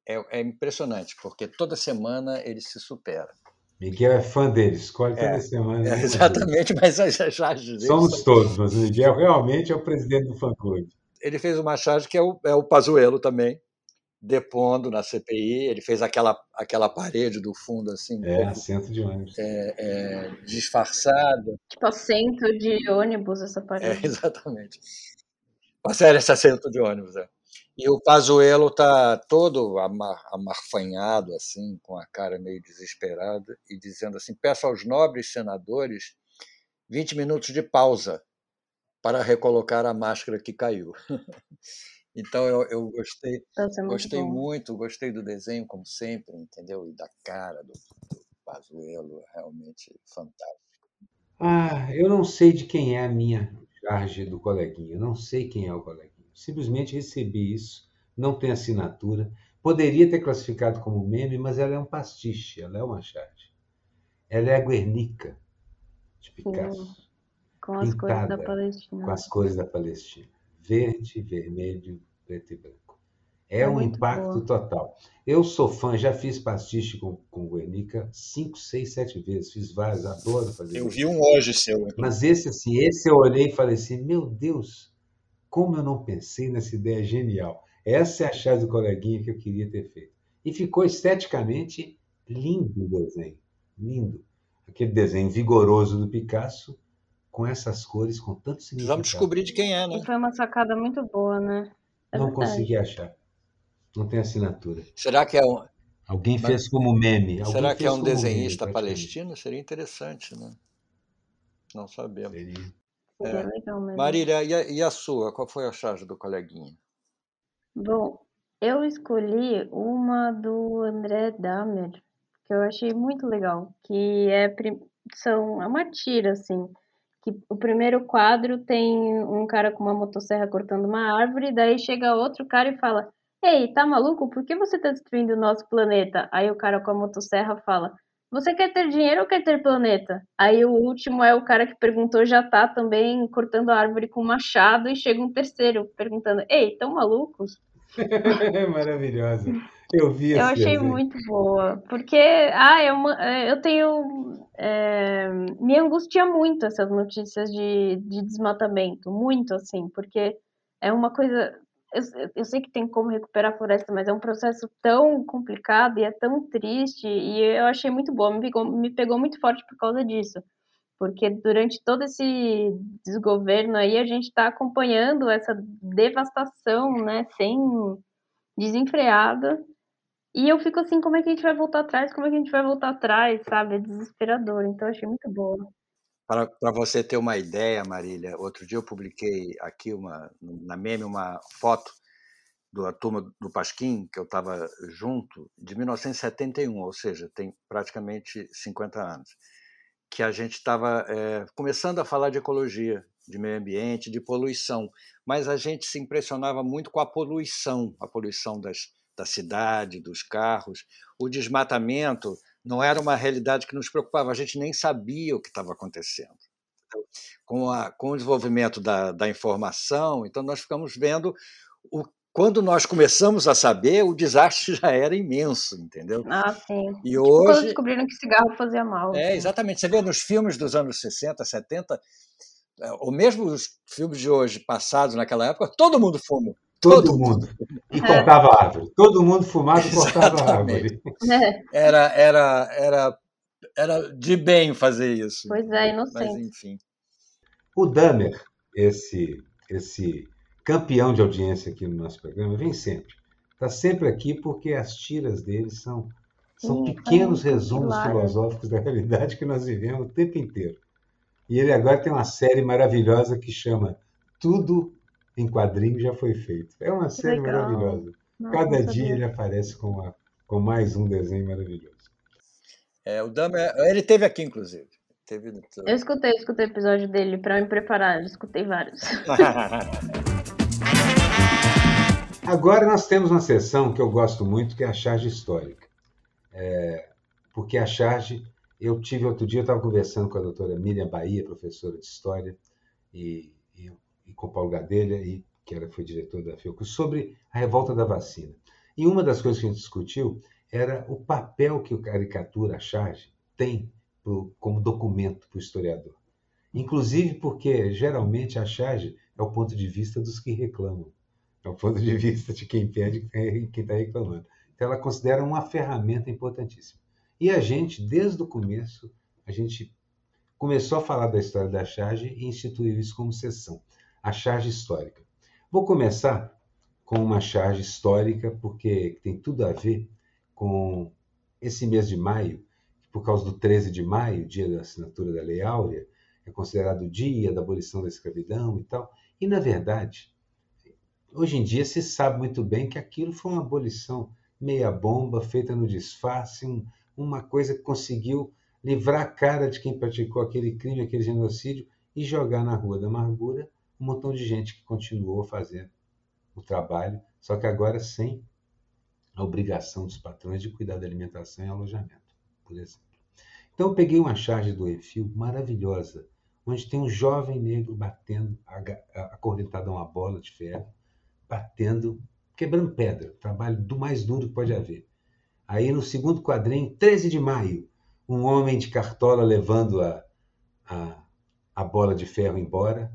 É, 0.07 0.39
é 0.39 0.41
impressionante, 0.41 1.15
porque 1.21 1.47
toda 1.47 1.75
semana 1.75 2.41
ele 2.43 2.59
se 2.59 2.79
supera. 2.79 3.29
Miguel 3.79 4.11
é 4.11 4.21
fã 4.21 4.49
dele, 4.49 4.75
escolhe 4.75 5.15
toda 5.15 5.25
É, 5.27 5.39
semana. 5.39 5.87
É, 5.87 5.93
uma 5.93 6.01
exatamente, 6.03 6.73
mas 6.75 6.99
as 6.99 7.15
charges 7.33 7.83
Somos 7.85 8.15
são- 8.15 8.23
todos, 8.25 8.57
mas 8.57 8.73
o 8.73 8.77
Miguel 8.79 9.15
realmente 9.15 9.71
é 9.71 9.75
o 9.75 9.81
presidente 9.83 10.27
do 10.27 10.35
fã-clube. 10.35 10.89
ele 11.21 11.39
fez 11.39 11.57
uma 11.57 11.77
charge 11.77 12.07
que 12.07 12.17
é 12.17 12.21
o, 12.21 12.39
é 12.45 12.53
o 12.53 12.63
Pazuello 12.63 13.19
também, 13.19 13.59
depondo 14.21 14.91
na 14.91 15.03
CPI. 15.03 15.67
Ele 15.69 15.81
fez 15.81 16.01
aquela, 16.01 16.37
aquela 16.55 16.89
parede 16.89 17.41
do 17.41 17.53
fundo 17.55 17.91
assim, 17.91 18.21
É, 18.23 18.45
pouco, 18.45 18.49
assento 18.49 18.91
de 18.91 19.01
ônibus. 19.01 19.37
é, 19.37 19.75
é, 19.77 20.29
disfarçada. 20.45 21.59
Tipo, 21.69 21.87
assento 21.87 22.45
de 22.57 22.89
ônibus, 22.89 23.41
essa 23.41 23.61
É, 23.79 23.93
parede. 23.93 24.01
exatamente. 24.05 24.79
Uma 25.85 25.93
série 25.93 26.17
esse 26.17 26.31
assento 26.31 26.69
de 26.69 26.79
ônibus. 26.79 27.15
É. 27.15 27.27
E 27.77 27.89
o 27.89 27.99
Pazuello 28.01 28.67
está 28.67 29.17
todo 29.17 29.79
amar, 29.79 30.21
amarfanhado, 30.31 31.33
assim, 31.35 31.79
com 31.81 31.97
a 31.97 32.05
cara 32.07 32.37
meio 32.39 32.61
desesperada, 32.61 33.57
e 33.69 33.77
dizendo 33.77 34.17
assim: 34.17 34.35
peço 34.35 34.67
aos 34.67 34.85
nobres 34.85 35.31
senadores 35.31 36.15
20 36.89 37.15
minutos 37.17 37.53
de 37.53 37.63
pausa 37.63 38.21
para 39.01 39.23
recolocar 39.23 39.85
a 39.85 39.93
máscara 39.93 40.39
que 40.39 40.53
caiu. 40.53 40.93
então 42.15 42.45
eu, 42.47 42.63
eu 42.69 42.89
gostei, 42.91 43.43
Nossa, 43.57 43.81
é 43.81 43.83
muito 43.83 44.03
Gostei 44.03 44.19
bom. 44.21 44.31
muito, 44.31 44.75
gostei 44.77 45.11
do 45.11 45.23
desenho, 45.23 45.65
como 45.65 45.85
sempre, 45.85 46.35
entendeu? 46.37 46.87
E 46.87 46.93
da 46.93 47.09
cara 47.23 47.61
do, 47.63 47.73
do 47.73 48.21
Pazuello, 48.45 49.23
realmente 49.33 49.93
fantástico. 50.13 50.61
Ah, 51.39 51.93
eu 51.93 52.07
não 52.07 52.23
sei 52.23 52.53
de 52.53 52.65
quem 52.65 52.95
é 52.95 53.03
a 53.05 53.09
minha 53.09 53.53
charge 53.81 54.25
do 54.25 54.39
coleguinha. 54.39 54.93
Eu 54.95 54.99
não 54.99 55.15
sei 55.15 55.49
quem 55.49 55.67
é 55.67 55.73
o 55.73 55.81
coleguinha. 55.81 56.27
Simplesmente 56.33 56.95
recebi 56.95 57.53
isso, 57.53 57.89
não 58.15 58.37
tem 58.37 58.51
assinatura. 58.51 59.31
Poderia 59.61 60.09
ter 60.09 60.19
classificado 60.21 60.79
como 60.81 61.05
meme, 61.07 61.37
mas 61.37 61.59
ela 61.59 61.75
é 61.75 61.79
um 61.79 61.85
pastiche, 61.85 62.61
ela 62.61 62.77
é 62.77 62.83
uma 62.83 63.01
charge. 63.01 63.51
Ela 64.29 64.51
é 64.51 64.55
a 64.57 64.61
Guernica, 64.61 65.37
de 66.21 66.31
Picasso, 66.31 67.09
Com 67.61 67.79
as 67.79 67.93
cores 67.95 68.27
da 68.27 68.37
pintada 68.37 68.43
Palestina. 68.45 69.05
com 69.05 69.11
as 69.11 69.27
cores 69.27 69.55
da 69.55 69.65
Palestina: 69.65 70.29
verde, 70.61 71.21
vermelho, 71.21 72.01
preto 72.25 72.53
e 72.53 72.57
branco. 72.57 72.99
É, 73.49 73.61
É 73.61 73.69
um 73.69 73.81
impacto 73.81 74.41
boa. 74.41 74.45
total. 74.45 74.97
Eu 75.27 75.43
sou 75.43 75.67
fã, 75.69 75.97
já 75.97 76.13
fiz 76.13 76.39
pastiche 76.39 76.97
com, 76.99 77.17
com 77.29 77.47
Guernica 77.49 78.09
cinco, 78.11 78.57
seis, 78.57 78.93
sete 78.93 79.19
vezes. 79.19 79.51
Fiz 79.51 79.71
vários, 79.73 80.05
adoro 80.05 80.51
fazer 80.53 80.79
Eu 80.79 80.87
isso. 80.87 80.95
vi 80.95 81.05
um 81.05 81.19
hoje 81.21 81.53
seu. 81.53 81.87
Mas 81.97 82.23
esse, 82.23 82.49
assim, 82.49 82.77
esse 82.79 83.09
eu 83.09 83.15
olhei 83.17 83.47
e 83.47 83.51
falei 83.55 83.75
assim, 83.75 84.01
meu 84.01 84.25
Deus, 84.25 84.93
como 85.49 85.75
eu 85.77 85.83
não 85.83 86.03
pensei 86.03 86.49
nessa 86.49 86.75
ideia 86.75 87.03
genial. 87.03 87.63
Essa 87.85 88.25
é 88.25 88.27
a 88.27 88.33
chave 88.33 88.61
do 88.61 88.67
coleguinha 88.69 89.23
que 89.23 89.31
eu 89.31 89.37
queria 89.37 89.69
ter 89.69 89.91
feito. 89.91 90.13
E 90.45 90.53
ficou 90.53 90.83
esteticamente 90.85 91.99
lindo 92.27 92.85
o 92.85 92.89
desenho, 92.89 93.37
lindo. 93.77 94.23
Aquele 94.67 94.91
desenho 94.91 95.29
vigoroso 95.29 95.99
do 95.99 96.07
Picasso, 96.07 96.77
com 97.31 97.47
essas 97.47 97.85
cores, 97.85 98.19
com 98.19 98.35
tanto 98.35 98.61
significado. 98.61 98.99
Precisamos 98.99 99.07
descobrir 99.07 99.43
de 99.43 99.53
quem 99.53 99.73
é, 99.73 99.87
né? 99.87 99.97
E 99.97 100.05
foi 100.05 100.15
uma 100.15 100.31
sacada 100.33 100.75
muito 100.75 101.01
boa, 101.03 101.39
né? 101.39 101.71
É 102.11 102.17
Não 102.17 102.27
verdade. 102.27 102.51
consegui 102.51 102.75
achar. 102.77 103.13
Não 103.95 104.07
tem 104.07 104.19
assinatura. 104.19 104.83
Será 104.95 105.25
que 105.25 105.37
é 105.37 105.45
um, 105.45 105.63
Alguém 106.07 106.37
Mas- 106.41 106.45
fez 106.45 106.67
como 106.69 106.93
meme. 106.93 107.39
alguém 107.39 107.53
será 107.53 107.73
que 107.73 107.85
é 107.85 107.91
um 107.91 107.95
meme, 107.97 108.09
desenhista 108.09 108.65
praticamente. 108.65 108.73
palestino? 108.93 109.37
Seria 109.37 109.59
interessante, 109.59 110.37
né? 110.37 110.53
Não 111.73 111.87
sabemos. 111.87 112.31
Seria. 112.37 112.57
É. 113.23 113.43
legal 113.43 113.79
mesmo. 113.79 113.97
Marília, 113.97 114.43
e 114.43 114.53
a, 114.53 114.63
e 114.69 114.81
a 114.81 114.91
sua? 114.91 115.31
Qual 115.33 115.47
foi 115.47 115.67
a 115.67 115.71
charge 115.71 116.05
do 116.05 116.17
coleguinha? 116.17 116.75
Bom, 117.73 118.19
eu 118.59 118.83
escolhi 118.83 119.69
uma 119.71 120.31
do 120.31 120.81
André 120.81 121.31
Dahmer, 121.31 121.91
que 122.45 122.53
eu 122.53 122.61
achei 122.63 122.93
muito 122.93 123.25
legal, 123.27 123.73
que 123.83 124.27
é, 124.29 124.53
são, 125.15 125.61
é 125.61 125.67
uma 125.67 125.89
tira, 125.89 126.31
assim, 126.31 126.67
que 127.23 127.31
o 127.49 127.55
primeiro 127.55 128.05
quadro 128.05 128.57
tem 128.59 129.23
um 129.23 129.45
cara 129.45 129.71
com 129.71 129.83
uma 129.83 129.93
motosserra 129.93 130.47
cortando 130.47 130.85
uma 130.85 131.19
árvore, 131.19 131.53
daí 131.53 131.77
chega 131.77 132.15
outro 132.15 132.45
cara 132.45 132.69
e 132.69 132.77
fala, 132.77 133.09
Ei, 133.43 133.73
tá 133.73 133.85
maluco? 133.87 134.29
Por 134.29 134.45
que 134.45 134.55
você 134.55 134.77
tá 134.77 134.91
destruindo 134.91 135.33
o 135.33 135.39
nosso 135.39 135.67
planeta? 135.67 136.29
Aí 136.31 136.51
o 136.51 136.55
cara 136.55 136.79
com 136.79 136.91
a 136.91 136.93
motosserra 136.93 137.57
fala, 137.65 137.91
você 138.31 138.53
quer 138.53 138.71
ter 138.71 138.87
dinheiro 138.87 139.21
ou 139.21 139.27
quer 139.27 139.43
ter 139.43 139.63
planeta? 139.63 140.21
Aí 140.37 140.63
o 140.63 140.69
último 140.69 141.23
é 141.23 141.33
o 141.33 141.43
cara 141.43 141.65
que 141.65 141.75
perguntou 141.75 142.23
já 142.23 142.43
tá 142.43 142.67
também 142.67 143.27
cortando 143.27 143.71
a 143.71 143.75
árvore 143.75 144.07
com 144.07 144.23
machado 144.23 144.87
e 144.87 144.95
chega 144.95 145.21
um 145.21 145.33
terceiro 145.33 145.89
perguntando, 145.97 146.43
ei, 146.47 146.77
tão 146.77 146.93
malucos? 146.93 147.59
Maravilhosa. 148.71 149.51
Eu 149.93 150.11
vi 150.11 150.31
Eu 150.31 150.45
achei 150.45 150.77
muito 150.77 151.17
boa, 151.27 151.83
porque 151.89 152.17
ah, 152.17 152.81
é 152.81 152.93
uma, 152.93 153.21
é, 153.21 153.51
eu 153.51 153.61
tenho. 153.61 154.47
é, 154.57 155.27
me 155.59 155.77
angustia 155.77 156.25
muito 156.25 156.65
essas 156.65 156.89
notícias 156.89 157.51
de, 157.51 157.97
de 157.97 158.21
desmatamento, 158.23 159.11
muito 159.11 159.53
assim, 159.53 159.89
porque 159.89 160.37
é 160.81 160.93
uma 160.93 161.11
coisa. 161.13 161.53
Eu, 161.93 162.01
eu 162.37 162.45
sei 162.45 162.61
que 162.61 162.71
tem 162.71 162.87
como 162.87 163.09
recuperar 163.09 163.53
a 163.53 163.57
floresta, 163.57 163.91
mas 163.93 164.07
é 164.07 164.13
um 164.13 164.19
processo 164.19 164.69
tão 164.81 165.25
complicado 165.25 165.99
e 165.99 166.03
é 166.03 166.11
tão 166.11 166.47
triste, 166.47 167.07
e 167.07 167.41
eu 167.41 167.65
achei 167.65 167.91
muito 167.91 168.13
boa, 168.13 168.33
me 168.33 168.39
pegou, 168.41 168.65
me 168.65 168.89
pegou 168.91 169.19
muito 169.19 169.39
forte 169.39 169.63
por 169.67 169.77
causa 169.77 170.05
disso. 170.05 170.41
Porque 170.97 171.29
durante 171.29 171.81
todo 171.83 172.03
esse 172.03 172.23
desgoverno 173.03 173.75
aí, 173.75 173.97
a 173.97 174.05
gente 174.05 174.25
está 174.25 174.47
acompanhando 174.47 175.29
essa 175.29 175.53
devastação, 175.81 176.93
né, 176.93 177.25
sem 177.35 177.57
desenfreada. 178.57 179.59
E 180.33 180.47
eu 180.47 180.59
fico 180.59 180.79
assim, 180.79 181.01
como 181.01 181.17
é 181.17 181.21
que 181.21 181.29
a 181.29 181.31
gente 181.31 181.43
vai 181.43 181.55
voltar 181.55 181.81
atrás? 181.81 182.13
Como 182.13 182.25
é 182.25 182.29
que 182.29 182.35
a 182.35 182.39
gente 182.39 182.51
vai 182.51 182.63
voltar 182.63 182.89
atrás, 182.89 183.41
sabe? 183.43 183.75
É 183.75 183.79
desesperador. 183.79 184.65
Então, 184.65 184.87
achei 184.87 185.07
muito. 185.07 185.73
Para, 186.25 186.47
para 186.47 186.71
você 186.71 187.03
ter 187.03 187.17
uma 187.17 187.37
ideia, 187.37 187.83
Marília, 187.83 188.37
outro 188.37 188.65
dia 188.65 188.77
eu 188.77 188.83
publiquei 188.83 189.53
aqui 189.59 189.93
uma, 189.93 190.31
na 190.41 190.77
meme 190.77 191.03
uma 191.03 191.39
foto 191.59 191.91
da 192.71 192.93
turma 192.93 193.33
do 193.39 193.49
Pasquim, 193.49 194.07
que 194.11 194.17
eu 194.17 194.23
estava 194.23 194.65
junto, 194.87 195.51
de 195.57 195.75
1971, 195.75 196.79
ou 196.79 196.93
seja, 196.93 197.29
tem 197.35 197.53
praticamente 197.67 198.47
50 198.53 199.01
anos, 199.01 199.35
que 200.09 200.23
a 200.23 200.31
gente 200.31 200.53
estava 200.53 201.05
é, 201.09 201.45
começando 201.53 201.99
a 201.99 202.05
falar 202.05 202.29
de 202.29 202.37
ecologia, 202.37 203.05
de 203.27 203.37
meio 203.37 203.57
ambiente, 203.57 204.09
de 204.09 204.21
poluição, 204.21 204.89
mas 205.25 205.49
a 205.49 205.57
gente 205.57 205.85
se 205.85 205.99
impressionava 205.99 206.63
muito 206.63 206.89
com 206.89 207.01
a 207.01 207.05
poluição, 207.05 207.93
a 207.99 208.07
poluição 208.07 208.59
das, 208.59 208.93
da 209.21 209.25
cidade, 209.25 210.01
dos 210.01 210.23
carros, 210.23 210.85
o 211.19 211.29
desmatamento 211.29 212.35
não 212.65 212.83
era 212.83 212.99
uma 212.99 213.15
realidade 213.15 213.67
que 213.67 213.75
nos 213.75 213.89
preocupava, 213.89 214.31
a 214.31 214.35
gente 214.35 214.57
nem 214.57 214.73
sabia 214.73 215.35
o 215.35 215.41
que 215.41 215.49
estava 215.49 215.73
acontecendo. 215.73 216.35
Com, 217.45 217.69
a, 217.69 217.89
com 217.91 218.11
o 218.11 218.15
desenvolvimento 218.17 218.81
da, 218.81 219.11
da 219.11 219.29
informação, 219.29 220.25
então 220.25 220.43
nós 220.43 220.59
ficamos 220.59 220.95
vendo 220.95 221.33
o 221.91 222.03
quando 222.33 222.61
nós 222.61 222.85
começamos 222.85 223.45
a 223.45 223.53
saber, 223.53 224.03
o 224.03 224.13
desastre 224.15 224.75
já 224.81 224.89
era 224.89 225.13
imenso, 225.13 225.75
entendeu? 225.75 226.23
Ah, 226.29 226.53
sim. 226.53 226.89
E 227.03 227.09
tipo 227.09 227.29
hoje. 227.29 227.45
quando 227.45 227.63
descobriram 227.65 228.07
que 228.07 228.15
cigarro 228.15 228.55
fazia 228.57 228.85
mal. 228.85 229.13
É, 229.13 229.27
assim. 229.27 229.37
exatamente. 229.37 229.81
Você 229.81 229.89
vê 229.89 230.01
nos 230.01 230.21
filmes 230.21 230.55
dos 230.55 230.73
anos 230.73 231.01
60, 231.01 231.43
70, 231.43 231.99
é, 232.79 232.91
ou 232.99 233.11
mesmo 233.11 233.45
os 233.45 233.77
filmes 233.85 234.17
de 234.17 234.29
hoje, 234.29 234.61
passados 234.65 235.13
naquela 235.13 235.45
época, 235.45 235.73
todo 235.77 235.99
mundo 235.99 236.17
fuma. 236.25 236.53
Todo, 236.81 237.03
Todo 237.05 237.17
mundo. 237.19 237.47
E 237.91 237.99
É. 237.99 238.01
cortava 238.07 238.49
árvore. 238.59 238.91
Todo 238.95 239.23
mundo 239.23 239.43
fumava 239.43 239.87
e 239.87 239.91
cortava 239.93 240.41
árvore. 240.51 240.99
É, 241.31 241.61
Era, 241.87 242.07
era, 242.13 242.69
era, 242.73 243.17
era 243.77 243.99
de 244.15 244.35
bem 244.35 244.73
fazer 244.73 245.13
isso. 245.13 245.47
Pois 245.47 245.65
é, 245.69 245.93
Mas, 245.93 245.93
inocente. 245.93 246.47
enfim. 246.47 246.77
O 247.75 247.85
Dahmer, 247.85 248.41
esse, 248.75 249.41
esse 249.69 250.27
campeão 250.65 251.13
de 251.13 251.21
audiência 251.21 251.71
aqui 251.71 251.85
no 251.87 251.95
nosso 252.03 252.19
programa, 252.21 252.57
vem 252.57 252.73
sempre. 252.73 253.13
Está 253.53 253.69
sempre 253.69 254.07
aqui 254.07 254.33
porque 254.33 254.73
as 254.73 254.95
tiras 254.95 255.43
dele 255.43 255.69
são, 255.69 256.09
são 256.57 256.83
Sim, 256.85 256.95
pequenos 256.95 257.41
são 257.41 257.51
resumos 257.51 257.93
hilários. 257.93 258.11
filosóficos 258.11 258.69
da 258.69 258.79
realidade 258.79 259.37
que 259.37 259.45
nós 259.45 259.65
vivemos 259.65 260.07
o 260.07 260.09
tempo 260.09 260.37
inteiro. 260.39 260.75
E 261.47 261.59
ele 261.59 261.71
agora 261.71 262.01
tem 262.01 262.11
uma 262.11 262.23
série 262.23 262.63
maravilhosa 262.63 263.37
que 263.37 263.51
chama 263.51 263.95
Tudo 264.39 264.91
em 265.41 265.49
Quadrinho 265.49 265.99
Já 265.99 266.13
Foi 266.13 266.33
Feito. 266.33 266.75
É 266.79 266.91
uma 266.91 267.09
série 267.09 267.39
legal. 267.39 267.69
maravilhosa. 267.71 268.11
Não, 268.39 268.51
Cada 268.51 268.77
dia 268.83 268.85
sabia. 268.85 269.13
ele 269.13 269.23
aparece 269.23 269.75
com, 269.77 269.87
uma- 269.89 270.15
com 270.47 270.59
mais 270.59 270.95
um 270.95 271.07
desenho 271.07 271.47
maravilhoso. 271.47 271.91
É, 273.05 273.21
o 273.23 273.29
Dahmer, 273.29 273.73
ele 273.89 274.01
teve 274.03 274.23
aqui, 274.25 274.43
inclusive. 274.43 274.87
Teve... 275.25 275.49
Eu 275.87 275.95
escutei, 275.95 276.31
escutei 276.31 276.65
o 276.65 276.69
episódio 276.69 277.07
dele 277.07 277.37
pra 277.37 277.59
me 277.61 277.67
preparar, 277.67 278.19
eu 278.19 278.25
escutei 278.25 278.65
vários. 278.65 279.01
Agora 282.45 282.85
nós 282.85 283.07
temos 283.07 283.31
uma 283.31 283.39
sessão 283.39 283.93
que 283.93 284.01
eu 284.01 284.09
gosto 284.09 284.43
muito, 284.43 284.75
que 284.75 284.83
é 284.83 284.87
a 284.87 284.93
charge 284.93 285.27
histórica. 285.27 285.87
É, 286.53 287.07
porque 287.53 287.77
a 287.77 287.85
charge, 287.85 288.45
eu 288.79 288.99
tive 288.99 289.25
outro 289.25 289.47
dia, 289.47 289.59
eu 289.59 289.63
estava 289.63 289.79
conversando 289.79 290.27
com 290.27 290.37
a 290.37 290.41
doutora 290.41 290.77
Miriam 290.77 291.07
Bahia, 291.07 291.45
professora 291.45 291.97
de 291.97 292.05
História, 292.05 292.57
e, 293.13 293.53
e, 294.25 294.33
com 294.33 294.49
Paulo 294.49 294.69
Gadelha, 294.69 295.15
e, 295.15 295.43
que 295.65 295.75
era, 295.75 295.89
foi 295.89 296.03
diretor 296.03 296.43
da 296.43 296.57
Fiocruz, 296.57 296.89
sobre 296.89 297.37
a 297.51 297.59
revolta 297.59 297.93
da 297.93 298.05
vacina. 298.05 298.53
E 298.97 299.05
uma 299.07 299.23
das 299.23 299.41
coisas 299.41 299.59
que 299.59 299.67
a 299.67 299.69
gente 299.69 299.79
discutiu 299.79 300.41
era 300.71 301.05
o 301.09 301.15
papel 301.15 301.81
que 301.81 301.93
o 301.93 302.01
caricatura, 302.01 302.77
a 302.77 302.79
charge, 302.79 303.33
tem 303.57 303.91
pro, 304.23 304.53
como 304.59 304.81
documento 304.81 305.47
para 305.49 305.57
o 305.57 305.61
historiador. 305.61 306.15
Inclusive 306.73 307.35
porque, 307.35 307.91
geralmente, 307.91 308.57
a 308.57 308.65
charge 308.65 309.15
é 309.37 309.41
o 309.41 309.51
ponto 309.51 309.75
de 309.75 309.87
vista 309.87 310.21
dos 310.21 310.39
que 310.39 310.51
reclamam. 310.51 311.11
É 311.63 311.69
o 311.69 311.75
ponto 311.75 311.99
de 311.99 312.15
vista 312.17 312.53
de 312.53 312.65
quem 312.65 312.87
pede 312.87 313.27
e 313.33 313.67
quem 313.67 313.83
está 313.83 313.95
reclamando. 313.95 314.45
Então, 314.73 314.87
ela 314.87 314.97
considera 314.97 315.43
uma 315.43 315.61
ferramenta 315.61 316.29
importantíssima. 316.29 316.99
E 317.39 317.49
a 317.49 317.59
gente, 317.59 318.01
desde 318.01 318.41
o 318.41 318.47
começo, 318.47 319.11
a 319.45 319.51
gente 319.51 319.93
começou 320.57 320.99
a 320.99 321.01
falar 321.01 321.27
da 321.27 321.39
história 321.39 321.69
da 321.69 321.83
charge 321.83 322.27
e 322.27 322.45
instituiu 322.45 322.99
isso 322.99 323.15
como 323.15 323.33
sessão, 323.33 323.81
a 324.21 324.31
charge 324.31 324.69
histórica. 324.69 325.21
Vou 325.71 325.85
começar 325.85 326.53
com 327.05 327.23
uma 327.23 327.41
charge 327.41 327.81
histórica, 327.81 328.51
porque 328.61 329.19
tem 329.23 329.37
tudo 329.37 329.65
a 329.65 329.73
ver 329.73 330.09
com 330.53 331.11
esse 331.61 331.87
mês 331.87 332.07
de 332.07 332.15
maio, 332.15 332.63
por 333.11 333.23
causa 333.23 333.43
do 333.43 333.53
13 333.53 333.91
de 333.91 334.01
maio, 334.01 334.47
dia 334.47 334.69
da 334.69 334.81
assinatura 334.81 335.33
da 335.33 335.41
Lei 335.41 335.61
Áurea, 335.61 336.07
é 336.45 336.51
considerado 336.51 337.01
o 337.01 337.09
dia 337.09 337.51
da 337.51 337.61
abolição 337.61 338.01
da 338.01 338.07
escravidão 338.07 338.79
e 338.79 338.83
tal. 338.83 339.11
E, 339.39 339.47
na 339.47 339.59
verdade, 339.59 340.33
hoje 341.33 341.57
em 341.57 341.63
dia 341.63 341.83
se 341.83 342.01
sabe 342.01 342.37
muito 342.37 342.63
bem 342.63 342.87
que 342.87 342.97
aquilo 342.97 343.33
foi 343.33 343.51
uma 343.51 343.61
abolição 343.61 344.31
meia 344.59 344.91
bomba, 344.91 345.41
feita 345.41 345.75
no 345.75 345.87
disfarce, 345.87 346.65
um, 346.65 346.85
uma 347.17 347.41
coisa 347.41 347.73
que 347.73 347.81
conseguiu 347.81 348.53
livrar 348.83 349.21
a 349.21 349.27
cara 349.27 349.69
de 349.69 349.79
quem 349.79 349.97
praticou 349.97 350.41
aquele 350.41 350.75
crime, 350.75 351.01
aquele 351.01 351.23
genocídio 351.23 351.87
e 352.15 352.23
jogar 352.23 352.63
na 352.63 352.75
Rua 352.75 352.99
da 352.99 353.07
Amargura 353.07 353.69
um 354.01 354.05
montão 354.05 354.31
de 354.31 354.43
gente 354.43 354.75
que 354.75 354.83
continuou 354.83 355.43
fazendo 355.43 355.91
o 356.55 356.61
trabalho, 356.61 357.21
só 357.39 357.55
que 357.55 357.67
agora 357.67 357.99
sem 357.99 358.43
a 359.35 359.43
obrigação 359.43 360.05
dos 360.05 360.17
patrões 360.17 360.61
de 360.61 360.71
cuidar 360.71 360.97
da 360.97 361.05
alimentação 361.05 361.63
e 361.63 361.69
alojamento, 361.69 362.35
por 362.65 362.77
exemplo. 362.77 363.07
Então 363.73 363.89
eu 363.89 363.95
peguei 363.95 364.19
uma 364.19 364.35
charge 364.35 364.73
do 364.73 364.89
Enfio 364.89 365.31
maravilhosa, 365.35 366.27
onde 366.65 366.89
tem 366.89 366.99
um 366.99 367.09
jovem 367.09 367.59
negro 367.59 367.95
batendo, 367.95 368.57
acorrentado 369.15 369.91
a 369.91 369.93
uma 369.93 370.05
bola 370.05 370.41
de 370.41 370.51
ferro, 370.51 370.87
batendo, 371.47 372.21
quebrando 372.55 372.91
pedra, 372.91 373.33
trabalho 373.39 373.81
do 373.81 373.97
mais 373.97 374.23
duro 374.23 374.47
que 374.47 374.53
pode 374.53 374.73
haver. 374.73 375.07
Aí 375.67 375.91
no 375.91 376.01
segundo 376.01 376.41
quadrinho, 376.41 376.95
13 376.97 377.29
de 377.29 377.39
maio, 377.39 377.87
um 378.27 378.43
homem 378.43 378.77
de 378.77 378.89
cartola 378.89 379.43
levando 379.43 380.01
a, 380.01 380.23
a, 380.85 381.23
a 381.75 381.83
bola 381.83 382.13
de 382.13 382.25
ferro 382.25 382.57
embora, 382.57 383.11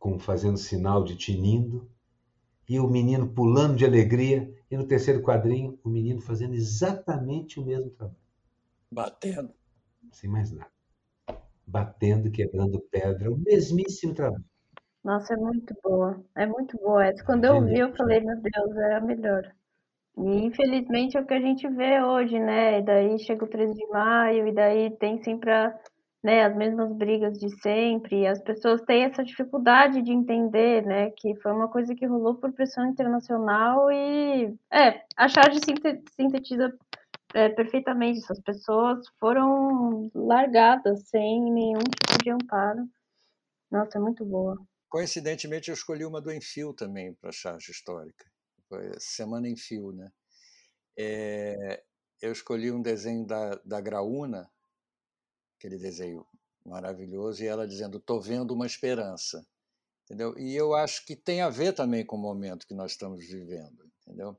com 0.00 0.18
fazendo 0.18 0.56
sinal 0.56 1.04
de 1.04 1.14
tinindo, 1.14 1.88
e 2.68 2.80
o 2.80 2.88
menino 2.88 3.28
pulando 3.28 3.76
de 3.76 3.84
alegria, 3.84 4.52
e 4.70 4.76
no 4.76 4.86
terceiro 4.86 5.22
quadrinho, 5.22 5.78
o 5.84 5.88
menino 5.88 6.20
fazendo 6.22 6.54
exatamente 6.54 7.60
o 7.60 7.64
mesmo 7.64 7.90
trabalho, 7.90 8.16
Batendo. 8.90 9.52
sem 10.10 10.28
mais 10.28 10.50
nada. 10.50 10.70
Batendo, 11.66 12.30
quebrando 12.30 12.80
pedra, 12.90 13.30
o 13.30 13.36
mesmíssimo 13.36 14.14
trabalho. 14.14 14.44
Nossa, 15.04 15.34
é 15.34 15.36
muito 15.36 15.74
boa. 15.82 16.22
É 16.34 16.46
muito 16.46 16.76
boa 16.78 17.06
essa. 17.06 17.24
Quando 17.24 17.44
eu 17.44 17.64
vi, 17.64 17.78
eu 17.78 17.94
falei, 17.94 18.20
meu 18.20 18.36
Deus, 18.40 18.76
é 18.76 18.94
a 18.96 19.00
melhor. 19.00 19.50
E 20.16 20.44
infelizmente 20.44 21.16
é 21.16 21.20
o 21.20 21.26
que 21.26 21.34
a 21.34 21.40
gente 21.40 21.68
vê 21.68 22.02
hoje, 22.02 22.38
né? 22.38 22.80
E 22.80 22.82
daí 22.82 23.18
chega 23.18 23.44
o 23.44 23.48
13 23.48 23.74
de 23.74 23.86
maio, 23.88 24.46
e 24.46 24.52
daí 24.52 24.90
tem 24.96 25.22
sempre 25.22 25.50
a, 25.50 25.78
né, 26.22 26.44
as 26.44 26.54
mesmas 26.54 26.92
brigas 26.92 27.38
de 27.38 27.48
sempre. 27.60 28.26
As 28.26 28.40
pessoas 28.42 28.82
têm 28.82 29.04
essa 29.04 29.24
dificuldade 29.24 30.02
de 30.02 30.12
entender, 30.12 30.84
né? 30.84 31.10
Que 31.10 31.34
foi 31.36 31.52
uma 31.52 31.68
coisa 31.68 31.94
que 31.94 32.06
rolou 32.06 32.34
por 32.34 32.52
pressão 32.52 32.86
internacional 32.86 33.90
e 33.90 34.54
é, 34.70 35.02
a 35.16 35.28
charge 35.28 35.60
sinte- 35.64 36.02
sintetiza 36.14 36.76
é, 37.34 37.48
perfeitamente. 37.48 38.18
Essas 38.18 38.40
pessoas 38.40 39.06
foram 39.18 40.10
largadas 40.14 41.08
sem 41.08 41.50
nenhum 41.52 41.80
tipo 41.80 42.22
de 42.22 42.30
amparo. 42.30 42.88
Nossa, 43.70 43.98
é 43.98 44.00
muito 44.00 44.24
boa. 44.24 44.58
Coincidentemente, 44.88 45.68
eu 45.68 45.74
escolhi 45.74 46.04
uma 46.04 46.20
do 46.20 46.32
Enfio 46.32 46.74
também 46.74 47.14
para 47.14 47.30
a 47.30 47.32
charge 47.32 47.70
histórica. 47.70 48.26
Foi 48.68 48.90
Semana 48.98 49.48
em 49.48 49.56
Fio, 49.56 49.92
né? 49.92 50.10
É, 50.98 51.82
eu 52.20 52.32
escolhi 52.32 52.70
um 52.70 52.82
desenho 52.82 53.24
da, 53.24 53.54
da 53.64 53.80
Graúna, 53.80 54.50
aquele 55.60 55.78
desenho 55.78 56.26
maravilhoso, 56.64 57.42
e 57.44 57.46
ela 57.46 57.68
dizendo: 57.68 58.00
"Tô 58.00 58.18
vendo 58.20 58.52
uma 58.52 58.66
esperança", 58.66 59.46
entendeu? 60.04 60.36
E 60.38 60.56
eu 60.56 60.74
acho 60.74 61.04
que 61.06 61.16
tem 61.16 61.42
a 61.42 61.50
ver 61.50 61.74
também 61.74 62.04
com 62.04 62.16
o 62.16 62.20
momento 62.20 62.66
que 62.66 62.74
nós 62.74 62.92
estamos 62.92 63.24
vivendo, 63.26 63.90
entendeu? 64.02 64.38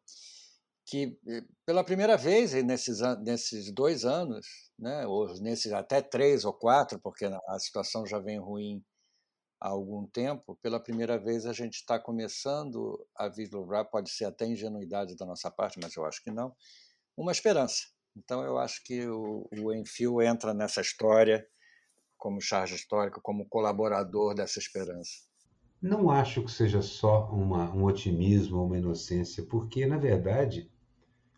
Que 0.85 1.17
eh, 1.27 1.43
pela 1.65 1.83
primeira 1.83 2.17
vez 2.17 2.53
e 2.53 2.63
nesses 2.63 2.99
nesses 3.23 3.71
dois 3.71 4.05
anos, 4.05 4.47
né? 4.79 5.05
Ou 5.07 5.27
nesses 5.41 5.71
até 5.73 6.01
três 6.01 6.45
ou 6.45 6.53
quatro, 6.53 6.99
porque 6.99 7.25
a 7.25 7.59
situação 7.59 8.05
já 8.05 8.19
vem 8.19 8.39
ruim 8.39 8.83
há 9.61 9.69
algum 9.69 10.07
tempo, 10.07 10.57
pela 10.61 10.79
primeira 10.79 11.19
vez 11.19 11.45
a 11.45 11.53
gente 11.53 11.75
está 11.75 11.99
começando 11.99 13.07
a 13.15 13.29
vislumbrar, 13.29 13.85
pode 13.89 14.09
ser 14.09 14.25
até 14.25 14.45
ingenuidade 14.47 15.15
da 15.15 15.25
nossa 15.25 15.51
parte, 15.51 15.79
mas 15.81 15.95
eu 15.95 16.05
acho 16.05 16.23
que 16.23 16.31
não, 16.31 16.55
uma 17.15 17.31
esperança. 17.31 17.83
Então 18.15 18.43
eu 18.43 18.57
acho 18.57 18.83
que 18.83 19.07
o, 19.07 19.47
o 19.51 19.73
Enfio 19.73 20.21
entra 20.21 20.53
nessa 20.53 20.81
história 20.81 21.45
como 22.17 22.39
charge 22.39 22.75
histórica, 22.75 23.19
como 23.21 23.47
colaborador 23.47 24.35
dessa 24.35 24.59
esperança. 24.59 25.11
Não 25.81 26.11
acho 26.11 26.43
que 26.43 26.51
seja 26.51 26.81
só 26.81 27.27
uma, 27.31 27.73
um 27.73 27.85
otimismo 27.85 28.59
ou 28.59 28.67
uma 28.67 28.77
inocência, 28.77 29.43
porque, 29.43 29.87
na 29.87 29.97
verdade, 29.97 30.69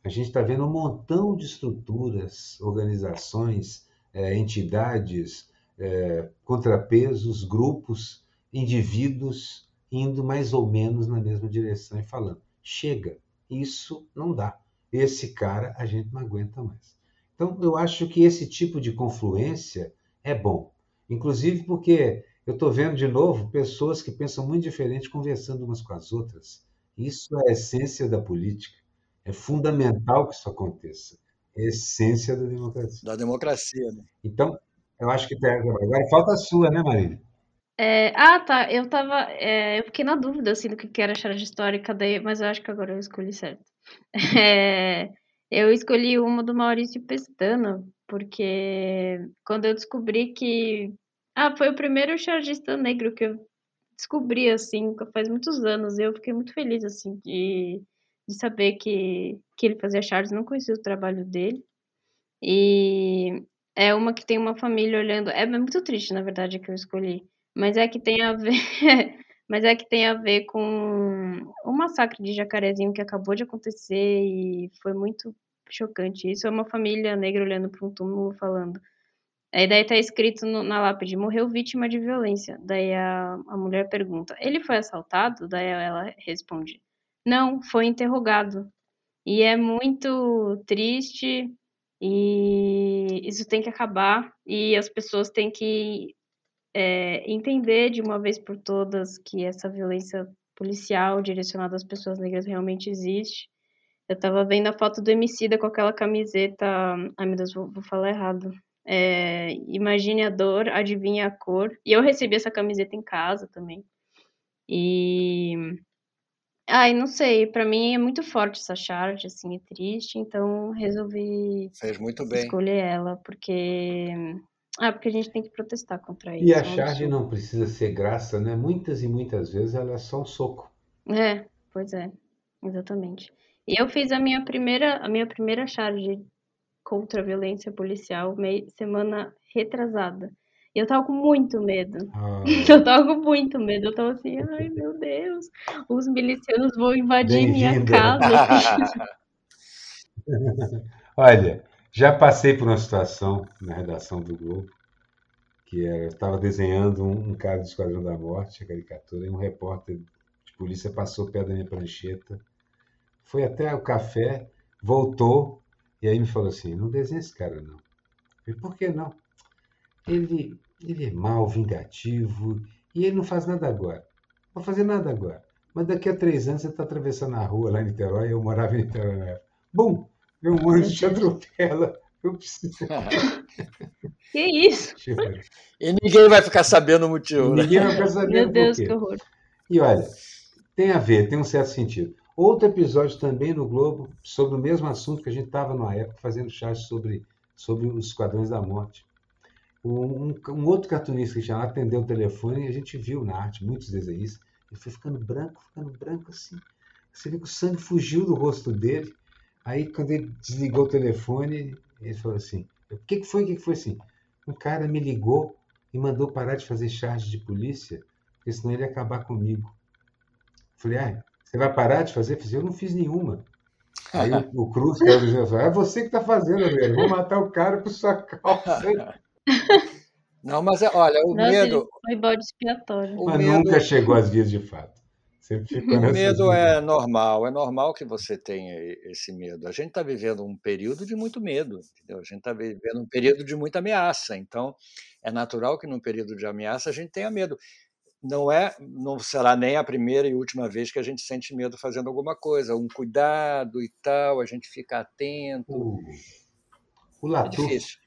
a 0.03 0.09
gente 0.09 0.27
está 0.27 0.41
vendo 0.41 0.65
um 0.65 0.69
montão 0.69 1.33
de 1.37 1.45
estruturas, 1.45 2.59
organizações, 2.59 3.87
eh, 4.13 4.35
entidades, 4.35 5.49
eh, 5.79 6.29
contrapesos, 6.43 7.45
grupos, 7.45 8.25
indivíduos 8.51 9.69
indo 9.89 10.23
mais 10.23 10.51
ou 10.51 10.69
menos 10.69 11.07
na 11.07 11.21
mesma 11.21 11.47
direção 11.47 11.97
e 11.97 12.03
falando: 12.03 12.41
chega, 12.61 13.17
isso 13.49 14.05
não 14.13 14.33
dá. 14.33 14.59
Esse 14.93 15.33
cara 15.33 15.75
a 15.77 15.85
gente 15.85 16.13
não 16.13 16.21
aguenta 16.21 16.63
mais. 16.63 16.97
Então, 17.35 17.59
eu 17.61 17.77
acho 17.77 18.07
que 18.07 18.23
esse 18.23 18.47
tipo 18.49 18.79
de 18.79 18.93
confluência 18.93 19.93
é 20.23 20.35
bom. 20.35 20.71
Inclusive 21.09 21.63
porque 21.65 22.23
eu 22.47 22.53
estou 22.53 22.71
vendo 22.71 22.95
de 22.95 23.07
novo 23.07 23.49
pessoas 23.51 24.01
que 24.01 24.11
pensam 24.11 24.47
muito 24.47 24.63
diferente 24.63 25.09
conversando 25.09 25.65
umas 25.65 25.81
com 25.81 25.93
as 25.93 26.13
outras. 26.13 26.65
Isso 26.97 27.35
é 27.41 27.49
a 27.49 27.53
essência 27.53 28.07
da 28.07 28.21
política. 28.21 28.77
É 29.25 29.33
fundamental 29.33 30.27
que 30.29 30.35
isso 30.35 30.49
aconteça. 30.49 31.17
É 31.57 31.63
a 31.63 31.67
essência 31.69 32.37
da 32.37 32.45
democracia. 32.45 33.01
Da 33.03 33.15
democracia. 33.15 33.91
Né? 33.91 34.03
Então, 34.23 34.57
eu 34.99 35.09
acho 35.09 35.27
que 35.27 35.37
tem- 35.39 35.51
agora 35.51 36.09
falta 36.09 36.33
a 36.33 36.37
sua, 36.37 36.69
né, 36.69 36.81
Marília? 36.83 37.21
É, 37.77 38.09
ah, 38.15 38.39
tá. 38.39 38.71
Eu 38.71 38.89
tava. 38.89 39.31
É, 39.31 39.79
eu 39.79 39.83
fiquei 39.85 40.05
na 40.05 40.15
dúvida 40.15 40.51
assim 40.51 40.69
do 40.69 40.77
que 40.77 41.01
era 41.01 41.15
charge 41.15 41.43
histórica, 41.43 41.93
daí, 41.93 42.19
mas 42.19 42.41
eu 42.41 42.47
acho 42.47 42.61
que 42.61 42.71
agora 42.71 42.93
eu 42.93 42.99
escolhi 42.99 43.33
certo. 43.33 43.63
É, 44.37 45.11
eu 45.51 45.71
escolhi 45.71 46.19
uma 46.19 46.43
do 46.43 46.53
Maurício 46.53 47.01
Pestana, 47.01 47.83
porque 48.07 49.19
quando 49.45 49.65
eu 49.65 49.73
descobri 49.73 50.33
que. 50.33 50.93
Ah, 51.35 51.55
foi 51.55 51.69
o 51.69 51.75
primeiro 51.75 52.17
chargista 52.17 52.77
negro 52.77 53.13
que 53.13 53.23
eu 53.25 53.47
descobri, 53.97 54.49
assim, 54.51 54.95
faz 55.13 55.29
muitos 55.29 55.63
anos. 55.65 55.99
Eu 55.99 56.13
fiquei 56.13 56.33
muito 56.33 56.53
feliz, 56.53 56.83
assim, 56.85 57.19
de, 57.25 57.81
de 58.27 58.35
saber 58.35 58.73
que, 58.73 59.39
que 59.57 59.65
ele 59.67 59.79
fazia 59.79 60.01
charges. 60.01 60.31
Não 60.31 60.43
conhecia 60.45 60.75
o 60.75 60.81
trabalho 60.81 61.25
dele. 61.25 61.63
E 62.43 63.43
é 63.75 63.93
uma 63.95 64.13
que 64.13 64.25
tem 64.25 64.37
uma 64.39 64.57
família 64.57 64.99
olhando. 64.99 65.29
É 65.31 65.45
muito 65.45 65.83
triste, 65.83 66.13
na 66.13 66.21
verdade, 66.23 66.59
que 66.59 66.69
eu 66.71 66.75
escolhi. 66.75 67.27
Mas 67.55 67.77
é 67.77 67.87
que 67.87 67.99
tem 67.99 68.21
a 68.23 68.33
ver. 68.33 68.53
Mas 69.47 69.63
é 69.63 69.75
que 69.75 69.87
tem 69.87 70.07
a 70.07 70.13
ver 70.13 70.45
com 70.45 71.51
o 71.65 71.71
massacre 71.71 72.23
de 72.23 72.33
Jacarezinho 72.33 72.93
que 72.93 73.01
acabou 73.01 73.35
de 73.35 73.43
acontecer 73.43 73.95
e 74.23 74.71
foi 74.81 74.93
muito 74.93 75.35
chocante. 75.69 76.29
Isso 76.31 76.47
é 76.47 76.49
uma 76.49 76.65
família 76.65 77.15
negra 77.15 77.43
olhando 77.43 77.69
para 77.69 77.85
um 77.85 77.91
túmulo 77.91 78.33
falando. 78.33 78.79
Aí 79.53 79.67
daí 79.67 79.85
tá 79.85 79.95
escrito 79.95 80.45
no, 80.45 80.63
na 80.63 80.81
lápide, 80.81 81.15
morreu 81.15 81.47
vítima 81.47 81.87
de 81.87 81.99
violência. 81.99 82.59
Daí 82.63 82.93
a, 82.93 83.33
a 83.47 83.57
mulher 83.57 83.87
pergunta, 83.89 84.35
ele 84.39 84.63
foi 84.63 84.77
assaltado? 84.77 85.47
Daí 85.47 85.67
ela 85.67 86.13
responde, 86.17 86.81
não, 87.25 87.61
foi 87.61 87.85
interrogado. 87.85 88.67
E 89.25 89.41
é 89.41 89.55
muito 89.55 90.57
triste 90.65 91.49
e 92.01 93.21
isso 93.27 93.47
tem 93.47 93.61
que 93.61 93.69
acabar 93.69 94.33
e 94.45 94.75
as 94.75 94.89
pessoas 94.89 95.29
têm 95.29 95.49
que 95.49 96.15
é, 96.73 97.29
entender 97.31 97.89
de 97.89 98.01
uma 98.01 98.19
vez 98.19 98.39
por 98.39 98.57
todas 98.57 99.17
que 99.17 99.45
essa 99.45 99.69
violência 99.69 100.27
policial 100.55 101.21
direcionada 101.21 101.75
às 101.75 101.83
pessoas 101.83 102.19
negras 102.19 102.45
realmente 102.45 102.89
existe. 102.89 103.49
Eu 104.07 104.19
tava 104.19 104.43
vendo 104.43 104.67
a 104.67 104.73
foto 104.73 105.01
do 105.01 105.09
Emicida 105.09 105.57
com 105.57 105.65
aquela 105.65 105.93
camiseta. 105.93 106.65
Ai 107.17 107.25
meu 107.25 107.35
Deus, 107.35 107.53
vou, 107.53 107.71
vou 107.71 107.83
falar 107.83 108.09
errado. 108.09 108.51
É, 108.85 109.51
imagine 109.67 110.23
a 110.23 110.29
dor, 110.29 110.67
adivinhe 110.69 111.21
a 111.21 111.31
cor. 111.31 111.77
E 111.85 111.91
eu 111.93 112.01
recebi 112.01 112.35
essa 112.35 112.51
camiseta 112.51 112.95
em 112.95 113.01
casa 113.01 113.47
também. 113.47 113.83
E. 114.67 115.55
Ai, 116.67 116.93
não 116.93 117.07
sei, 117.07 117.45
para 117.45 117.65
mim 117.65 117.93
é 117.93 117.97
muito 117.97 118.23
forte 118.23 118.59
essa 118.59 118.75
charge, 118.75 119.27
assim, 119.27 119.55
é 119.55 119.59
triste, 119.59 120.17
então 120.17 120.71
resolvi 120.71 121.69
Fez 121.77 121.99
muito 121.99 122.25
bem. 122.25 122.43
escolher 122.43 122.77
ela, 122.77 123.17
porque 123.17 124.07
ah, 124.79 124.91
porque 124.91 125.07
a 125.09 125.11
gente 125.11 125.31
tem 125.31 125.41
que 125.43 125.49
protestar 125.49 125.99
contra 125.99 126.37
isso. 126.37 126.47
E 126.47 126.53
a 126.53 126.59
é 126.59 126.67
um 126.67 126.75
charge 126.75 127.07
não 127.07 127.27
precisa 127.27 127.65
ser 127.65 127.91
graça, 127.91 128.39
né? 128.39 128.55
Muitas 128.55 129.01
e 129.01 129.07
muitas 129.07 129.51
vezes 129.51 129.73
ela 129.73 129.93
é 129.93 129.97
só 129.97 130.21
um 130.21 130.25
soco. 130.25 130.69
É, 131.09 131.45
pois 131.71 131.93
é, 131.93 132.11
exatamente. 132.63 133.31
E 133.67 133.79
eu 133.81 133.87
fiz 133.89 134.11
a 134.11 134.19
minha 134.19 134.43
primeira, 134.43 134.97
a 134.97 135.09
minha 135.09 135.27
primeira 135.27 135.67
charge 135.67 136.19
contra 136.83 137.21
a 137.21 137.25
violência 137.25 137.71
policial 137.71 138.35
mei- 138.35 138.67
semana 138.77 139.33
retrasada. 139.55 140.31
E 140.75 140.79
eu 140.79 140.87
tava 140.87 141.05
com 141.05 141.13
muito 141.13 141.61
medo. 141.61 141.99
Ah, 142.13 142.43
Eu 142.69 142.83
tava 142.83 143.05
com 143.07 143.21
muito 143.21 143.59
medo. 143.59 143.87
Eu 143.87 143.95
tava 143.95 144.11
assim, 144.13 144.37
ai 144.39 144.69
meu 144.69 144.97
Deus, 144.99 145.47
os 145.89 146.07
milicianos 146.07 146.75
vão 146.77 146.95
invadir 146.95 147.47
minha 147.47 147.81
casa. 147.85 148.35
Olha, 151.17 151.63
já 151.95 152.11
passei 152.11 152.57
por 152.57 152.67
uma 152.67 152.77
situação 152.77 153.47
na 153.61 153.75
redação 153.75 154.19
do 154.19 154.35
Globo, 154.35 154.67
que 155.67 155.85
era, 155.85 156.05
eu 156.05 156.07
estava 156.07 156.39
desenhando 156.39 157.03
um, 157.03 157.29
um 157.29 157.35
cara 157.35 157.59
do 157.59 157.65
Esquadrão 157.65 158.03
da 158.03 158.17
Morte, 158.17 158.63
a 158.63 158.67
caricatura, 158.67 159.27
e 159.27 159.29
um 159.29 159.37
repórter 159.37 159.97
de 159.97 160.53
polícia 160.57 160.91
passou 160.91 161.29
perto 161.29 161.49
da 161.49 161.53
minha 161.53 161.67
prancheta, 161.67 162.41
foi 163.23 163.43
até 163.43 163.73
o 163.75 163.81
café, 163.81 164.49
voltou, 164.81 165.61
e 166.01 166.07
aí 166.07 166.19
me 166.19 166.25
falou 166.25 166.49
assim, 166.49 166.75
não 166.75 166.89
desenha 166.89 167.19
esse 167.19 167.33
cara 167.33 167.61
não. 167.61 167.75
Eu 168.47 168.55
falei, 168.55 168.59
por 168.59 168.75
que 168.75 168.89
não? 168.89 169.13
Ele, 170.07 170.59
ele 170.81 171.05
é 171.05 171.11
mau, 171.11 171.47
vingativo, 171.47 172.59
e 172.95 173.05
ele 173.05 173.17
não 173.17 173.23
faz 173.23 173.45
nada 173.45 173.67
agora. 173.67 174.03
Não 174.53 174.61
vai 174.61 174.63
fazer 174.63 174.83
nada 174.83 175.11
agora. 175.11 175.43
Mas 175.75 175.85
daqui 175.85 176.09
a 176.09 176.17
três 176.17 176.47
anos 176.47 176.63
você 176.63 176.69
está 176.69 176.83
atravessando 176.83 177.35
a 177.35 177.45
rua 177.45 177.71
lá 177.71 177.81
em 177.81 177.85
Niterói, 177.85 178.33
eu 178.33 178.41
morava 178.41 178.75
em 178.75 178.83
Niterói 178.83 179.15
na 179.15 179.25
época. 179.27 179.45
Bum! 179.71 180.12
Um 180.43 180.67
ônibus 180.67 180.93
te 180.93 181.05
atropela. 181.05 181.93
Eu 182.23 182.35
preciso. 182.37 182.73
Que 184.31 184.67
isso? 184.67 184.95
e 185.79 185.93
ninguém 186.01 186.27
vai 186.27 186.41
ficar 186.41 186.63
sabendo 186.63 187.05
o 187.05 187.09
motivo, 187.09 187.55
né? 187.55 187.63
Ninguém 187.63 187.79
vai 187.81 187.91
ficar 187.91 188.07
sabendo 188.07 188.33
Meu 188.33 188.45
por 188.47 188.53
Deus, 188.53 188.77
quê. 188.77 188.85
que 188.87 188.93
horror. 188.93 189.17
E 189.69 189.79
olha, 189.79 190.07
tem 190.75 190.91
a 190.91 190.97
ver, 190.97 191.29
tem 191.29 191.37
um 191.37 191.43
certo 191.43 191.67
sentido. 191.67 192.15
Outro 192.35 192.67
episódio 192.67 193.19
também 193.19 193.53
no 193.53 193.67
Globo 193.67 194.09
sobre 194.23 194.55
o 194.55 194.59
mesmo 194.59 194.87
assunto 194.87 195.21
que 195.21 195.29
a 195.29 195.31
gente 195.31 195.45
estava 195.45 195.75
na 195.75 195.93
época 195.93 196.17
fazendo 196.19 196.49
chat 196.49 196.75
sobre, 196.79 197.23
sobre 197.55 197.87
os 197.87 198.07
Esquadrões 198.07 198.49
da 198.49 198.59
Morte. 198.61 199.05
Um, 199.83 200.29
um- 200.29 200.35
um 200.49 200.65
outro 200.65 200.89
cartunista 200.89 201.35
que 201.39 201.45
chamava 201.45 201.69
atendeu 201.69 202.01
o 202.01 202.05
telefone 202.07 202.65
e 202.65 202.67
a 202.67 202.71
gente 202.71 202.97
viu 202.97 203.23
na 203.23 203.35
arte, 203.37 203.63
muitos 203.63 203.89
desenhistas, 203.89 204.41
ele 204.71 204.79
foi 204.81 204.91
ficando 204.91 205.19
branco, 205.19 205.61
ficando 205.67 205.91
branco 205.91 206.31
assim. 206.31 206.55
Você 207.11 207.29
vê 207.29 207.37
que 207.37 207.43
o 207.43 207.47
sangue 207.47 207.79
fugiu 207.79 208.25
do 208.25 208.33
rosto 208.33 208.71
dele. 208.71 209.13
Aí 209.65 209.91
quando 209.91 210.11
ele 210.11 210.27
desligou 210.41 210.85
o 210.85 210.89
telefone, 210.89 211.77
ele 211.99 212.13
falou 212.13 212.37
assim, 212.37 212.67
o 212.91 212.97
que, 212.97 213.17
que 213.17 213.25
foi? 213.25 213.43
O 213.43 213.47
que, 213.47 213.55
que 213.55 213.61
foi 213.61 213.73
assim? 213.73 213.97
Um 214.47 214.53
cara 214.53 214.87
me 214.87 214.99
ligou 214.99 215.55
e 215.93 215.97
mandou 215.99 216.31
parar 216.31 216.55
de 216.55 216.65
fazer 216.65 216.89
charge 216.89 217.29
de 217.29 217.37
polícia, 217.39 218.03
porque 218.37 218.51
senão 218.51 218.73
ele 218.73 218.83
ia 218.83 218.89
acabar 218.89 219.23
comigo. 219.25 219.73
Falei, 220.75 220.97
ah, 220.99 221.23
você 221.43 221.57
vai 221.57 221.73
parar 221.73 222.03
de 222.03 222.13
fazer? 222.13 222.35
Eu 222.35 222.41
falei, 222.41 222.55
eu 222.57 222.63
não 222.63 222.73
fiz 222.73 222.93
nenhuma. 222.93 223.43
Aí 224.13 224.31
o, 224.33 224.63
o 224.63 224.71
Cruz, 224.71 224.99
que 225.01 225.09
era 225.09 225.17
o 225.17 225.21
vizinho, 225.21 225.47
falou, 225.47 225.61
é 225.61 225.71
você 225.71 226.01
que 226.01 226.07
está 226.07 226.21
fazendo, 226.21 226.69
velho. 226.69 226.95
Vou 226.95 227.09
matar 227.09 227.39
o 227.39 227.51
cara 227.51 227.81
por 227.81 227.89
sua 227.91 228.21
causa. 228.21 229.15
Não, 230.43 230.61
mas 230.61 230.81
é- 230.81 230.91
olha, 230.93 231.19
o 231.25 231.33
Nossa, 231.35 231.65
medo, 231.65 231.87
foi 232.05 232.15
bode 232.15 232.43
expiatório. 232.43 233.15
o 233.17 233.25
Mas 233.25 233.37
medo, 233.37 233.63
nunca 233.63 233.79
chegou 233.79 234.15
às 234.15 234.29
vias 234.29 234.49
de 234.51 234.59
fato. 234.59 235.01
Sempre 235.67 235.97
medo 236.11 236.51
é 236.51 236.81
normal, 236.81 237.47
é 237.47 237.51
normal 237.51 237.93
que 237.93 238.05
você 238.05 238.37
tenha 238.37 238.75
esse 239.09 239.31
medo. 239.31 239.67
A 239.67 239.71
gente 239.71 239.87
está 239.89 240.03
vivendo 240.03 240.43
um 240.45 240.57
período 240.57 241.05
de 241.05 241.15
muito 241.15 241.39
medo, 241.41 241.79
entendeu? 241.97 242.19
A 242.19 242.23
gente 242.23 242.37
está 242.39 242.53
vivendo 242.53 243.01
um 243.01 243.07
período 243.07 243.43
de 243.43 243.55
muita 243.55 243.79
ameaça. 243.79 244.35
Então, 244.37 244.75
é 245.23 245.31
natural 245.31 245.77
que 245.77 245.87
num 245.87 245.99
período 245.99 246.35
de 246.35 246.45
ameaça 246.45 246.89
a 246.89 246.93
gente 246.93 247.11
tenha 247.11 247.29
medo. 247.31 247.57
Não 248.21 248.51
é, 248.51 248.75
não 248.79 249.19
será 249.19 249.55
nem 249.55 249.75
a 249.75 249.83
primeira 249.83 250.27
e 250.27 250.33
última 250.33 250.69
vez 250.69 250.91
que 250.91 250.99
a 250.99 251.03
gente 251.03 251.21
sente 251.21 251.53
medo 251.55 251.77
fazendo 251.77 252.07
alguma 252.07 252.35
coisa. 252.35 252.75
Um 252.75 252.87
cuidado 252.87 253.81
e 253.81 253.91
tal, 254.01 254.39
a 254.41 254.45
gente 254.45 254.67
fica 254.69 254.99
atento. 255.01 255.65
O, 255.67 255.99
o 257.21 257.27
É 257.27 257.29
Latuf, 257.31 257.67
difícil. 257.67 257.99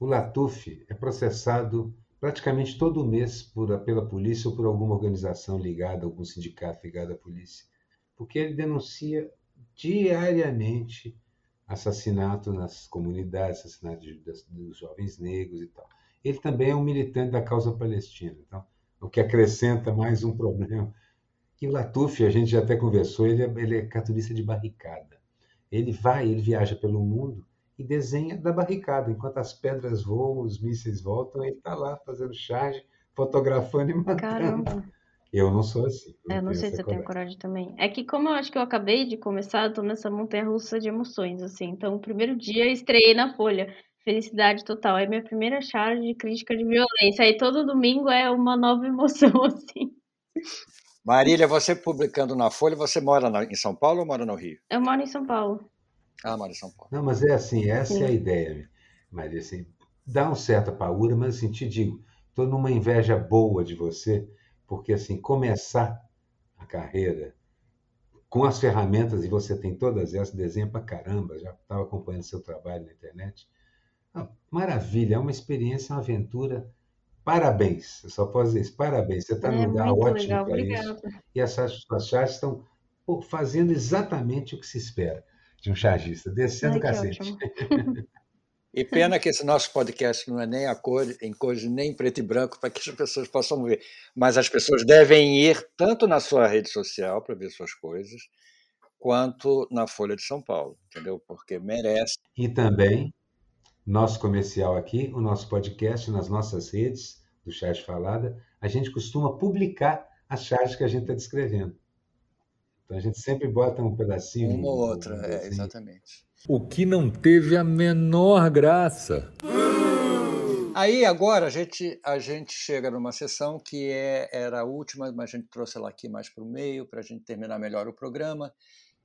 o 0.00 0.06
Latuf 0.06 0.84
é 0.88 0.94
processado 0.94 1.94
praticamente 2.20 2.78
todo 2.78 3.06
mês 3.06 3.42
por, 3.42 3.78
pela 3.80 4.06
polícia 4.06 4.48
ou 4.50 4.56
por 4.56 4.66
alguma 4.66 4.94
organização 4.94 5.58
ligada, 5.58 6.04
algum 6.04 6.24
sindicato 6.24 6.80
ligado 6.84 7.12
à 7.12 7.16
polícia, 7.16 7.64
porque 8.16 8.38
ele 8.38 8.54
denuncia 8.54 9.30
diariamente 9.74 11.16
assassinato 11.66 12.52
nas 12.52 12.86
comunidades, 12.88 13.60
assassinato 13.60 14.00
de- 14.00 14.20
dos 14.50 14.78
jovens 14.78 15.18
negros 15.18 15.60
e 15.62 15.66
tal. 15.68 15.88
Ele 16.24 16.40
também 16.40 16.70
é 16.70 16.74
um 16.76 16.82
militante 16.82 17.30
da 17.32 17.42
causa 17.42 17.72
palestina, 17.72 18.36
então, 18.46 18.64
o 19.00 19.08
que 19.08 19.20
acrescenta 19.20 19.92
mais 19.94 20.24
um 20.24 20.36
problema. 20.36 20.92
E 21.60 21.68
o 21.68 21.72
Latuf, 21.72 22.24
a 22.24 22.30
gente 22.30 22.50
já 22.50 22.60
até 22.60 22.76
conversou, 22.76 23.26
ele 23.26 23.42
é, 23.42 23.46
ele 23.62 23.76
é 23.78 23.86
cartunista 23.86 24.34
de 24.34 24.42
barricada. 24.42 25.20
Ele 25.72 25.92
vai, 25.92 26.28
ele 26.28 26.42
viaja 26.42 26.76
pelo 26.76 27.00
mundo 27.04 27.46
e 27.78 27.84
desenha 27.84 28.36
da 28.36 28.52
barricada. 28.52 29.10
Enquanto 29.10 29.38
as 29.38 29.52
pedras 29.52 30.02
voam, 30.02 30.40
os 30.40 30.60
mísseis 30.60 31.00
voltam, 31.00 31.44
ele 31.44 31.56
está 31.56 31.74
lá 31.74 31.96
fazendo 32.04 32.34
charge, 32.34 32.84
fotografando 33.14 33.92
e 33.92 33.94
matando. 33.94 34.20
Caramba. 34.20 34.84
Eu 35.32 35.50
não 35.50 35.62
sou 35.62 35.86
assim. 35.86 36.14
É, 36.30 36.38
eu 36.38 36.42
não 36.42 36.54
sei 36.54 36.70
se 36.70 36.80
eu 36.80 36.86
tenho 36.86 37.04
coragem. 37.04 37.36
também. 37.36 37.74
É 37.76 37.86
que 37.88 38.02
como 38.02 38.30
eu 38.30 38.32
acho 38.32 38.50
que 38.50 38.56
eu 38.56 38.62
acabei 38.62 39.04
de 39.04 39.16
começar, 39.18 39.66
eu 39.66 39.72
tô 39.72 39.82
nessa 39.82 40.10
montanha-russa 40.10 40.80
de 40.80 40.88
emoções, 40.88 41.42
assim. 41.42 41.66
Então, 41.66 41.94
o 41.94 42.00
primeiro 42.00 42.34
dia 42.34 42.64
eu 42.64 42.72
estreiei 42.72 43.14
na 43.14 43.34
Folha. 43.34 43.72
Felicidade 44.02 44.64
total. 44.64 44.96
É 44.96 45.06
minha 45.06 45.22
primeira 45.22 45.60
charge 45.60 46.00
de 46.00 46.14
crítica 46.14 46.56
de 46.56 46.64
violência. 46.64 47.24
Aí 47.24 47.36
todo 47.36 47.66
domingo 47.66 48.08
é 48.08 48.30
uma 48.30 48.56
nova 48.56 48.86
emoção, 48.86 49.30
assim. 49.44 49.92
Marília, 51.04 51.46
você 51.46 51.76
publicando 51.76 52.34
na 52.34 52.50
Folha, 52.50 52.74
você 52.74 52.98
mora 52.98 53.44
em 53.44 53.54
São 53.54 53.74
Paulo 53.74 54.00
ou 54.00 54.06
mora 54.06 54.24
no 54.24 54.34
Rio? 54.34 54.58
Eu 54.70 54.80
moro 54.80 55.02
em 55.02 55.06
São 55.06 55.26
Paulo. 55.26 55.70
Ah, 56.24 56.36
em 56.48 56.54
São 56.54 56.70
Paulo. 56.70 56.90
Não, 56.90 57.02
mas 57.02 57.22
é 57.22 57.32
assim, 57.34 57.70
essa 57.70 57.94
Sim. 57.94 58.04
é 58.04 58.06
a 58.08 58.10
ideia, 58.10 58.70
Maria. 59.10 59.40
Assim, 59.40 59.66
dá 60.06 60.30
um 60.30 60.34
certa 60.34 60.72
paura, 60.72 61.16
mas 61.16 61.36
assim, 61.36 61.50
te 61.50 61.68
digo, 61.68 62.02
estou 62.28 62.46
numa 62.46 62.70
inveja 62.70 63.16
boa 63.16 63.64
de 63.64 63.74
você, 63.74 64.28
porque 64.66 64.92
assim, 64.94 65.20
começar 65.20 66.00
a 66.58 66.66
carreira 66.66 67.34
com 68.28 68.44
as 68.44 68.60
ferramentas, 68.60 69.24
e 69.24 69.28
você 69.28 69.58
tem 69.58 69.74
todas 69.76 70.14
elas, 70.14 70.30
desenha 70.32 70.66
pra 70.68 70.80
caramba, 70.82 71.38
já 71.38 71.52
estava 71.52 71.82
acompanhando 71.82 72.24
seu 72.24 72.42
trabalho 72.42 72.86
na 72.86 72.92
internet. 72.92 73.48
Ah, 74.14 74.28
maravilha, 74.50 75.16
é 75.16 75.18
uma 75.18 75.30
experiência, 75.30 75.94
uma 75.94 76.00
aventura 76.02 76.70
parabéns. 77.24 78.04
Eu 78.04 78.10
só 78.10 78.26
posso 78.26 78.48
dizer 78.52 78.62
isso, 78.62 78.76
parabéns. 78.76 79.26
Você 79.26 79.34
está 79.34 79.48
É 79.48 79.52
num 79.52 79.68
lugar 79.68 79.92
ótimo 79.92 80.40
para 80.44 80.60
isso. 80.60 80.94
E 81.34 81.40
essas 81.40 81.72
suas 81.82 82.08
charges 82.08 82.36
estão 82.36 82.64
fazendo 83.28 83.72
exatamente 83.72 84.54
o 84.54 84.60
que 84.60 84.66
se 84.66 84.78
espera 84.78 85.24
de 85.60 85.70
um 85.70 85.74
chargista, 85.74 86.30
descendo 86.30 86.74
Ai, 86.74 86.78
o 86.78 86.82
cacete. 86.82 87.20
E 88.72 88.84
pena 88.84 89.18
que 89.18 89.30
esse 89.30 89.44
nosso 89.44 89.72
podcast 89.72 90.30
não 90.30 90.38
é 90.38 90.46
nem 90.46 90.66
a 90.66 90.74
cor, 90.76 91.04
em 91.22 91.32
cores 91.32 91.64
nem 91.64 91.90
em 91.90 91.94
preto 91.96 92.18
e 92.18 92.22
branco 92.22 92.60
para 92.60 92.68
que 92.68 92.78
as 92.78 92.94
pessoas 92.94 93.26
possam 93.26 93.64
ver. 93.64 93.80
Mas 94.14 94.36
as 94.36 94.48
pessoas 94.48 94.84
devem 94.84 95.40
ir 95.40 95.68
tanto 95.76 96.06
na 96.06 96.20
sua 96.20 96.46
rede 96.46 96.68
social 96.68 97.22
para 97.22 97.34
ver 97.34 97.50
suas 97.50 97.72
coisas, 97.72 98.20
quanto 98.98 99.66
na 99.70 99.88
Folha 99.88 100.14
de 100.14 100.22
São 100.22 100.42
Paulo, 100.42 100.78
entendeu? 100.86 101.18
Porque 101.26 101.58
merece. 101.58 102.18
E 102.36 102.48
também, 102.48 103.12
nosso 103.86 104.20
comercial 104.20 104.76
aqui, 104.76 105.10
o 105.14 105.20
nosso 105.20 105.48
podcast 105.48 106.10
nas 106.10 106.28
nossas 106.28 106.70
redes 106.70 107.20
do 107.44 107.50
Charge 107.50 107.82
Falada, 107.82 108.40
a 108.60 108.68
gente 108.68 108.90
costuma 108.90 109.38
publicar 109.38 110.06
as 110.28 110.44
charges 110.44 110.76
que 110.76 110.84
a 110.84 110.88
gente 110.88 111.02
está 111.02 111.14
descrevendo. 111.14 111.74
Então 112.88 112.96
a 112.96 113.00
gente 113.02 113.20
sempre 113.20 113.46
bota 113.46 113.82
um 113.82 113.94
pedacinho. 113.94 114.48
Uma 114.48 114.68
ou 114.68 114.78
outra, 114.78 115.14
um 115.14 115.22
é, 115.22 115.46
exatamente. 115.46 116.24
O 116.48 116.66
que 116.66 116.86
não 116.86 117.10
teve 117.10 117.54
a 117.54 117.62
menor 117.62 118.48
graça. 118.48 119.30
Aí 120.74 121.04
agora 121.04 121.48
a 121.48 121.50
gente, 121.50 122.00
a 122.02 122.18
gente 122.18 122.54
chega 122.54 122.90
numa 122.90 123.12
sessão 123.12 123.60
que 123.60 123.90
é, 123.90 124.30
era 124.32 124.60
a 124.60 124.64
última, 124.64 125.12
mas 125.12 125.34
a 125.34 125.36
gente 125.36 125.50
trouxe 125.50 125.76
ela 125.76 125.90
aqui 125.90 126.08
mais 126.08 126.30
para 126.30 126.42
o 126.42 126.46
meio 126.48 126.86
para 126.86 127.00
a 127.00 127.02
gente 127.02 127.24
terminar 127.26 127.58
melhor 127.58 127.86
o 127.88 127.92
programa. 127.92 128.54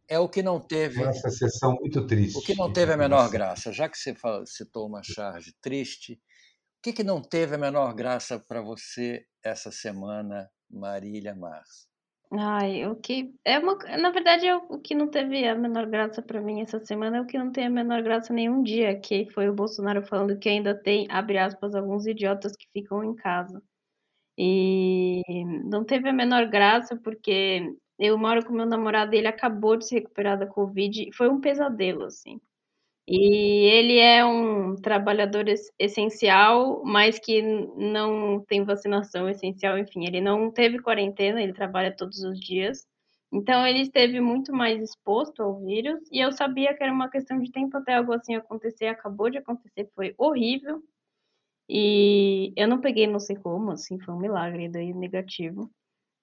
É 0.07 0.17
o 0.17 0.29
que 0.29 0.41
não 0.41 0.61
teve. 0.61 1.03
Essa 1.03 1.29
sessão 1.29 1.73
muito 1.73 2.07
triste. 2.07 2.37
O 2.37 2.41
que 2.41 2.55
não 2.55 2.71
teve 2.71 2.93
a 2.93 2.97
menor 2.97 3.29
graça, 3.29 3.73
já 3.73 3.89
que 3.89 3.97
você 3.97 4.15
fala- 4.15 4.45
citou 4.45 4.87
uma 4.87 5.03
charge 5.03 5.53
triste, 5.61 6.13
o 6.13 6.81
que, 6.83 6.93
que 6.93 7.03
não 7.03 7.21
teve 7.21 7.55
a 7.55 7.57
menor 7.57 7.93
graça 7.93 8.39
para 8.39 8.61
você 8.61 9.25
essa 9.43 9.71
semana, 9.71 10.49
Marília 10.69 11.35
Mars? 11.35 11.91
Ai, 12.35 12.85
o 12.87 12.95
que 12.95 13.31
é 13.45 13.59
uma, 13.59 13.75
na 13.97 14.09
verdade, 14.09 14.47
é 14.47 14.55
o 14.55 14.79
que 14.79 14.95
não 14.95 15.07
teve 15.09 15.47
a 15.47 15.53
menor 15.55 15.85
graça 15.85 16.21
pra 16.21 16.41
mim 16.41 16.61
essa 16.61 16.79
semana 16.83 17.17
é 17.17 17.21
o 17.21 17.25
que 17.27 17.37
não 17.37 17.51
tem 17.51 17.65
a 17.67 17.69
menor 17.69 18.01
graça 18.01 18.33
nenhum 18.33 18.63
dia, 18.63 18.99
que 18.99 19.29
foi 19.31 19.49
o 19.49 19.53
Bolsonaro 19.53 20.03
falando 20.05 20.37
que 20.39 20.49
ainda 20.49 20.73
tem, 20.73 21.05
abre 21.11 21.37
aspas, 21.37 21.75
alguns 21.75 22.07
idiotas 22.07 22.53
que 22.55 22.65
ficam 22.73 23.03
em 23.03 23.13
casa. 23.15 23.61
E 24.37 25.21
não 25.65 25.85
teve 25.85 26.09
a 26.09 26.13
menor 26.13 26.47
graça 26.47 26.97
porque 26.97 27.75
eu 27.99 28.17
moro 28.17 28.45
com 28.45 28.53
meu 28.53 28.65
namorado 28.67 29.15
e 29.15 29.19
ele 29.19 29.27
acabou 29.27 29.77
de 29.77 29.87
se 29.87 29.95
recuperar 29.95 30.39
da 30.39 30.47
Covid, 30.47 31.09
foi 31.15 31.29
um 31.29 31.41
pesadelo, 31.41 32.05
assim. 32.05 32.39
E 33.07 33.65
ele 33.65 33.97
é 33.99 34.23
um 34.25 34.75
trabalhador 34.77 35.47
es- 35.49 35.71
essencial, 35.77 36.83
mas 36.85 37.19
que 37.19 37.41
não 37.41 38.39
tem 38.45 38.63
vacinação 38.63 39.27
essencial, 39.29 39.77
enfim, 39.77 40.05
ele 40.05 40.21
não 40.21 40.49
teve 40.51 40.81
quarentena, 40.81 41.41
ele 41.41 41.53
trabalha 41.53 41.95
todos 41.95 42.19
os 42.23 42.39
dias. 42.39 42.85
Então 43.31 43.65
ele 43.67 43.81
esteve 43.81 44.21
muito 44.21 44.53
mais 44.53 44.81
exposto 44.81 45.41
ao 45.43 45.59
vírus 45.65 45.99
e 46.11 46.19
eu 46.19 46.31
sabia 46.31 46.73
que 46.75 46.83
era 46.83 46.93
uma 46.93 47.09
questão 47.09 47.39
de 47.39 47.51
tempo 47.51 47.75
até 47.77 47.95
algo 47.95 48.13
assim 48.13 48.35
acontecer, 48.35 48.87
acabou 48.87 49.29
de 49.29 49.37
acontecer, 49.39 49.89
foi 49.95 50.13
horrível. 50.17 50.81
E 51.69 52.53
eu 52.57 52.67
não 52.67 52.81
peguei 52.81 53.07
não 53.07 53.19
sei 53.19 53.35
como, 53.37 53.71
assim, 53.71 53.99
foi 53.99 54.13
um 54.13 54.19
milagre, 54.19 54.69
daí 54.69 54.93
negativo. 54.93 55.69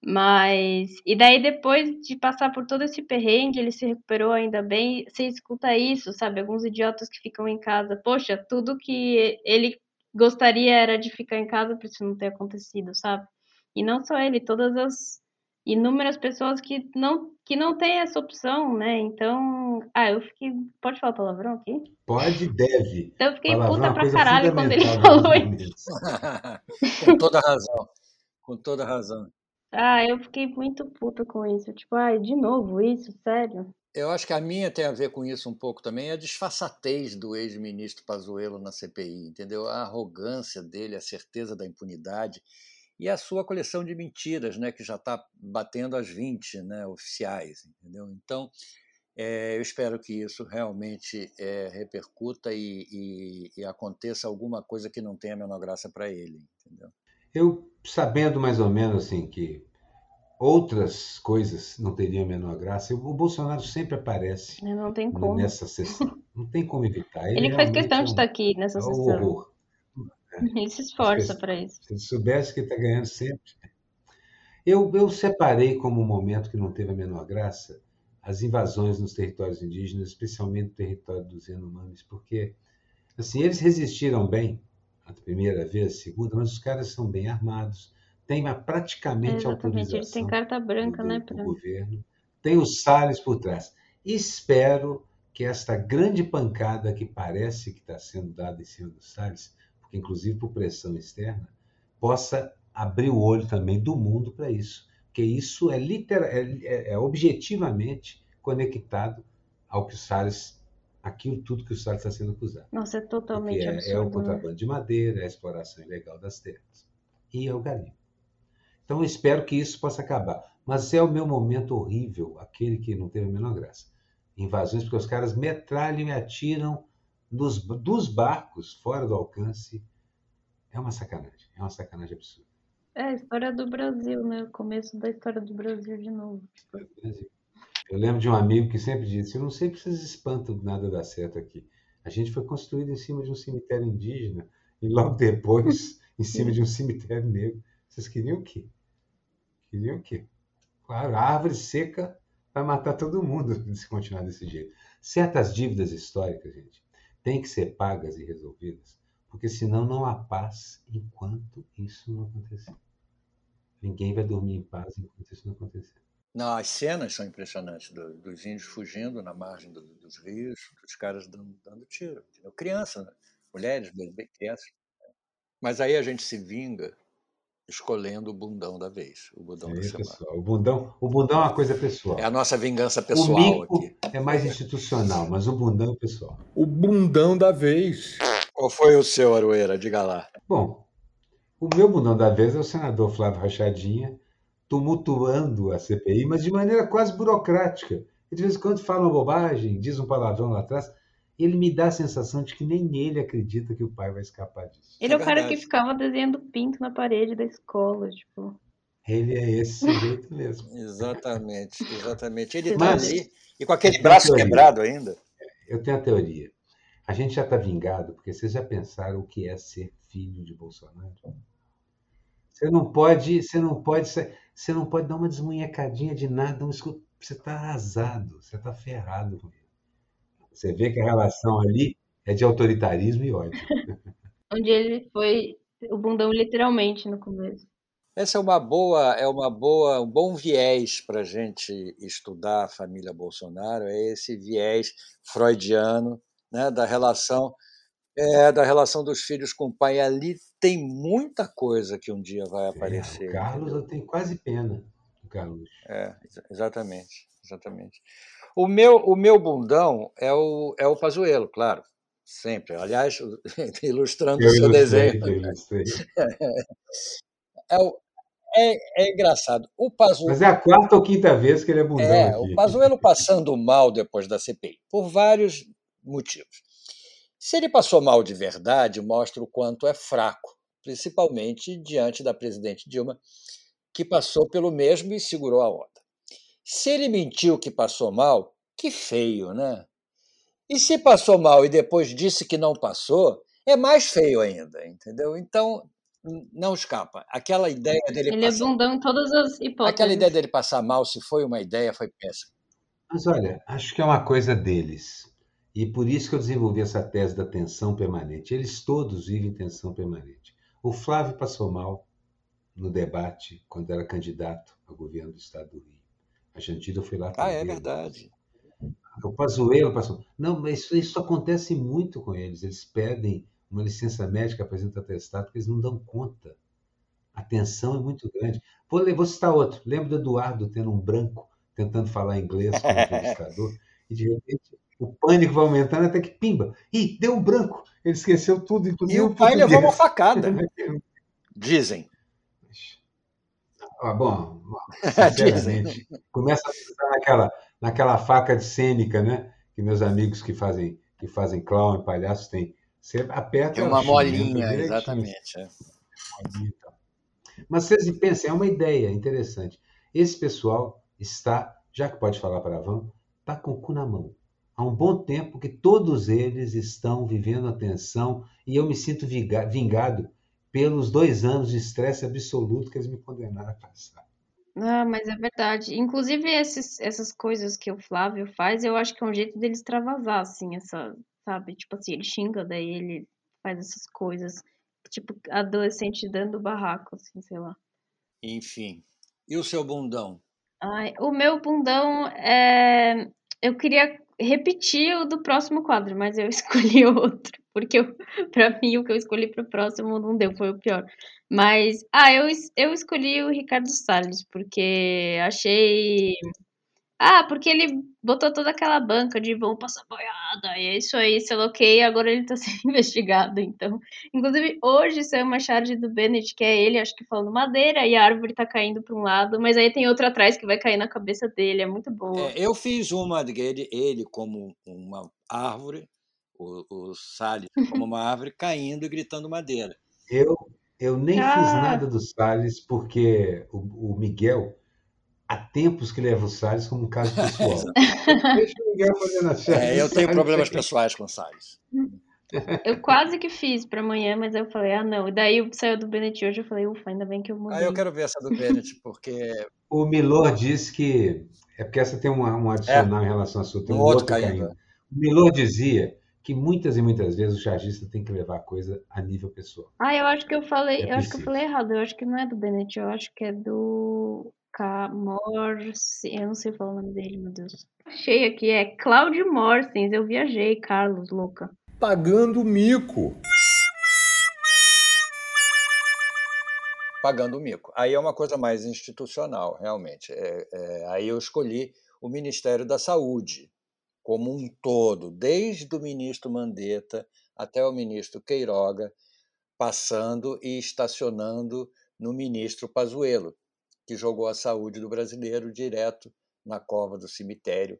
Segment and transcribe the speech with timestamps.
[0.03, 5.05] Mas, e daí depois de passar por todo esse perrengue, ele se recuperou ainda bem.
[5.07, 6.41] Você escuta isso, sabe?
[6.41, 7.95] Alguns idiotas que ficam em casa.
[7.95, 9.79] Poxa, tudo que ele
[10.13, 13.27] gostaria era de ficar em casa para isso não ter acontecido, sabe?
[13.75, 15.21] E não só ele, todas as
[15.65, 18.99] inúmeras pessoas que não que não têm essa opção, né?
[18.99, 21.83] Então, ah, eu fiquei, pode falar palavrão aqui?
[22.05, 23.11] Pode deve.
[23.13, 25.91] Então eu fiquei Palavrão é puta pra caralho quando ele falou isso.
[27.05, 27.89] Com toda razão.
[28.41, 29.29] Com toda razão.
[29.71, 31.71] Ah, eu fiquei muito puta com isso.
[31.73, 33.73] Tipo, ai, de novo isso, sério?
[33.93, 37.13] Eu acho que a minha tem a ver com isso um pouco também, a disfarçatez
[37.15, 39.67] do ex-ministro Pazuello na CPI, entendeu?
[39.67, 42.41] A arrogância dele, a certeza da impunidade
[42.99, 47.65] e a sua coleção de mentiras, né, que já está batendo as 20 né, oficiais,
[47.81, 48.09] entendeu?
[48.11, 48.49] Então,
[49.17, 55.01] é, eu espero que isso realmente é, repercuta e, e- e aconteça alguma coisa que
[55.01, 56.91] não tenha a menor graça para ele, entendeu?
[57.33, 59.63] Eu, sabendo mais ou menos assim que
[60.39, 65.35] outras coisas não teriam a menor graça, o Bolsonaro sempre aparece Não tem como.
[65.35, 66.17] nessa sessão.
[66.35, 67.29] Não tem como evitar.
[67.29, 69.23] Ele faz realmente questão é de um- estar aqui nessa é um sessão.
[69.23, 69.51] horror.
[70.55, 71.79] Ele se esforça pra isso.
[71.83, 73.51] Se ele soubesse que está ganhando sempre.
[74.65, 77.81] Eu, eu separei como um momento que não teve a menor graça
[78.21, 82.53] as invasões nos territórios indígenas, especialmente no território dos Yanomamis, porque
[83.17, 84.61] assim, eles resistiram bem
[85.19, 87.93] a primeira vez, a segunda, mas os caras são bem armados,
[88.27, 91.19] têm praticamente tem autorização carta branca, do, né?
[91.19, 91.43] do Pra...
[91.43, 92.03] governo,
[92.41, 93.73] tem os Salles por trás.
[94.05, 99.55] Espero que esta grande pancada que parece que está sendo dada em cima dos Salles,
[99.81, 101.47] porque inclusive por pressão externa,
[101.99, 106.91] possa abrir o olho também do mundo para isso, porque isso é, literal, é, é-
[106.93, 109.23] é objetivamente conectado
[109.69, 110.60] ao que o Salles,
[111.01, 112.67] aquilo tudo que o Salles está sendo acusado.
[112.71, 114.11] Nossa, é totalmente é, é o absurdo, né?
[114.11, 116.87] contrabando de madeira, é a exploração ilegal das terras.
[117.33, 117.97] E é o garimpo.
[118.85, 120.43] Então eu espero que isso possa acabar.
[120.65, 123.87] Mas é o meu momento horrível, aquele que não teve a menor graça.
[124.37, 126.85] Invasões, porque os caras metralham e atiram
[127.31, 129.83] nos, dos barcos fora do alcance.
[130.71, 131.49] É uma sacanagem.
[131.55, 132.49] É uma sacanagem absurda.
[132.93, 134.43] É a história do Brasil, né?
[134.43, 136.43] O começo da história do Brasil de novo.
[136.53, 137.29] Tipo, Brasil.
[137.91, 140.89] Eu lembro de um amigo que sempre disse: Eu não sei porque vocês espantam nada
[140.89, 141.67] dar certo aqui.
[142.05, 144.47] A gente foi construído em cima de um cemitério indígena
[144.81, 147.61] e logo depois em cima de um cemitério negro.
[147.89, 148.65] Vocês queriam o quê?
[149.69, 150.25] Queriam o quê?
[150.83, 152.17] Claro, a árvore seca
[152.53, 154.73] vai matar todo mundo se continuar desse jeito.
[155.01, 156.81] Certas dívidas históricas, gente,
[157.21, 162.73] têm que ser pagas e resolvidas, porque senão não há paz enquanto isso não acontecer.
[163.81, 166.01] Ninguém vai dormir em paz enquanto isso não acontecer.
[166.33, 170.95] Não, as cenas são impressionantes do- dos índios fugindo na margem do- dos rios, dos
[170.95, 172.23] caras dando, dando tiro.
[172.31, 172.51] entendeu?
[172.53, 173.11] Criança, né?
[173.53, 174.65] mulheres, bebê, crianças.
[175.61, 176.95] Mas aí a gente se vinga
[177.67, 179.97] escolhendo o bundão da vez, o bundão É da semana.
[180.05, 180.37] pessoal.
[180.37, 182.17] O bundão, o bundão é uma coisa pessoal.
[182.17, 183.97] É a nossa vingança o pessoal mico aqui.
[184.13, 186.39] é mais institucional, mas o bundão é pessoal.
[186.55, 188.17] O bundão da vez.
[188.53, 189.77] Qual foi o seu, Aroeira?
[189.77, 190.29] Diga lá.
[190.47, 190.87] Bom,
[191.59, 194.17] O meu bundão da vez é o senador Flávio Rachadinha,
[194.75, 197.95] tumultuando a CPI, mas de maneira quase burocrática.
[197.95, 200.89] Ele, de vez em quando fala uma bobagem, diz um palavrão lá atrás.
[201.37, 204.67] Ele me dá a sensação de que nem ele acredita que o pai vai escapar
[204.69, 204.95] disso.
[205.01, 208.57] Ele é, É o cara que ficava desenhando pinto na parede da escola, tipo.
[209.05, 210.69] Ele é esse sujeito mesmo.
[210.77, 212.57] Exatamente, exatamente.
[212.57, 214.45] Ele Mas- está ali e com aquele braço teoria.
[214.45, 215.17] quebrado ainda.
[215.67, 216.49] Eu tenho a teoria.
[217.05, 220.53] A gente já está vingado, porque vocês já pensaram o que é ser filho de
[220.53, 221.11] Bolsonaro?
[222.53, 226.65] Você não pode, você não pode, ser- você não pode dar uma desmunhecadinha de nada.
[226.65, 229.55] um escu- Você está arrasado, você está ferrado com ele.
[230.51, 233.51] Você vê que a relação ali é de autoritarismo e ódio.
[234.53, 235.57] Onde ele foi
[235.89, 237.65] o bundão literalmente no começo.
[238.15, 242.67] Essa é uma boa, é uma boa, um bom viés para a gente estudar a
[242.67, 244.93] família Bolsonaro, é esse viés
[245.23, 246.21] freudiano,
[246.51, 247.55] né, da relação,
[248.17, 249.99] é, da relação dos filhos com o pai.
[249.99, 253.29] Ali tem muita coisa que um dia vai É, aparecer.
[253.29, 254.83] o Carlos, eu tenho quase pena
[255.23, 255.69] do Carlos.
[255.87, 258.01] É, exa- exatamente, exatamente.
[258.55, 261.83] O meu, o meu bundão é o, é o Pazuello, claro,
[262.25, 262.75] sempre.
[262.75, 263.17] Aliás,
[263.83, 265.27] ilustrando o Eu seu ilustrei, desenho.
[265.37, 265.83] ilustrei.
[267.69, 267.97] É, o-
[268.55, 269.69] é, é engraçado.
[269.77, 272.51] O Pazuello, Mas é a quarta ou quinta vez que ele é bundão é, aqui.
[272.51, 275.63] o Pazuello passando mal depois da CPI, por vários
[276.03, 276.61] motivos.
[277.43, 282.87] Se ele passou mal de verdade, mostra o quanto é fraco, principalmente diante da presidente
[282.87, 283.19] Dilma,
[283.91, 285.89] que passou pelo mesmo e segurou a onda.
[286.63, 289.83] Se ele mentiu que passou mal, que feio, né?
[290.69, 295.35] E se passou mal e depois disse que não passou, é mais feio ainda, entendeu?
[295.35, 295.89] Então,
[296.53, 297.25] não escapa.
[297.27, 299.93] Aquela ideia dele Ele é passar, bundão em todas as hipóteses.
[299.93, 302.53] aquela ideia dele passar mal, se foi uma ideia, foi péssima.
[303.11, 305.30] Mas olha, acho que é uma coisa deles.
[305.73, 308.53] E por isso que eu desenvolvi essa tese da tensão permanente.
[308.53, 310.55] Eles todos vivem tensão permanente.
[310.83, 312.07] O Flávio passou mal
[312.75, 315.99] no debate quando era candidato ao governo do estado do Rio.
[316.53, 318.31] A Jandira foi lá Ah, é verdade.
[319.23, 320.23] O Pazuello passou.
[320.37, 322.63] Não, mas isso, isso acontece muito com eles.
[322.63, 326.55] Eles pedem uma licença médica, apresentam atestado, porque eles não dão conta.
[327.33, 328.61] A tensão é muito grande.
[328.89, 329.81] Vou, vou citar outro.
[329.85, 333.73] Lembro do Eduardo tendo um branco, tentando falar inglês com o entrevistador,
[334.09, 336.73] e de repente o pânico vai aumentando até que pimba.
[336.93, 337.83] Ih, deu um branco.
[338.05, 339.69] Ele esqueceu tudo, inclusive E o pai português.
[339.71, 340.51] levou uma facada,
[341.55, 342.09] dizem.
[344.01, 344.61] Ah, bom,
[345.03, 349.53] sinceramente, começa a pensar naquela, naquela faca de cênica, né?
[349.75, 352.75] Que meus amigos que fazem, que fazem clown e palhaços têm.
[352.99, 355.59] Você aperta Tem uma molinha, exatamente.
[355.59, 355.67] é.
[357.69, 359.79] Mas vocês pensem, é uma ideia interessante.
[360.13, 364.33] Esse pessoal está, já que pode falar para Van, está com o cu na mão.
[364.81, 369.27] Há um bom tempo que todos eles estão vivendo a tensão e eu me sinto
[369.27, 370.27] vingado
[370.71, 374.25] pelos dois anos de estresse absoluto que eles me condenaram a passar.
[374.75, 375.93] Ah, mas é verdade.
[375.93, 379.73] Inclusive, esses, essas coisas que o Flávio faz, eu acho que é um jeito dele
[379.73, 381.15] extravasar, assim, essa,
[381.45, 381.75] sabe?
[381.75, 383.27] Tipo assim, ele xinga, daí ele
[383.61, 384.63] faz essas coisas,
[385.11, 387.75] tipo, adolescente dando barraco, assim, sei lá.
[388.41, 389.03] Enfim.
[389.47, 390.41] E o seu bundão?
[390.81, 393.29] Ai, o meu bundão é.
[393.61, 398.03] Eu queria repetir o do próximo quadro, mas eu escolhi outro, porque
[398.51, 401.05] pra mim o que eu escolhi pro próximo não deu, foi o pior.
[401.49, 406.33] Mas, ah, eu, eu escolhi o Ricardo Salles, porque achei.
[407.23, 411.39] Ah, porque ele botou toda aquela banca de vão passar boiada, e é isso aí,
[411.39, 413.99] sei lá o quê, e agora ele tá sendo investigado, então.
[414.33, 418.15] Inclusive, hoje saiu uma charge do Bennett, que é ele, acho que falando madeira, e
[418.15, 420.97] a árvore tá caindo pra um lado, mas aí tem outra atrás que vai cair
[420.97, 422.49] na cabeça dele, é muito boa.
[422.49, 426.09] É, eu fiz uma dele, ele como uma árvore,
[426.57, 429.95] o, o Salles como uma árvore, caindo e gritando madeira.
[430.27, 430.55] Eu,
[430.99, 431.81] eu nem fiz Ah.
[431.81, 434.75] nada do Salles, porque o, o Miguel,
[435.51, 437.77] há tempos que leva o Salles como um caso pessoal.
[438.55, 438.73] Deixa
[439.73, 440.31] É, eu tenho Salles.
[440.31, 441.79] problemas pessoais com o Salles.
[442.85, 445.27] Eu quase que fiz pra amanhã, mas eu falei, ah, não.
[445.27, 447.77] E daí saiu do Bennett hoje, eu falei, ufa, ainda bem que eu mudei.
[447.79, 449.51] Ah, eu quero ver essa do Bennett, porque
[449.89, 451.45] O Milor disse que.
[451.77, 453.85] É porque essa tem um, um adicional em relação à sua.
[453.85, 454.59] Tem um um outro outro caindo.
[454.59, 454.71] caindo.
[455.11, 459.01] O Milor dizia que muitas e muitas vezes o chargista tem que levar a coisa
[459.09, 459.87] a nível pessoal.
[459.99, 461.91] Ah, eu acho que eu falei, É eu acho que eu falei errado.
[461.93, 464.20] Eu acho que não é do Bennett, eu acho que é do
[464.73, 466.35] Camorci.
[466.35, 467.85] Eu não sei falar o nome dele, meu Deus.
[468.05, 470.11] Achei aqui, é Claudio Morsens.
[470.11, 471.69] Eu viajei, Carlos, louca.
[471.99, 473.35] Pagando mico.
[477.21, 477.93] pagando o mico.
[477.95, 480.33] Aí é uma coisa mais institucional, realmente.
[480.33, 483.71] É, é, aí eu escolhi o Ministério da Saúde
[484.23, 489.11] como um todo, desde o ministro Mandetta até o ministro Queiroga,
[489.77, 493.55] passando e estacionando no ministro Pazuello,
[494.11, 496.33] que jogou a saúde do brasileiro direto
[496.65, 497.97] na cova do cemitério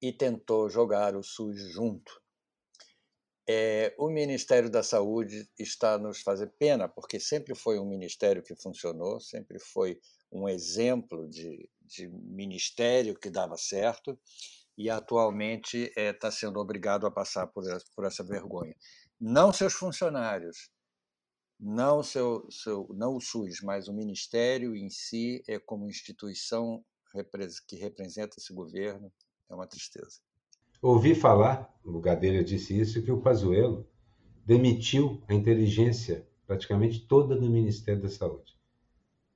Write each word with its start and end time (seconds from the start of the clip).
e 0.00 0.10
tentou 0.10 0.70
jogar 0.70 1.14
o 1.14 1.22
SUS 1.22 1.60
junto. 1.70 2.10
É, 3.46 3.94
o 3.98 4.08
Ministério 4.08 4.70
da 4.70 4.82
Saúde 4.82 5.46
está 5.58 5.98
nos 5.98 6.22
fazer 6.22 6.50
pena, 6.58 6.88
porque 6.88 7.20
sempre 7.20 7.54
foi 7.54 7.78
um 7.78 7.86
ministério 7.86 8.42
que 8.42 8.56
funcionou, 8.56 9.20
sempre 9.20 9.58
foi 9.58 10.00
um 10.32 10.48
exemplo 10.48 11.28
de, 11.28 11.68
de 11.82 12.08
ministério 12.08 13.14
que 13.14 13.28
dava 13.28 13.58
certo, 13.58 14.18
e 14.78 14.88
atualmente 14.88 15.76
está 15.88 16.00
é, 16.00 16.12
tá 16.14 16.30
sendo 16.30 16.60
obrigado 16.60 17.06
a 17.06 17.10
passar 17.10 17.46
por 17.46 17.62
por 17.94 18.06
essa 18.06 18.24
vergonha. 18.24 18.74
Não 19.20 19.52
seus 19.52 19.74
funcionários, 19.74 20.70
não, 21.62 22.02
seu, 22.02 22.44
seu, 22.50 22.88
não 22.92 23.16
o 23.16 23.20
SUS, 23.20 23.60
mas 23.62 23.86
o 23.86 23.92
Ministério 23.92 24.74
em 24.74 24.90
si, 24.90 25.40
é 25.48 25.60
como 25.60 25.88
instituição 25.88 26.84
que 27.68 27.76
representa 27.76 28.36
esse 28.36 28.52
governo, 28.52 29.12
é 29.48 29.54
uma 29.54 29.66
tristeza. 29.66 30.18
Ouvi 30.80 31.14
falar, 31.14 31.72
o 31.84 32.00
Gadelha 32.00 32.42
disse 32.42 32.78
isso, 32.78 33.00
que 33.02 33.12
o 33.12 33.20
Pazuello 33.20 33.86
demitiu 34.44 35.22
a 35.28 35.34
inteligência 35.34 36.26
praticamente 36.48 37.06
toda 37.06 37.36
do 37.36 37.48
Ministério 37.48 38.02
da 38.02 38.08
Saúde. 38.08 38.58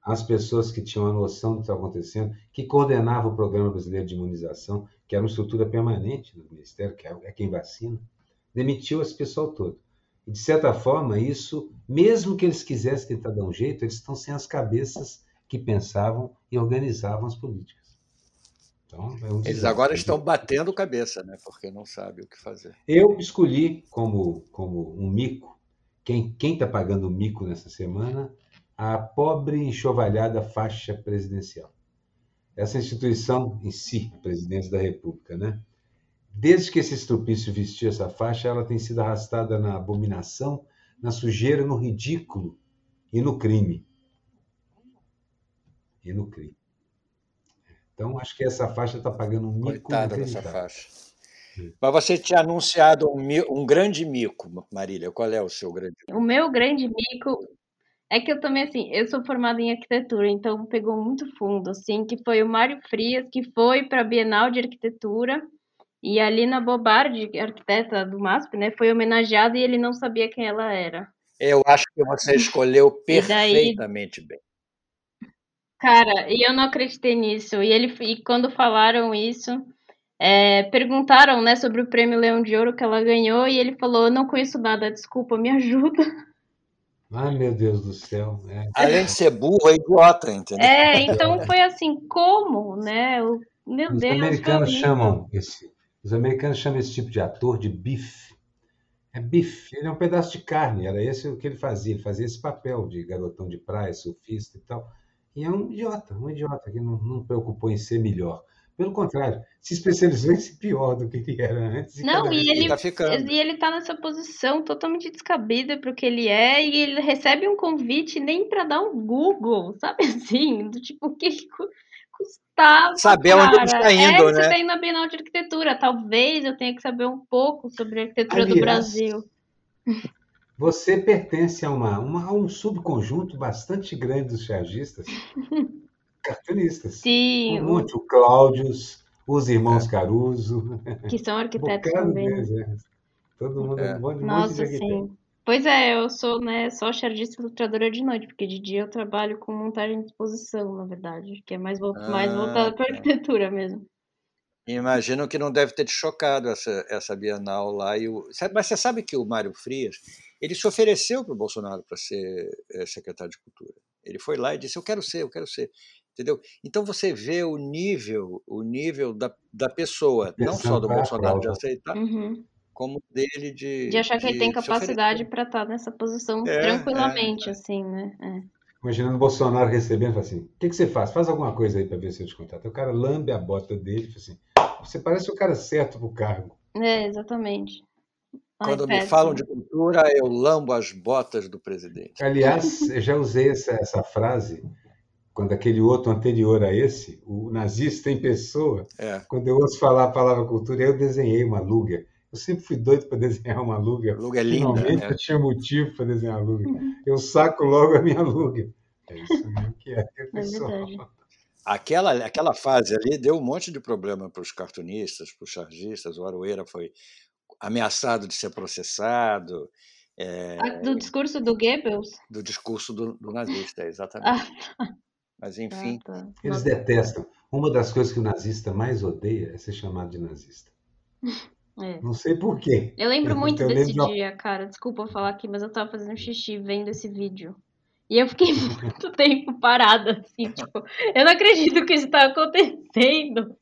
As 0.03 0.23
pessoas 0.23 0.73
que 0.73 0.83
tinham 0.83 1.07
a 1.07 1.13
noção 1.13 1.53
do 1.53 1.57
que 1.59 1.63
estava 1.63 1.79
acontecendo, 1.79 2.35
que 2.53 2.65
coordenavam 2.65 3.33
o 3.33 3.37
Programa 3.37 3.71
Brasileiro 3.71 4.07
de 4.07 4.15
Imunização, 4.15 4.89
que 5.07 5.15
era 5.15 5.23
uma 5.23 5.29
estrutura 5.29 5.65
permanente 5.65 6.37
do 6.37 6.49
Ministério, 6.51 6.97
que 6.97 7.07
é, 7.07 7.17
é 7.23 7.31
quem 7.31 7.49
vacina, 7.49 8.01
demitiu 8.53 9.01
esse 9.01 9.15
pessoal 9.15 9.53
todo. 9.53 9.79
E, 10.27 10.33
de 10.33 10.39
certa 10.39 10.75
forma, 10.75 11.19
isso, 11.19 11.71
mesmo 11.89 12.37
que 12.37 12.45
eles 12.45 12.63
quisessem 12.63 13.09
tentar 13.17 13.31
dar 13.31 13.45
um 13.45 13.53
jeito, 13.53 13.85
eles 13.85 13.95
estão 13.95 14.15
sem 14.15 14.35
as 14.35 14.47
cabeças 14.47 15.25
que 15.49 15.59
pensavam 15.59 16.35
e 16.51 16.59
organizavam 16.59 17.27
as 17.27 17.37
políticas. 17.37 17.87
Então, 18.87 19.17
é 19.23 19.33
um 19.33 19.41
eles 19.45 19.65
agora 19.65 19.95
estão 19.95 20.19
batendo 20.19 20.73
cabeça, 20.73 21.23
né? 21.23 21.37
porque 21.45 21.71
não 21.71 21.85
sabem 21.85 22.25
o 22.25 22.29
que 22.29 22.41
fazer. 22.41 22.75
Eu 22.87 23.17
escolhi 23.19 23.85
como, 23.91 24.43
como 24.53 24.97
um 24.99 25.11
mico, 25.11 25.59
quem 26.05 26.37
está 26.41 26.67
pagando 26.67 27.09
o 27.09 27.11
mico 27.11 27.47
nessa 27.47 27.69
semana, 27.69 28.33
a 28.77 28.99
pobre 28.99 29.59
enxovalhada 29.59 30.43
faixa 30.43 30.95
presidencial. 30.95 31.73
Essa 32.57 32.79
instituição 32.79 33.61
em 33.63 33.71
si, 33.71 34.13
a 34.15 34.19
presidência 34.19 34.71
da 34.71 34.79
República, 34.79 35.37
né? 35.37 35.61
Desde 36.39 36.71
que 36.71 36.79
esse 36.79 36.93
estrupício 36.93 37.51
vestiu 37.51 37.89
essa 37.89 38.11
faixa, 38.11 38.49
ela 38.49 38.63
tem 38.63 38.79
sido 38.79 39.01
arrastada 39.01 39.59
na 39.59 39.75
abominação, 39.75 40.67
na 41.03 41.11
sujeira, 41.11 41.65
no 41.65 41.77
ridículo 41.77 42.59
e 43.11 43.23
no 43.23 43.39
crime. 43.39 43.87
E 46.05 46.13
no 46.13 46.29
crime. 46.29 46.55
Então, 47.95 48.19
acho 48.19 48.37
que 48.37 48.45
essa 48.45 48.69
faixa 48.69 48.99
está 48.99 49.11
pagando 49.11 49.49
um 49.49 49.55
mico. 49.55 49.85
Coitada 49.85 50.15
dessa 50.15 50.43
faixa. 50.43 50.89
Mas 51.81 51.93
você 51.93 52.19
tinha 52.19 52.41
anunciado 52.41 53.09
um, 53.09 53.19
um, 53.49 53.65
grande 53.65 54.05
mico, 54.05 54.67
Marília. 54.71 55.11
Qual 55.11 55.33
é 55.33 55.41
o 55.41 55.49
seu 55.49 55.73
grande 55.73 55.97
mico? 56.07 56.21
O 56.21 56.23
meu 56.23 56.51
grande 56.51 56.87
mico 56.87 57.49
é 58.11 58.21
que 58.21 58.31
eu 58.31 58.39
também, 58.41 58.65
assim, 58.65 58.93
eu 58.93 59.09
sou 59.09 59.25
formada 59.25 59.59
em 59.63 59.73
arquitetura, 59.73 60.29
então 60.29 60.67
pegou 60.67 61.03
muito 61.03 61.27
fundo, 61.39 61.71
assim, 61.71 62.05
que 62.05 62.23
foi 62.23 62.43
o 62.43 62.49
Mário 62.49 62.79
Frias, 62.91 63.27
que 63.33 63.43
foi 63.55 63.85
para 63.85 64.03
a 64.03 64.05
Bienal 64.05 64.51
de 64.51 64.61
Arquitetura 64.61 65.43
e 66.03 66.21
ali 66.21 66.47
na 66.47 66.61
Bobardi, 66.61 67.31
arquiteta 67.39 68.05
do 68.05 68.19
MASP, 68.19 68.57
né, 68.57 68.71
foi 68.71 68.93
homenageada 68.93 69.57
e 69.57 69.63
ele 69.63 69.79
não 69.79 69.93
sabia 69.93 70.31
quem 70.31 70.47
ela 70.47 70.73
era. 70.73 71.09
Eu 71.39 71.63
acho 71.67 71.85
que 71.95 72.05
você 72.05 72.35
escolheu 72.37 72.91
perfeitamente 72.91 74.21
daí, 74.21 74.29
bem. 74.29 74.41
Cara, 75.79 76.31
e 76.31 76.49
eu 76.49 76.55
não 76.55 76.65
acreditei 76.65 77.15
nisso. 77.15 77.63
E 77.63 77.71
ele 77.71 77.95
e 78.01 78.23
quando 78.23 78.51
falaram 78.51 79.15
isso, 79.15 79.51
é, 80.19 80.63
perguntaram, 80.65 81.43
né, 81.43 81.55
sobre 81.57 81.83
o 81.83 81.87
prêmio 81.87 82.19
Leão 82.19 82.43
de 82.43 82.57
Ouro 82.57 82.75
que 82.75 82.83
ela 82.83 83.03
ganhou 83.03 83.47
e 83.47 83.59
ele 83.59 83.77
falou: 83.77 84.05
"Eu 84.05 84.11
não 84.11 84.27
conheço 84.27 84.59
nada, 84.59 84.91
desculpa, 84.91 85.37
me 85.37 85.51
ajuda". 85.51 86.03
Ai, 87.13 87.37
meu 87.37 87.55
Deus 87.55 87.83
do 87.83 87.93
céu. 87.93 88.41
É. 88.49 88.69
Além 88.75 89.05
de 89.05 89.13
ser 89.13 89.31
burro, 89.31 89.69
é 89.69 89.75
idiota, 89.75 90.33
entendeu? 90.33 90.67
É, 90.67 91.01
então 91.03 91.39
foi 91.47 91.61
assim, 91.61 92.01
como, 92.09 92.77
né? 92.77 93.23
O, 93.23 93.39
meu 93.67 93.93
Os 93.93 94.01
Deus. 94.01 94.17
Americanos 94.17 94.73
chamam 94.73 95.29
esse, 95.33 95.71
os 96.07 96.13
americanos 96.13 96.59
chamam 96.59 96.79
esse 96.79 96.93
tipo 96.93 97.11
de 97.11 97.21
ator 97.21 97.59
de 97.59 97.69
bife. 97.69 98.33
É 99.13 99.19
bife, 99.21 99.77
ele 99.77 99.89
é 99.89 99.91
um 99.91 99.97
pedaço 99.97 100.39
de 100.39 100.45
carne, 100.45 100.87
era 100.87 101.03
esse 101.03 101.27
o 101.27 101.37
que 101.37 101.49
ele 101.49 101.57
fazia, 101.57 101.95
ele 101.95 102.03
fazia 102.03 102.25
esse 102.25 102.41
papel 102.41 102.87
de 102.87 103.03
garotão 103.03 103.49
de 103.49 103.59
praia, 103.59 103.93
surfista 103.93 104.57
e 104.57 104.61
tal. 104.61 104.89
E 105.35 105.43
é 105.43 105.51
um 105.51 105.73
idiota, 105.73 106.15
um 106.15 106.31
idiota 106.31 106.71
que 106.71 106.79
não, 106.79 106.97
não 106.99 107.25
preocupou 107.25 107.73
em 107.73 107.77
ser 107.77 107.99
melhor. 107.99 108.41
Pelo 108.77 108.93
contrário, 108.93 109.41
se 109.61 109.75
especializou 109.75 110.33
em 110.33 110.37
ser 110.37 110.57
pior 110.59 110.95
do 110.95 111.09
que 111.09 111.17
ele 111.17 111.43
era 111.43 111.59
antes. 111.59 112.01
Não, 112.05 112.33
e 112.33 112.51
ele, 112.51 112.69
tá 112.69 113.17
e 113.17 113.41
ele 113.41 113.57
tá 113.57 113.73
nessa 113.73 113.97
posição 113.97 114.63
totalmente 114.63 115.11
descabida 115.11 115.77
para 115.77 115.91
o 115.91 115.95
que 115.95 116.07
ele 116.07 116.29
é, 116.29 116.65
e 116.65 116.83
ele 116.83 117.01
recebe 117.01 117.49
um 117.49 117.57
convite 117.57 118.21
nem 118.21 118.49
para 118.49 118.63
dar 118.63 118.81
um 118.81 119.05
Google, 119.05 119.75
sabe 119.81 120.05
assim? 120.05 120.71
Do 120.71 120.81
tipo, 120.81 121.09
o 121.09 121.17
que, 121.17 121.31
que 121.31 121.49
custava. 122.17 122.97
Saber 122.97 123.31
cara? 123.31 123.43
onde 123.43 123.65
está 123.65 123.93
indo, 123.93 124.03
é, 124.03 124.33
né? 124.33 124.33
Você 124.33 124.41
está 124.41 124.59
indo 124.59 124.67
na 124.67 124.77
Bienal 124.77 125.09
de 125.09 125.17
Arquitetura. 125.17 125.79
Talvez 125.79 126.45
eu 126.45 126.57
tenha 126.57 126.75
que 126.75 126.83
saber 126.83 127.07
um 127.07 127.19
pouco 127.19 127.71
sobre 127.71 128.01
a 128.01 128.03
arquitetura 128.05 128.43
Aliás, 128.43 128.55
do 128.55 128.61
Brasil. 128.61 129.25
Você 130.59 130.97
pertence 130.99 131.65
a, 131.67 131.71
uma, 131.71 131.99
uma, 131.99 132.25
a 132.27 132.33
um 132.33 132.49
subconjunto 132.49 133.37
bastante 133.37 133.95
grande 133.95 134.29
dos 134.29 134.45
chargistas, 134.45 135.07
cartunistas. 136.23 136.97
Sim. 136.97 137.61
Um 137.61 137.65
monte, 137.65 137.95
o 137.95 138.01
Cláudios, 138.01 139.05
os 139.27 139.49
irmãos 139.49 139.87
é. 139.87 139.91
Caruso. 139.91 140.81
Que 141.09 141.19
são 141.19 141.37
arquitetos 141.37 141.93
também. 141.93 142.29
Deles, 142.29 142.51
é. 142.51 142.77
Todo 143.39 143.63
mundo 143.63 143.81
é. 143.81 143.97
um 143.97 144.01
monte, 144.01 144.21
Nossa, 144.23 144.63
monte 144.63 144.79
sim. 144.79 145.17
Pois 145.47 145.65
é, 145.65 145.95
eu 145.95 146.11
sou, 146.11 146.41
né, 146.41 146.69
só 146.71 146.93
chargista 146.93 147.41
ilustradora 147.41 147.89
de 147.89 148.03
noite, 148.03 148.27
porque 148.27 148.49
de 148.49 148.59
dia 148.59 148.81
eu 148.81 148.91
trabalho 148.91 149.39
com 149.39 149.53
montagem 149.53 150.01
de 150.01 150.07
exposição, 150.07 150.75
na 150.75 150.85
verdade, 150.85 151.41
que 151.47 151.55
é 151.55 151.59
mais, 151.59 151.79
vo 151.79 151.95
ah, 151.97 152.11
mais 152.11 152.35
voltado 152.35 152.75
para 152.75 152.87
tá. 152.87 152.93
arquitetura 152.93 153.49
mesmo. 153.49 153.87
Imagino 154.67 155.29
que 155.29 155.39
não 155.39 155.53
deve 155.53 155.73
ter 155.73 155.85
te 155.85 155.93
chocado 155.93 156.49
essa, 156.49 156.85
essa 156.91 157.15
Bienal 157.15 157.71
lá. 157.71 157.97
E 157.97 158.09
o... 158.09 158.25
Mas 158.53 158.67
você 158.67 158.77
sabe 158.77 159.05
que 159.05 159.17
o 159.17 159.25
Mário 159.25 159.53
Frias, 159.55 159.99
ele 160.41 160.57
se 160.57 160.67
ofereceu 160.67 161.25
para 161.25 161.35
o 161.35 161.39
Bolsonaro 161.39 161.85
para 161.87 161.97
ser 161.97 162.51
é, 162.73 162.85
secretário 162.85 163.31
de 163.31 163.39
Cultura. 163.39 163.73
Ele 164.03 164.19
foi 164.19 164.37
lá 164.37 164.53
e 164.53 164.59
disse: 164.59 164.77
Eu 164.77 164.83
quero 164.83 165.01
ser, 165.01 165.23
eu 165.23 165.31
quero 165.31 165.47
ser. 165.47 165.71
Entendeu? 166.13 166.41
Então 166.65 166.85
você 166.85 167.13
vê 167.13 167.45
o 167.45 167.57
nível, 167.57 168.43
o 168.49 168.65
nível 168.65 169.15
da, 169.15 169.33
da 169.53 169.69
pessoa, 169.69 170.35
não 170.37 170.55
só 170.55 170.81
do 170.81 170.89
Bolsonaro 170.89 171.39
de 171.39 171.49
aceitar, 171.49 171.97
uhum. 171.97 172.45
Como 172.77 173.03
dele 173.11 173.53
de. 173.53 173.89
De 173.89 173.97
achar 173.97 174.19
que 174.19 174.27
de 174.27 174.33
ele 174.33 174.39
tem 174.39 174.53
capacidade 174.53 175.25
para 175.25 175.45
estar 175.45 175.65
tá 175.65 175.65
nessa 175.65 175.91
posição 175.91 176.45
é, 176.47 176.61
tranquilamente, 176.61 177.49
é, 177.49 177.53
assim, 177.53 177.83
né? 177.83 178.15
É. 178.21 178.43
Imaginando 178.83 179.17
o 179.17 179.19
Bolsonaro 179.19 179.71
recebendo, 179.71 180.19
assim: 180.19 180.41
o 180.41 180.51
que, 180.61 180.69
que 180.69 180.77
você 180.77 180.87
faz? 180.87 181.11
Faz 181.11 181.27
alguma 181.27 181.55
coisa 181.55 181.79
aí 181.79 181.87
para 181.87 181.97
ver 181.97 182.13
se 182.13 182.23
eu 182.23 182.27
te 182.27 182.37
contato. 182.37 182.69
O 182.69 182.71
cara 182.71 182.93
lambe 182.93 183.33
a 183.33 183.39
bota 183.39 183.75
dele 183.75 184.03
e 184.03 184.07
fala 184.09 184.17
assim: 184.19 184.39
você 184.85 184.99
parece 184.99 185.31
o 185.31 185.35
cara 185.35 185.55
certo 185.55 185.99
para 185.99 186.07
o 186.07 186.13
cargo. 186.13 186.59
É, 186.77 187.07
exatamente. 187.07 187.83
Quando 188.59 188.87
me 188.87 189.01
falam 189.07 189.33
de 189.33 189.45
cultura, 189.45 190.03
eu 190.15 190.27
lambo 190.27 190.75
as 190.75 190.93
botas 190.93 191.49
do 191.49 191.59
presidente. 191.59 192.23
Aliás, 192.23 192.91
eu 192.91 193.01
já 193.01 193.17
usei 193.17 193.49
essa, 193.51 193.73
essa 193.73 194.03
frase 194.03 194.63
quando 195.33 195.53
aquele 195.53 195.81
outro 195.81 196.13
anterior 196.13 196.63
a 196.63 196.75
esse, 196.75 197.23
o 197.27 197.51
nazista 197.51 198.11
em 198.11 198.21
pessoa, 198.21 198.87
é. 198.99 199.21
quando 199.29 199.49
eu 199.49 199.57
ouço 199.57 199.79
falar 199.79 200.05
a 200.05 200.11
palavra 200.11 200.45
cultura, 200.45 200.83
eu 200.83 200.97
desenhei 200.97 201.43
uma 201.43 201.61
Luger. 201.61 202.07
Eu 202.37 202.41
sempre 202.41 202.65
fui 202.65 202.77
doido 202.77 203.07
para 203.07 203.17
desenhar 203.17 203.63
uma 203.63 203.79
Luger. 203.79 204.21
Luger 204.21 204.41
é 204.41 204.45
linda. 204.45 204.75
Finalmente 204.75 205.01
né? 205.01 205.11
eu 205.11 205.17
tinha 205.17 205.39
motivo 205.39 205.97
para 205.97 206.05
desenhar 206.05 206.37
a 206.37 206.43
Luger. 206.43 206.69
Eu 207.07 207.17
saco 207.17 207.65
logo 207.65 207.97
a 207.97 208.03
minha 208.03 208.21
Luger. 208.21 208.71
É 209.09 209.19
isso 209.19 209.49
mesmo 209.49 209.75
que 209.81 209.91
é, 209.91 210.07
é 210.19 210.27
pessoal. 210.27 210.87
É 210.91 210.97
aquela, 211.65 212.13
aquela 212.27 212.53
fase 212.53 212.95
ali 212.95 213.17
deu 213.17 213.39
um 213.39 213.43
monte 213.43 213.73
de 213.73 213.81
problema 213.81 214.29
para 214.29 214.43
os 214.43 214.53
cartunistas, 214.53 215.33
para 215.33 215.45
os 215.45 215.51
chargistas. 215.51 216.19
O 216.19 216.27
Aroeira 216.27 216.67
foi 216.67 216.93
ameaçado 217.59 218.29
de 218.29 218.35
ser 218.35 218.51
processado. 218.51 219.71
É, 220.19 220.81
do 220.81 220.95
discurso 220.95 221.41
do 221.41 221.57
Goebbels? 221.57 222.11
Do 222.29 222.43
discurso 222.43 222.93
do, 222.93 223.15
do 223.15 223.33
nazista, 223.33 223.87
exatamente. 223.87 224.53
Ah. 224.79 224.89
Mas, 225.39 225.59
enfim. 225.59 225.99
Ah, 226.03 226.05
tá. 226.05 226.29
Eles 226.45 226.63
detestam. 226.63 227.27
Uma 227.51 227.73
das 227.73 227.93
coisas 227.95 228.13
que 228.13 228.21
o 228.21 228.23
nazista 228.23 228.75
mais 228.75 229.03
odeia 229.03 229.53
é 229.55 229.59
ser 229.59 229.73
chamado 229.73 230.11
de 230.11 230.19
nazista. 230.19 230.71
É. 231.81 232.01
Não 232.03 232.13
sei 232.13 232.35
porquê. 232.35 232.95
Eu 232.97 233.09
lembro 233.09 233.37
muito 233.37 233.63
eu 233.63 233.69
desse 233.69 233.93
lembro... 233.93 234.15
dia, 234.15 234.33
cara. 234.33 234.67
Desculpa 234.67 235.07
falar 235.07 235.29
aqui, 235.31 235.47
mas 235.47 235.63
eu 235.63 235.71
tava 235.71 235.91
fazendo 235.91 236.17
xixi 236.17 236.57
vendo 236.59 236.89
esse 236.89 237.09
vídeo. 237.09 237.55
E 238.09 238.19
eu 238.19 238.29
fiquei 238.29 238.49
muito 238.81 239.11
tempo 239.13 239.59
parada, 239.61 240.23
assim, 240.25 240.51
tipo, 240.51 240.85
eu 241.15 241.25
não 241.25 241.33
acredito 241.33 241.85
que 241.85 241.95
isso 241.95 242.09
tá 242.09 242.27
acontecendo. 242.27 243.57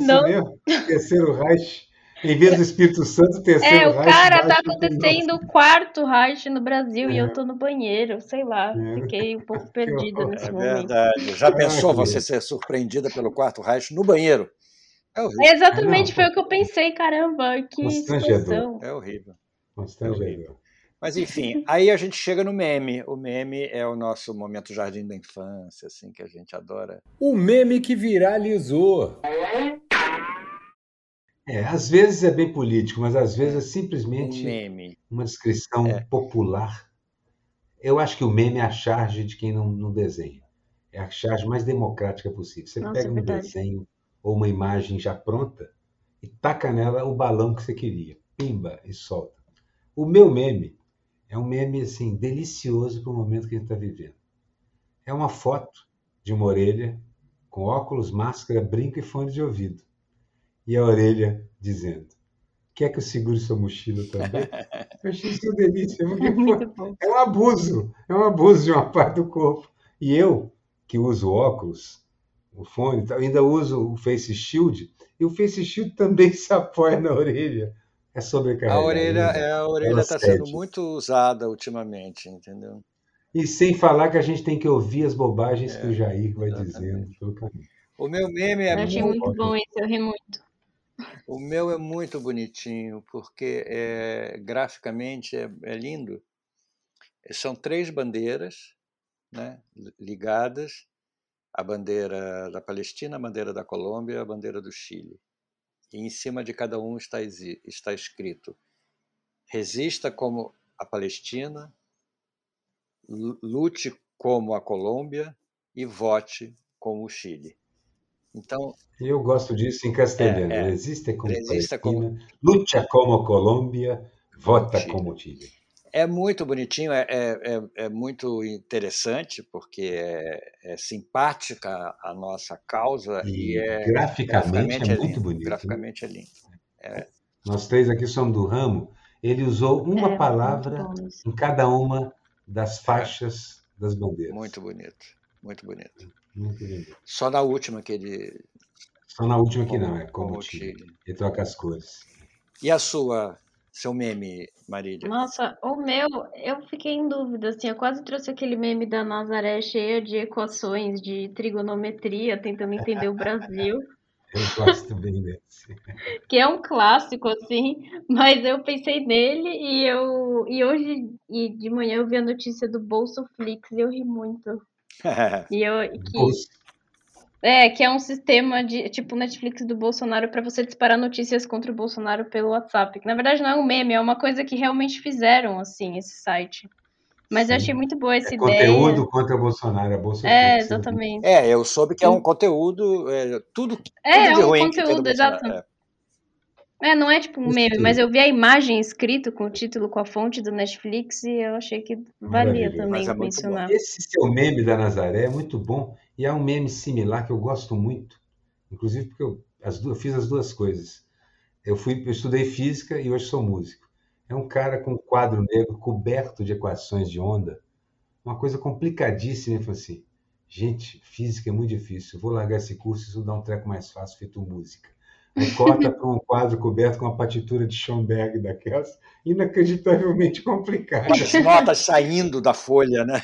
Não... 0.00 0.56
Terceiro 0.86 1.32
Reich 1.34 1.88
Em 2.22 2.38
vez 2.38 2.56
do 2.56 2.62
Espírito 2.62 3.04
Santo, 3.04 3.42
terceiro 3.42 3.76
É, 3.76 3.88
o 3.88 3.92
Reich, 3.92 4.04
cara 4.12 4.46
tá 4.46 4.54
Reich, 4.54 4.60
acontecendo 4.60 5.34
o 5.34 5.46
quarto 5.46 6.04
Reich 6.04 6.48
no 6.50 6.60
Brasil 6.60 7.10
e 7.10 7.18
É. 7.18 7.22
eu 7.22 7.32
tô 7.32 7.44
no 7.44 7.54
banheiro, 7.56 8.20
sei 8.20 8.44
lá. 8.44 8.72
É. 8.76 9.00
Fiquei 9.02 9.36
um 9.36 9.40
pouco 9.40 9.66
perdida 9.72 10.24
nesse 10.26 10.48
É 10.48 10.52
momento. 10.52 10.88
verdade. 10.88 11.34
Já 11.34 11.50
pensou 11.52 11.92
você 11.92 12.12
beleza. 12.14 12.26
ser 12.26 12.40
surpreendida 12.42 13.10
pelo 13.10 13.32
quarto 13.32 13.60
Reich 13.60 13.92
no 13.94 14.04
banheiro? 14.04 14.48
É 15.16 15.22
horrível. 15.22 15.44
É 15.44 15.54
exatamente, 15.54 16.08
Não, 16.08 16.14
foi 16.14 16.24
o 16.26 16.32
que 16.32 16.38
eu 16.38 16.48
pensei, 16.48 16.92
caramba, 16.92 17.62
que 17.62 17.88
situação. 17.90 18.80
É 18.82 18.92
horrível. 18.92 19.34
Constrangedor. 19.74 20.56
Mas 21.00 21.16
enfim, 21.16 21.62
aí 21.66 21.90
a 21.90 21.96
gente 21.96 22.16
chega 22.16 22.42
no 22.42 22.52
meme. 22.52 23.02
O 23.06 23.14
meme 23.16 23.66
é 23.66 23.86
o 23.86 23.94
nosso 23.94 24.32
momento 24.34 24.72
jardim 24.72 25.06
da 25.06 25.14
infância, 25.14 25.86
assim, 25.86 26.10
que 26.10 26.22
a 26.22 26.26
gente 26.26 26.56
adora. 26.56 27.00
O 27.20 27.36
meme 27.36 27.80
que 27.80 27.94
viralizou. 27.94 29.20
É, 31.46 31.62
às 31.62 31.90
vezes 31.90 32.24
é 32.24 32.30
bem 32.30 32.52
político, 32.52 33.02
mas 33.02 33.14
às 33.14 33.36
vezes 33.36 33.54
é 33.54 33.58
Um 33.58 33.60
simplesmente 33.60 34.42
meme. 34.42 34.96
uma 35.10 35.24
descrição 35.24 35.86
É. 35.86 36.00
popular. 36.00 36.88
Eu 37.78 37.98
acho 37.98 38.16
que 38.16 38.24
o 38.24 38.30
meme 38.30 38.58
é 38.58 38.62
a 38.62 38.70
charge 38.70 39.24
de 39.24 39.36
quem 39.36 39.52
não, 39.52 39.68
não 39.68 39.92
desenha. 39.92 40.42
É 40.90 41.00
a 41.00 41.10
charge 41.10 41.44
mais 41.46 41.64
democrática 41.64 42.30
possível. 42.30 42.66
Você 42.66 42.80
Nossa, 42.80 42.94
pega 42.94 43.08
é 43.08 43.10
um 43.10 43.14
verdade. 43.14 43.42
desenho 43.42 43.86
ou 44.24 44.34
uma 44.34 44.48
imagem 44.48 44.98
já 44.98 45.14
pronta 45.14 45.70
e 46.22 46.26
taca 46.26 46.72
nela 46.72 47.04
o 47.04 47.14
balão 47.14 47.54
que 47.54 47.62
você 47.62 47.74
queria. 47.74 48.16
Pimba, 48.36 48.80
e 48.82 48.92
solta. 48.92 49.44
O 49.94 50.06
meu 50.06 50.30
meme 50.30 50.76
é 51.28 51.36
um 51.36 51.44
meme 51.44 51.82
assim 51.82 52.16
delicioso 52.16 53.02
para 53.02 53.12
o 53.12 53.16
momento 53.16 53.46
que 53.46 53.54
a 53.54 53.58
gente 53.58 53.70
está 53.70 53.76
vivendo. 53.76 54.14
É 55.04 55.12
uma 55.12 55.28
foto 55.28 55.86
de 56.24 56.32
uma 56.32 56.46
orelha 56.46 56.98
com 57.50 57.64
óculos, 57.64 58.10
máscara, 58.10 58.62
brinco 58.62 58.98
e 58.98 59.02
fone 59.02 59.30
de 59.30 59.42
ouvido. 59.42 59.82
E 60.66 60.74
a 60.74 60.82
orelha 60.82 61.46
dizendo: 61.60 62.08
Quer 62.74 62.88
que 62.88 62.98
eu 62.98 63.02
segure 63.02 63.38
sua 63.38 63.56
mochila 63.56 64.02
também? 64.10 64.48
Eu 65.04 65.10
achei 65.10 65.30
isso 65.32 65.46
uma 65.46 65.54
delícia, 65.54 66.04
porque 66.08 66.66
bom. 66.66 66.96
é 66.98 67.06
um 67.06 67.16
abuso, 67.18 67.94
é 68.08 68.14
um 68.14 68.24
abuso 68.24 68.64
de 68.64 68.72
uma 68.72 68.90
parte 68.90 69.16
do 69.16 69.26
corpo. 69.28 69.70
E 70.00 70.14
eu, 70.16 70.50
que 70.86 70.98
uso 70.98 71.30
óculos, 71.30 72.03
o 72.54 72.64
fone, 72.64 73.04
ainda 73.12 73.42
uso 73.42 73.92
o 73.92 73.96
Face 73.96 74.34
Shield, 74.34 74.90
e 75.18 75.24
o 75.24 75.30
Face 75.30 75.64
Shield 75.64 75.94
também 75.96 76.32
se 76.32 76.52
apoia 76.52 77.00
na 77.00 77.12
orelha. 77.12 77.74
É 78.14 78.20
A 78.66 78.76
sobrecarregado. 78.80 78.82
orelha 78.82 79.32
né? 79.32 79.32
é 79.32 79.52
a 79.52 79.66
orelha 79.66 80.00
está 80.00 80.18
sendo 80.18 80.46
muito 80.46 80.82
usada 80.82 81.48
ultimamente, 81.48 82.28
entendeu? 82.28 82.84
E 83.34 83.46
sem 83.46 83.74
falar 83.74 84.10
que 84.10 84.16
a 84.16 84.22
gente 84.22 84.42
tem 84.42 84.58
que 84.58 84.66
ouvir 84.66 85.04
as 85.04 85.12
bobagens 85.14 85.76
que 85.76 85.86
É, 85.86 85.86
o 85.86 85.92
Jair 85.92 86.34
vai 86.34 86.48
exatamente. 86.48 86.72
dizendo 86.72 87.14
pelo 87.18 87.34
caminho. 87.34 87.68
O 87.98 88.08
meu 88.08 88.28
meme 88.30 88.64
Eu 88.68 88.78
é 88.78 88.84
achei 88.84 89.02
muito, 89.02 89.18
muito 89.18 89.32
bom 89.34 89.56
esse, 89.56 89.80
eu 89.80 89.86
ri 89.88 89.98
muito. 89.98 90.44
o 91.26 91.38
meu 91.38 91.70
é 91.70 91.76
muito 91.78 92.20
bonitinho 92.20 93.02
porque 93.10 93.64
é, 93.66 94.38
graficamente 94.38 95.36
é, 95.36 95.50
é 95.64 95.76
lindo. 95.76 96.22
São 97.32 97.54
três 97.54 97.90
bandeiras, 97.90 98.74
né, 99.32 99.60
ligadas: 99.98 100.86
a 101.54 101.62
bandeira 101.62 102.50
da 102.50 102.60
Palestina, 102.60 103.14
a 103.16 103.18
bandeira 103.18 103.52
da 103.52 103.64
Colômbia, 103.64 104.20
a 104.20 104.24
bandeira 104.24 104.60
do 104.60 104.72
Chile. 104.72 105.20
E 105.92 105.98
em 105.98 106.10
cima 106.10 106.42
de 106.42 106.52
cada 106.52 106.80
um 106.80 106.96
está, 106.96 107.22
está 107.22 107.92
escrito: 107.94 108.56
resista 109.46 110.10
como 110.10 110.52
a 110.76 110.84
Palestina, 110.84 111.72
lu- 113.08 113.38
lute 113.42 113.94
como 114.18 114.54
a 114.54 114.60
Colômbia 114.60 115.36
e 115.74 115.84
vote 115.84 116.56
como 116.78 117.04
o 117.04 117.08
Chile. 117.08 117.56
Então, 118.34 118.74
eu 119.00 119.22
gosto 119.22 119.54
disso 119.54 119.86
em 119.86 119.92
castelhano. 119.92 120.52
É, 120.52 120.56
é. 120.56 120.62
Resiste 120.70 121.14
como 121.14 121.32
Resista 121.32 121.78
Palestina, 121.78 122.28
lucha 122.42 122.84
como 122.90 123.24
Colômbia, 123.24 124.12
vota 124.36 124.80
Chile. 124.80 124.92
como 124.92 125.16
Chile. 125.16 125.52
É 125.94 126.06
muito 126.06 126.44
bonitinho, 126.44 126.92
é, 126.92 127.06
é, 127.08 127.54
é, 127.54 127.84
é 127.84 127.88
muito 127.88 128.42
interessante, 128.44 129.42
porque 129.44 129.82
é, 129.94 130.72
é 130.72 130.76
simpática 130.76 131.70
a 132.02 132.12
nossa 132.14 132.56
causa 132.66 133.22
e, 133.24 133.56
E 133.56 133.58
é, 133.58 133.84
graficamente 133.84 134.90
é 134.90 134.96
muito 134.96 135.20
lindo. 135.20 135.20
bonito, 135.20 135.64
né? 135.64 135.78
Graficamente 135.78 136.04
é 136.04 136.08
lindo. 136.08 136.30
Nós 137.46 137.66
três 137.68 137.88
aqui 137.88 138.06
somos 138.06 138.34
do 138.34 138.46
ramo. 138.46 138.92
Ele 139.22 139.42
usou 139.42 139.82
uma 139.84 140.10
É, 140.10 140.16
palavra 140.16 140.92
em 141.24 141.34
cada 141.34 141.68
uma 141.68 142.12
das 142.46 142.80
faixas 142.80 143.64
das 143.78 143.94
bandeiras. 143.94 144.34
Muito 144.34 144.60
bonito, 144.60 145.06
muito 145.42 145.64
bonito. 145.64 146.12
Muito 146.34 146.64
bonito. 146.66 146.96
Só 147.04 147.30
na 147.30 147.40
última 147.42 147.82
que 147.82 147.92
ele. 147.92 148.44
Só 149.06 149.26
na 149.26 149.36
última 149.38 149.64
que 149.64 149.78
não, 149.78 149.96
é 149.96 150.06
como 150.06 150.28
como 150.28 150.38
o 150.38 150.42
Chile. 150.42 150.74
Chile. 150.76 150.98
Ele 151.06 151.16
troca 151.16 151.40
as 151.42 151.54
cores. 151.54 152.06
E 152.62 152.68
a 152.70 152.78
sua, 152.80 153.38
seu 153.74 153.92
meme, 153.92 154.48
Marília? 154.68 155.08
Nossa, 155.08 155.58
o 155.62 155.76
meu, 155.76 156.08
eu 156.36 156.62
fiquei 156.68 156.92
em 156.92 157.08
dúvida, 157.08 157.50
assim, 157.50 157.68
eu 157.68 157.74
quase 157.76 158.02
trouxe 158.04 158.30
aquele 158.30 158.56
meme 158.56 158.86
da 158.86 159.04
Nazaré 159.04 159.60
cheia 159.60 160.00
de 160.00 160.16
equações 160.16 161.02
de 161.02 161.28
trigonometria, 161.30 162.40
tentando 162.40 162.72
entender 162.72 163.08
o 163.08 163.14
Brasil, 163.14 163.80
Eu 164.34 164.64
gosto 164.64 164.94
bem 164.96 165.22
desse. 165.22 165.68
que 166.28 166.36
é 166.36 166.46
um 166.46 166.60
clássico, 166.60 167.28
assim, 167.28 167.76
mas 168.08 168.44
eu 168.44 168.62
pensei 168.64 169.06
nele 169.06 169.48
e 169.48 169.86
eu 169.88 170.46
e 170.48 170.64
hoje 170.64 171.08
e 171.30 171.48
de 171.50 171.70
manhã 171.70 171.98
eu 171.98 172.06
vi 172.06 172.16
a 172.16 172.22
notícia 172.22 172.68
do 172.68 172.80
Bolsoflix 172.80 173.70
e 173.70 173.80
eu 173.80 173.90
ri 173.90 174.04
muito. 174.04 174.60
E 175.50 175.62
eu 175.62 175.88
que 176.00 176.18
Bolso- 176.18 176.48
é, 177.44 177.68
que 177.68 177.84
é 177.84 177.90
um 177.90 177.98
sistema 177.98 178.64
de 178.64 178.88
tipo 178.88 179.14
Netflix 179.14 179.66
do 179.66 179.76
Bolsonaro 179.76 180.30
para 180.30 180.40
você 180.40 180.64
disparar 180.64 180.96
notícias 180.96 181.44
contra 181.44 181.70
o 181.70 181.74
Bolsonaro 181.74 182.24
pelo 182.24 182.48
WhatsApp. 182.48 182.98
Que 182.98 183.06
na 183.06 183.14
verdade 183.14 183.42
não 183.42 183.50
é 183.50 183.54
um 183.54 183.62
meme, 183.62 183.92
é 183.92 184.00
uma 184.00 184.16
coisa 184.18 184.42
que 184.42 184.56
realmente 184.56 184.98
fizeram 185.00 185.60
assim 185.60 185.98
esse 185.98 186.22
site. 186.22 186.66
Mas 187.30 187.50
eu 187.50 187.56
Sim. 187.58 187.62
achei 187.62 187.74
muito 187.74 187.96
boa 187.98 188.16
essa 188.16 188.32
É 188.32 188.36
ideia. 188.36 188.66
conteúdo 188.72 189.06
contra 189.10 189.36
Bolsonaro, 189.36 189.94
a 189.94 189.98
Bolsa 189.98 190.26
É, 190.26 190.58
exatamente. 190.58 191.26
É, 191.26 191.46
eu 191.46 191.62
soube 191.66 191.94
que 191.94 192.04
é 192.04 192.08
um 192.08 192.20
conteúdo, 192.20 193.10
é, 193.10 193.38
tudo, 193.52 193.78
É, 194.02 194.24
tudo 194.28 194.34
de 194.36 194.40
é 194.40 194.44
um 194.44 194.48
ruim 194.48 194.60
conteúdo, 194.64 195.02
Bolsonaro. 195.02 195.36
exato. 195.36 195.46
É. 195.46 195.64
É, 196.90 196.94
não 196.94 197.10
é 197.10 197.20
tipo 197.20 197.40
um 197.40 197.48
meme, 197.48 197.76
Sim. 197.76 197.82
mas 197.82 197.98
eu 197.98 198.10
vi 198.10 198.18
a 198.18 198.26
imagem 198.28 198.80
escrito 198.80 199.30
com 199.32 199.44
o 199.44 199.50
título, 199.50 199.88
com 199.88 199.98
a 199.98 200.04
fonte 200.04 200.40
do 200.42 200.50
Netflix 200.50 201.22
e 201.24 201.40
eu 201.42 201.54
achei 201.56 201.80
que 201.82 201.96
valia 202.20 202.68
Maravilhoso. 202.70 202.76
também 202.76 203.08
é 203.08 203.14
mencionar. 203.14 203.70
Esse 203.70 204.02
seu 204.02 204.30
meme 204.30 204.62
da 204.64 204.76
Nazaré 204.76 205.24
é 205.24 205.28
muito 205.28 205.58
bom 205.58 205.94
e 206.16 206.26
há 206.26 206.34
um 206.34 206.42
meme 206.42 206.68
similar 206.68 207.26
que 207.26 207.32
eu 207.32 207.38
gosto 207.38 207.74
muito, 207.74 208.20
inclusive 208.70 209.08
porque 209.08 209.22
eu, 209.22 209.44
as 209.62 209.80
duas, 209.80 210.00
fiz 210.00 210.14
as 210.14 210.28
duas 210.28 210.52
coisas. 210.52 211.04
Eu 211.64 211.76
fui, 211.76 212.02
eu 212.06 212.12
estudei 212.12 212.44
física 212.44 213.00
e 213.00 213.10
hoje 213.10 213.26
sou 213.26 213.42
músico. 213.42 213.88
É 214.28 214.34
um 214.34 214.46
cara 214.46 214.78
com 214.78 214.94
um 214.94 214.98
quadro 214.98 215.42
negro 215.42 215.78
coberto 215.78 216.44
de 216.44 216.52
equações 216.52 217.10
de 217.10 217.20
onda, 217.20 217.60
uma 218.24 218.38
coisa 218.38 218.58
complicadíssima. 218.58 219.56
Ele 219.56 219.64
falou 219.64 219.78
assim: 219.78 220.04
gente, 220.48 221.00
física 221.04 221.50
é 221.50 221.52
muito 221.52 221.70
difícil, 221.70 222.18
eu 222.18 222.20
vou 222.20 222.30
largar 222.30 222.58
esse 222.58 222.76
curso 222.76 223.04
e 223.04 223.08
estudar 223.08 223.34
um 223.34 223.42
treco 223.42 223.68
mais 223.68 223.90
fácil, 223.90 224.18
feito 224.18 224.40
música. 224.40 224.88
Aí 225.36 225.50
corta 225.50 225.90
para 225.90 226.06
um 226.06 226.18
quadro 226.18 226.56
coberto 226.58 226.98
com 226.98 227.06
uma 227.06 227.16
partitura 227.16 227.66
de 227.66 227.74
Schoenberg 227.74 228.38
daquelas, 228.38 228.96
inacreditavelmente 229.26 230.42
complicada. 230.42 231.12
As 231.12 231.32
notas 231.42 231.78
saindo 231.78 232.40
da 232.40 232.54
folha, 232.54 233.04
né? 233.04 233.20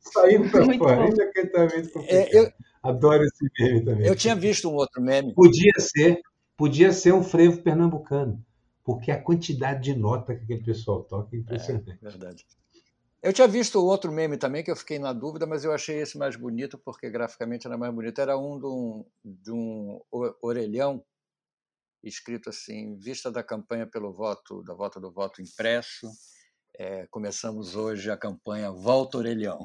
Saindo 0.00 0.48
fora, 0.48 0.96
bom. 0.96 1.08
inacreditavelmente 1.08 1.88
complicado. 1.88 2.16
É, 2.16 2.38
eu, 2.38 2.52
Adoro 2.82 3.22
esse 3.24 3.50
meme 3.58 3.84
também. 3.84 4.06
eu 4.06 4.16
tinha 4.16 4.34
visto 4.34 4.68
um 4.68 4.74
outro 4.74 5.02
meme. 5.02 5.34
Podia 5.34 5.72
ser, 5.78 6.20
podia 6.56 6.92
ser 6.92 7.12
um 7.12 7.22
frevo 7.22 7.62
pernambucano, 7.62 8.42
porque 8.82 9.10
a 9.10 9.22
quantidade 9.22 9.82
de 9.82 9.94
nota 9.94 10.34
que 10.34 10.44
aquele 10.44 10.62
pessoal 10.62 11.04
toca 11.04 11.36
é 11.36 11.38
impressionante. 11.40 11.98
Verdade. 12.00 12.46
Eu 13.22 13.34
tinha 13.34 13.46
visto 13.46 13.84
outro 13.84 14.10
meme 14.10 14.38
também 14.38 14.64
que 14.64 14.70
eu 14.70 14.76
fiquei 14.76 14.98
na 14.98 15.12
dúvida, 15.12 15.46
mas 15.46 15.62
eu 15.62 15.72
achei 15.72 16.00
esse 16.00 16.16
mais 16.16 16.36
bonito 16.36 16.78
porque 16.78 17.10
graficamente 17.10 17.66
era 17.66 17.76
mais 17.76 17.94
bonito. 17.94 18.18
Era 18.18 18.38
um 18.38 18.58
de 18.58 18.66
um, 18.66 19.04
de 19.22 19.52
um 19.52 20.00
orelhão 20.40 21.04
escrito 22.02 22.48
assim: 22.48 22.96
vista 22.96 23.30
da 23.30 23.42
campanha 23.42 23.86
pelo 23.86 24.10
voto, 24.10 24.62
da 24.62 24.72
volta 24.72 24.98
do 24.98 25.12
voto 25.12 25.42
impresso. 25.42 26.08
É, 26.80 27.06
começamos 27.10 27.76
hoje 27.76 28.10
a 28.10 28.16
campanha 28.16 28.72
Volta 28.72 29.18
Orelhão. 29.18 29.58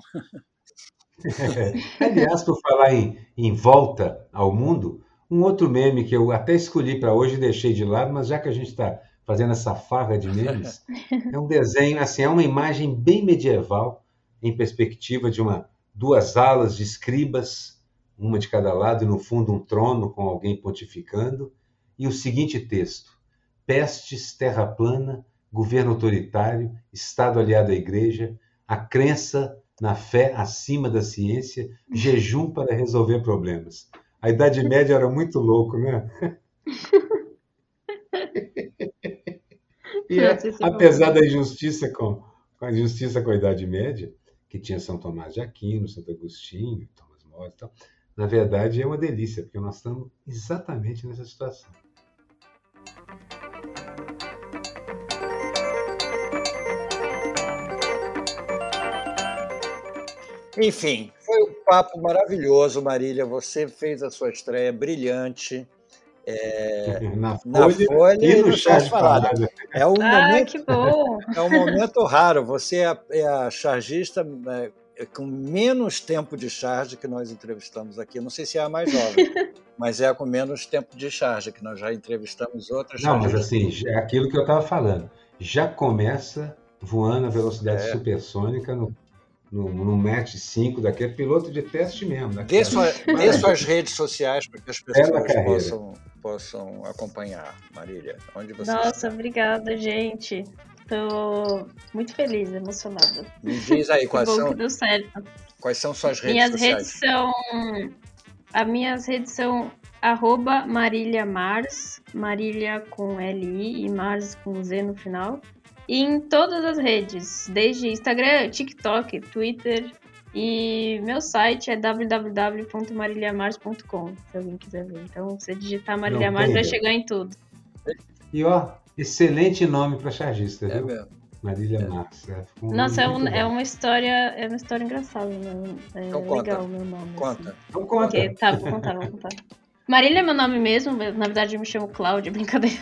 Aliás, 1.98 2.44
por 2.44 2.60
falar 2.60 2.94
em, 2.94 3.18
em 3.38 3.54
volta 3.54 4.28
ao 4.34 4.54
mundo, 4.54 5.02
um 5.32 5.42
outro 5.42 5.70
meme 5.70 6.04
que 6.04 6.14
eu 6.14 6.34
até 6.34 6.54
escolhi 6.54 7.00
para 7.00 7.14
hoje 7.14 7.36
e 7.36 7.40
deixei 7.40 7.72
de 7.74 7.86
lado, 7.86 8.12
mas 8.12 8.28
já 8.28 8.38
que 8.38 8.50
a 8.50 8.52
gente 8.52 8.68
está 8.68 9.02
fazendo 9.24 9.54
essa 9.54 9.74
farra 9.74 10.18
de 10.18 10.28
memes, 10.28 10.84
é 11.32 11.40
um 11.40 11.48
desenho, 11.48 12.02
assim, 12.02 12.24
é 12.24 12.28
uma 12.28 12.44
imagem 12.44 12.94
bem 12.94 13.24
medieval, 13.24 14.04
em 14.44 14.54
perspectiva 14.54 15.32
de 15.32 15.42
uma 15.42 15.70
duas 15.94 16.36
alas 16.36 16.76
de 16.76 16.84
escribas, 16.84 17.82
uma 18.20 18.38
de 18.38 18.50
cada 18.50 18.74
lado, 18.74 19.06
e 19.06 19.08
no 19.08 19.20
fundo 19.20 19.54
um 19.54 19.60
trono 19.60 20.10
com 20.10 20.24
alguém 20.24 20.60
pontificando, 20.60 21.54
e 21.98 22.10
o 22.10 22.12
seguinte 22.12 22.60
texto: 22.60 23.18
pestes, 23.66 24.36
terra 24.36 24.68
plana, 24.68 25.26
governo 25.52 25.92
autoritário, 25.92 26.72
Estado 26.92 27.40
aliado 27.40 27.72
à 27.72 27.76
igreja, 27.76 28.38
a 28.68 28.78
crença 28.78 29.58
na 29.80 29.96
fé 29.96 30.34
acima 30.36 30.90
da 30.90 31.02
ciência, 31.02 31.70
jejum 31.92 32.52
para 32.52 32.76
resolver 32.76 33.22
problemas. 33.22 33.90
A 34.22 34.30
Idade 34.30 34.64
Média 34.68 34.96
era 34.96 35.10
muito 35.10 35.40
louco, 35.40 35.78
né? 35.78 36.10
E 40.10 40.20
é, 40.20 40.38
apesar 40.62 41.12
da 41.12 41.26
injustiça 41.26 41.90
com, 41.90 42.24
com 42.60 42.66
a 42.66 42.72
injustiça 42.72 43.22
com 43.22 43.32
a 43.32 43.36
Idade 43.36 43.66
Média, 43.66 44.14
que 44.48 44.60
tinha 44.60 44.80
São 44.80 44.98
Tomás 44.98 45.34
de 45.34 45.42
Aquino, 45.42 45.88
Santo 45.88 46.12
Agostinho, 46.12 46.88
Thomas 46.96 47.24
More 47.24 47.50
e 47.50 47.58
tal, 47.58 47.74
na 48.16 48.28
verdade 48.28 48.82
é 48.82 48.86
uma 48.86 48.98
delícia, 48.98 49.44
porque 49.44 49.60
nós 49.60 49.78
estamos 49.78 50.10
exatamente 50.28 51.08
nessa 51.08 51.26
situação. 51.26 51.72
Enfim, 60.58 61.12
foi 61.20 61.44
um 61.44 61.54
papo 61.66 62.02
maravilhoso, 62.02 62.82
Marília. 62.82 63.26
Você 63.26 63.68
fez 63.68 64.02
a 64.02 64.10
sua 64.10 64.30
estreia 64.30 64.72
brilhante. 64.72 65.68
É, 66.28 67.00
na, 67.16 67.40
na, 67.46 67.70
Folha, 67.70 67.86
Folha 67.86 68.26
e, 68.26 68.42
no 68.42 68.58
Charge 68.58 68.90
Falada. 68.90 69.30
É 69.72 69.86
um, 69.86 69.94
ah, 70.02 70.28
momento, 70.28 70.52
que 70.54 70.64
bom. 70.64 71.20
é 71.36 71.42
um 71.42 71.50
momento 71.52 72.04
raro. 72.04 72.44
Você 72.46 72.78
é 72.78 72.88
a, 72.88 72.98
é 73.12 73.28
a 73.28 73.52
chargista 73.52 74.26
é, 74.98 75.06
com 75.06 75.26
menos 75.26 76.00
tempo 76.00 76.36
de 76.36 76.50
charge 76.50 76.98
que 76.98 77.08
nós 77.08 77.32
entrevistamos 77.32 78.00
aqui. 78.00 78.20
Não 78.20 78.30
sei 78.30 78.46
se 78.46 78.58
é 78.58 78.62
a 78.62 78.70
mais 78.70 78.92
jovem, 78.92 79.32
mas 79.78 80.02
é 80.02 80.08
a 80.08 80.16
com 80.16 80.26
menos 80.26 80.66
tempo 80.66 80.96
de 80.96 81.12
charge, 81.12 81.52
que 81.52 81.64
nós 81.64 81.80
já 81.80 81.94
entrevistamos 81.94 82.72
outras. 82.72 83.04
Não, 83.04 83.20
mas 83.20 83.36
assim, 83.36 83.70
é 83.86 83.96
aquilo 83.96 84.30
que 84.30 84.38
eu 84.38 84.42
estava 84.42 84.62
falando. 84.62 85.10
Já 85.38 85.68
começa 85.68 86.58
voando 86.82 87.28
a 87.28 87.30
velocidade 87.30 87.84
é. 87.84 87.92
supersônica 87.92 88.74
no 88.76 88.96
no, 89.52 89.70
no 89.70 89.98
match 89.98 90.36
5 90.36 90.82
daquele 90.82 91.14
piloto 91.14 91.52
de 91.52 91.62
teste 91.62 92.06
mesmo. 92.06 92.44
Dê, 92.44 92.66
sua, 92.66 92.92
dê 92.92 93.34
suas 93.34 93.64
redes 93.64 93.94
sociais 93.94 94.48
para 94.48 94.62
que 94.62 94.70
as 94.70 94.80
pessoas 94.80 95.34
possam, 95.46 95.94
possam 96.22 96.86
acompanhar, 96.86 97.56
Marília. 97.74 98.18
Onde 98.36 98.54
você 98.54 98.72
Nossa, 98.72 98.90
está? 98.90 99.10
obrigada, 99.10 99.78
gente. 99.78 100.44
Estou 100.82 101.68
muito 101.94 102.14
feliz, 102.14 102.52
emocionada. 102.52 103.26
Me 103.42 103.58
diz 103.60 103.90
aí 103.90 104.06
quais 104.08 104.30
são. 104.30 104.50
Que 104.50 104.56
deu 104.56 104.70
certo. 104.70 105.24
Quais 105.60 105.78
são 105.78 105.94
suas 105.94 106.20
redes 106.20 106.34
minhas 106.34 106.52
sociais? 106.52 106.76
Redes 106.76 107.00
são, 107.00 107.32
as 108.54 108.68
minhas 108.68 109.08
redes 109.08 109.32
são 109.32 109.72
arroba 110.02 110.66
Marília 110.68 111.26
Mars, 111.26 112.02
Marília 112.14 112.82
com 112.92 113.20
L-I 113.20 113.86
e 113.86 113.90
Mars 113.90 114.36
com 114.44 114.64
Z 114.64 114.84
no 114.84 114.96
final 114.96 115.42
em 115.88 116.20
todas 116.20 116.66
as 116.66 116.78
redes, 116.78 117.50
desde 117.52 117.88
Instagram, 117.88 118.50
TikTok, 118.50 119.22
Twitter 119.22 119.90
e 120.34 121.00
meu 121.04 121.22
site 121.22 121.72
é 121.72 121.78
www.marilhamars.com, 121.78 124.14
se 124.32 124.38
alguém 124.38 124.58
quiser 124.58 124.84
ver. 124.86 125.04
Então, 125.04 125.40
você 125.40 125.56
digitar 125.56 125.98
Marília 125.98 126.30
Mars 126.32 126.52
vai 126.52 126.64
chegar 126.64 126.92
em 126.92 127.06
tudo. 127.06 127.38
E 128.34 128.44
ó, 128.44 128.72
excelente 128.98 129.66
nome 129.66 129.98
para 129.98 130.12
chargista, 130.12 130.66
é 130.66 130.70
viu? 130.70 130.88
Mesmo. 130.88 131.08
Marília 131.42 131.78
é. 131.78 131.88
Mars. 131.88 132.28
É, 132.28 132.44
um 132.62 132.74
Nossa, 132.74 133.04
é, 133.04 133.08
um, 133.08 133.26
é, 133.28 133.46
uma 133.46 133.62
história, 133.62 134.34
é 134.36 134.46
uma 134.48 134.58
história 134.58 134.84
engraçada, 134.84 135.30
né? 135.30 135.76
É 135.94 136.08
então 136.08 136.30
legal 136.30 136.64
o 136.64 136.68
meu 136.68 136.84
nome. 136.84 137.14
Conta. 137.14 137.50
Assim. 137.50 137.58
Então 137.70 137.86
conta. 137.86 138.08
Okay, 138.08 138.34
tá, 138.34 138.52
vou 138.52 138.72
contar, 138.72 138.96
vou 138.96 139.08
contar. 139.08 139.30
Marília 139.88 140.20
é 140.20 140.24
meu 140.24 140.34
nome 140.34 140.60
mesmo, 140.60 140.94
na 140.94 141.28
verdade 141.28 141.56
eu 141.56 141.60
me 141.60 141.66
chamo 141.66 141.88
Cláudia, 141.88 142.30
brincadeira. 142.34 142.76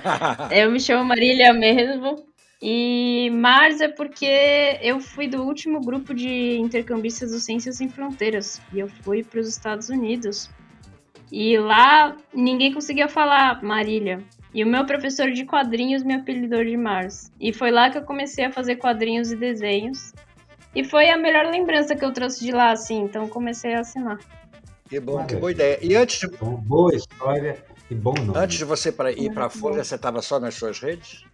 eu 0.50 0.70
me 0.70 0.80
chamo 0.80 1.04
Marília 1.04 1.52
mesmo. 1.52 2.16
E 2.60 3.30
Mars 3.34 3.80
é 3.80 3.88
porque 3.88 4.78
eu 4.80 4.98
fui 4.98 5.28
do 5.28 5.42
último 5.42 5.80
grupo 5.80 6.14
de 6.14 6.56
intercambistas 6.58 7.30
do 7.30 7.38
Ciências 7.38 7.76
Sem 7.76 7.88
Fronteiras 7.88 8.60
e 8.72 8.78
eu 8.78 8.88
fui 8.88 9.22
para 9.22 9.40
os 9.40 9.48
Estados 9.48 9.90
Unidos. 9.90 10.48
E 11.30 11.58
lá 11.58 12.16
ninguém 12.32 12.72
conseguia 12.72 13.08
falar 13.08 13.62
Marília. 13.62 14.22
E 14.54 14.64
o 14.64 14.66
meu 14.66 14.86
professor 14.86 15.30
de 15.30 15.44
quadrinhos 15.44 16.02
me 16.02 16.14
apelidou 16.14 16.64
de 16.64 16.76
Mars. 16.76 17.30
E 17.38 17.52
foi 17.52 17.70
lá 17.70 17.90
que 17.90 17.98
eu 17.98 18.02
comecei 18.02 18.46
a 18.46 18.52
fazer 18.52 18.76
quadrinhos 18.76 19.30
e 19.30 19.36
desenhos. 19.36 20.14
E 20.74 20.82
foi 20.82 21.10
a 21.10 21.18
melhor 21.18 21.46
lembrança 21.46 21.94
que 21.94 22.04
eu 22.04 22.12
trouxe 22.12 22.42
de 22.42 22.52
lá, 22.52 22.70
assim. 22.70 23.02
Então 23.02 23.28
comecei 23.28 23.74
a 23.74 23.80
assinar. 23.80 24.18
Que 24.88 24.98
bom, 24.98 25.26
que 25.26 25.36
boa 25.36 25.50
ideia. 25.50 25.78
E 25.82 25.94
antes 25.94 26.20
de... 26.20 26.28
Boa 26.28 26.94
história 26.94 27.62
e 27.90 27.94
bom 27.94 28.14
nome. 28.14 28.38
Antes 28.38 28.56
de 28.56 28.64
você 28.64 28.94
ir 29.18 29.32
para 29.34 29.46
a 29.46 29.50
Folha, 29.50 29.84
você 29.84 29.96
estava 29.96 30.22
só 30.22 30.40
nas 30.40 30.54
suas 30.54 30.80
redes? 30.80 31.24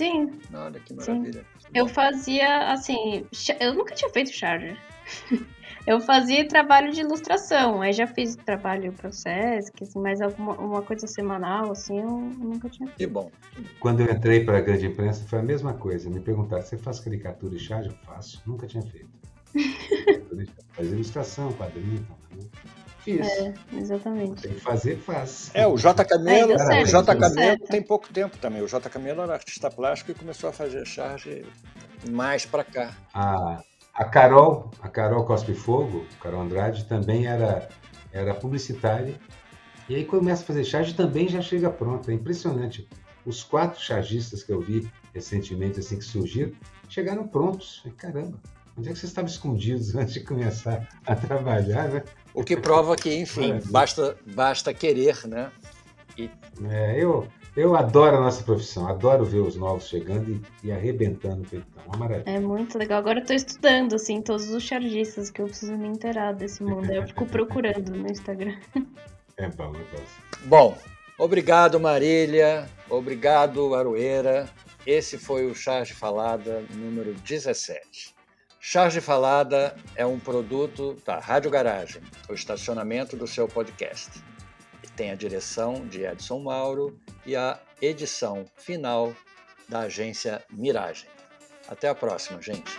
Sim. 0.00 0.30
Olha 0.54 0.80
que 0.80 0.94
maravilha. 0.94 1.44
Sim. 1.58 1.68
Eu 1.74 1.86
fazia, 1.86 2.72
assim, 2.72 3.26
eu 3.60 3.74
nunca 3.74 3.94
tinha 3.94 4.10
feito 4.10 4.32
charger. 4.32 4.78
eu 5.86 6.00
fazia 6.00 6.48
trabalho 6.48 6.90
de 6.90 7.02
ilustração, 7.02 7.82
aí 7.82 7.92
já 7.92 8.06
fiz 8.06 8.34
trabalho 8.34 8.94
para 8.94 9.10
o 9.10 9.12
Sesc, 9.12 9.82
assim, 9.82 10.00
mas 10.00 10.22
alguma 10.22 10.54
uma 10.54 10.80
coisa 10.80 11.06
semanal, 11.06 11.70
assim, 11.72 12.00
eu 12.00 12.08
nunca 12.08 12.70
tinha 12.70 12.86
feito. 12.88 12.98
Que 12.98 13.06
bom. 13.06 13.30
Quando 13.78 14.00
eu 14.00 14.10
entrei 14.10 14.42
para 14.42 14.56
a 14.56 14.62
grande 14.62 14.86
imprensa, 14.86 15.22
foi 15.28 15.38
a 15.38 15.42
mesma 15.42 15.74
coisa. 15.74 16.08
Me 16.08 16.20
perguntaram, 16.20 16.62
você 16.62 16.78
faz 16.78 16.98
caricatura 16.98 17.54
e 17.54 17.58
charge? 17.58 17.90
Eu 17.90 17.94
faço. 18.06 18.42
Nunca 18.46 18.66
tinha 18.66 18.82
feito. 18.82 19.10
Faz 20.72 20.90
ilustração, 20.92 21.52
quadrinho, 21.52 22.06
né? 22.30 22.44
Fiz. 23.02 23.26
É, 23.26 23.54
exatamente. 23.72 24.42
Tem 24.42 24.54
que 24.54 24.60
fazer, 24.60 24.98
faz. 24.98 25.50
É, 25.54 25.66
o 25.66 25.76
J. 25.76 26.04
Camelo, 26.04 26.52
é, 26.52 26.82
o 26.82 26.86
J. 26.86 27.16
Camelo 27.16 27.58
tem 27.66 27.82
pouco 27.82 28.12
tempo 28.12 28.36
também. 28.38 28.62
O 28.62 28.68
J. 28.68 28.88
Camelo 28.90 29.22
era 29.22 29.34
artista 29.34 29.70
plástico 29.70 30.10
e 30.10 30.14
começou 30.14 30.50
a 30.50 30.52
fazer 30.52 30.86
charge 30.86 31.46
mais 32.10 32.44
para 32.44 32.62
cá. 32.62 32.94
A, 33.14 33.62
a 33.94 34.04
Carol, 34.04 34.70
a 34.82 34.88
Carol 34.88 35.24
Cospe 35.24 35.54
Fogo, 35.54 36.04
Carol 36.22 36.42
Andrade, 36.42 36.84
também 36.84 37.26
era, 37.26 37.68
era 38.12 38.34
publicitária. 38.34 39.18
E 39.88 39.94
aí 39.94 40.04
começa 40.04 40.42
a 40.42 40.46
fazer 40.46 40.64
charge 40.64 40.94
também 40.94 41.28
já 41.28 41.40
chega 41.40 41.70
pronta. 41.70 42.12
É 42.12 42.14
impressionante. 42.14 42.88
Os 43.24 43.42
quatro 43.42 43.80
chargistas 43.80 44.42
que 44.42 44.52
eu 44.52 44.60
vi 44.60 44.90
recentemente, 45.14 45.80
assim, 45.80 45.98
que 45.98 46.04
surgiram, 46.04 46.52
chegaram 46.88 47.26
prontos. 47.26 47.82
Caramba, 47.96 48.38
onde 48.76 48.88
é 48.88 48.92
que 48.92 48.98
vocês 48.98 49.10
estavam 49.10 49.30
escondidos 49.30 49.94
antes 49.96 50.14
de 50.14 50.20
começar 50.20 50.88
a 51.06 51.16
trabalhar, 51.16 51.88
né? 51.88 52.02
O 52.34 52.44
que 52.44 52.56
prova 52.56 52.96
que, 52.96 53.14
enfim, 53.14 53.58
basta, 53.66 54.16
basta 54.26 54.72
querer, 54.72 55.26
né? 55.26 55.50
E... 56.16 56.30
É, 56.68 57.02
eu, 57.02 57.26
eu 57.56 57.74
adoro 57.74 58.16
a 58.16 58.20
nossa 58.20 58.42
profissão, 58.42 58.86
adoro 58.86 59.24
ver 59.24 59.40
os 59.40 59.56
novos 59.56 59.88
chegando 59.88 60.30
e, 60.30 60.68
e 60.68 60.72
arrebentando 60.72 61.42
o 61.42 61.46
peitão. 61.46 61.82
Uma 61.86 61.96
maravilha. 61.98 62.30
É 62.30 62.38
muito 62.38 62.78
legal. 62.78 62.98
Agora 62.98 63.18
eu 63.18 63.24
tô 63.24 63.32
estudando, 63.32 63.94
assim, 63.94 64.22
todos 64.22 64.48
os 64.50 64.62
chargistas 64.62 65.30
que 65.30 65.42
eu 65.42 65.46
preciso 65.46 65.76
me 65.76 65.88
inteirar 65.88 66.32
desse 66.32 66.62
mundo. 66.62 66.90
Eu 66.92 67.06
fico 67.06 67.26
procurando 67.26 67.90
no 67.90 68.08
Instagram. 68.08 68.56
É 69.36 69.48
bom, 69.48 69.72
é 69.74 69.96
bom. 69.96 70.04
Bom, 70.44 70.78
obrigado, 71.18 71.80
Marília. 71.80 72.68
Obrigado, 72.88 73.74
Aroeira. 73.74 74.48
Esse 74.86 75.18
foi 75.18 75.46
o 75.46 75.54
Charge 75.54 75.92
Falada 75.92 76.62
número 76.74 77.12
17. 77.14 78.14
Charge 78.62 79.00
Falada 79.00 79.74
é 79.96 80.04
um 80.04 80.20
produto 80.20 80.94
da 81.06 81.18
Rádio 81.18 81.50
Garagem, 81.50 82.02
o 82.28 82.34
estacionamento 82.34 83.16
do 83.16 83.26
seu 83.26 83.48
podcast. 83.48 84.22
Tem 84.94 85.10
a 85.10 85.14
direção 85.14 85.86
de 85.88 86.04
Edson 86.04 86.40
Mauro 86.40 87.00
e 87.24 87.34
a 87.34 87.58
edição 87.80 88.44
final 88.56 89.14
da 89.66 89.80
agência 89.80 90.44
Miragem. 90.50 91.08
Até 91.68 91.88
a 91.88 91.94
próxima, 91.94 92.42
gente. 92.42 92.70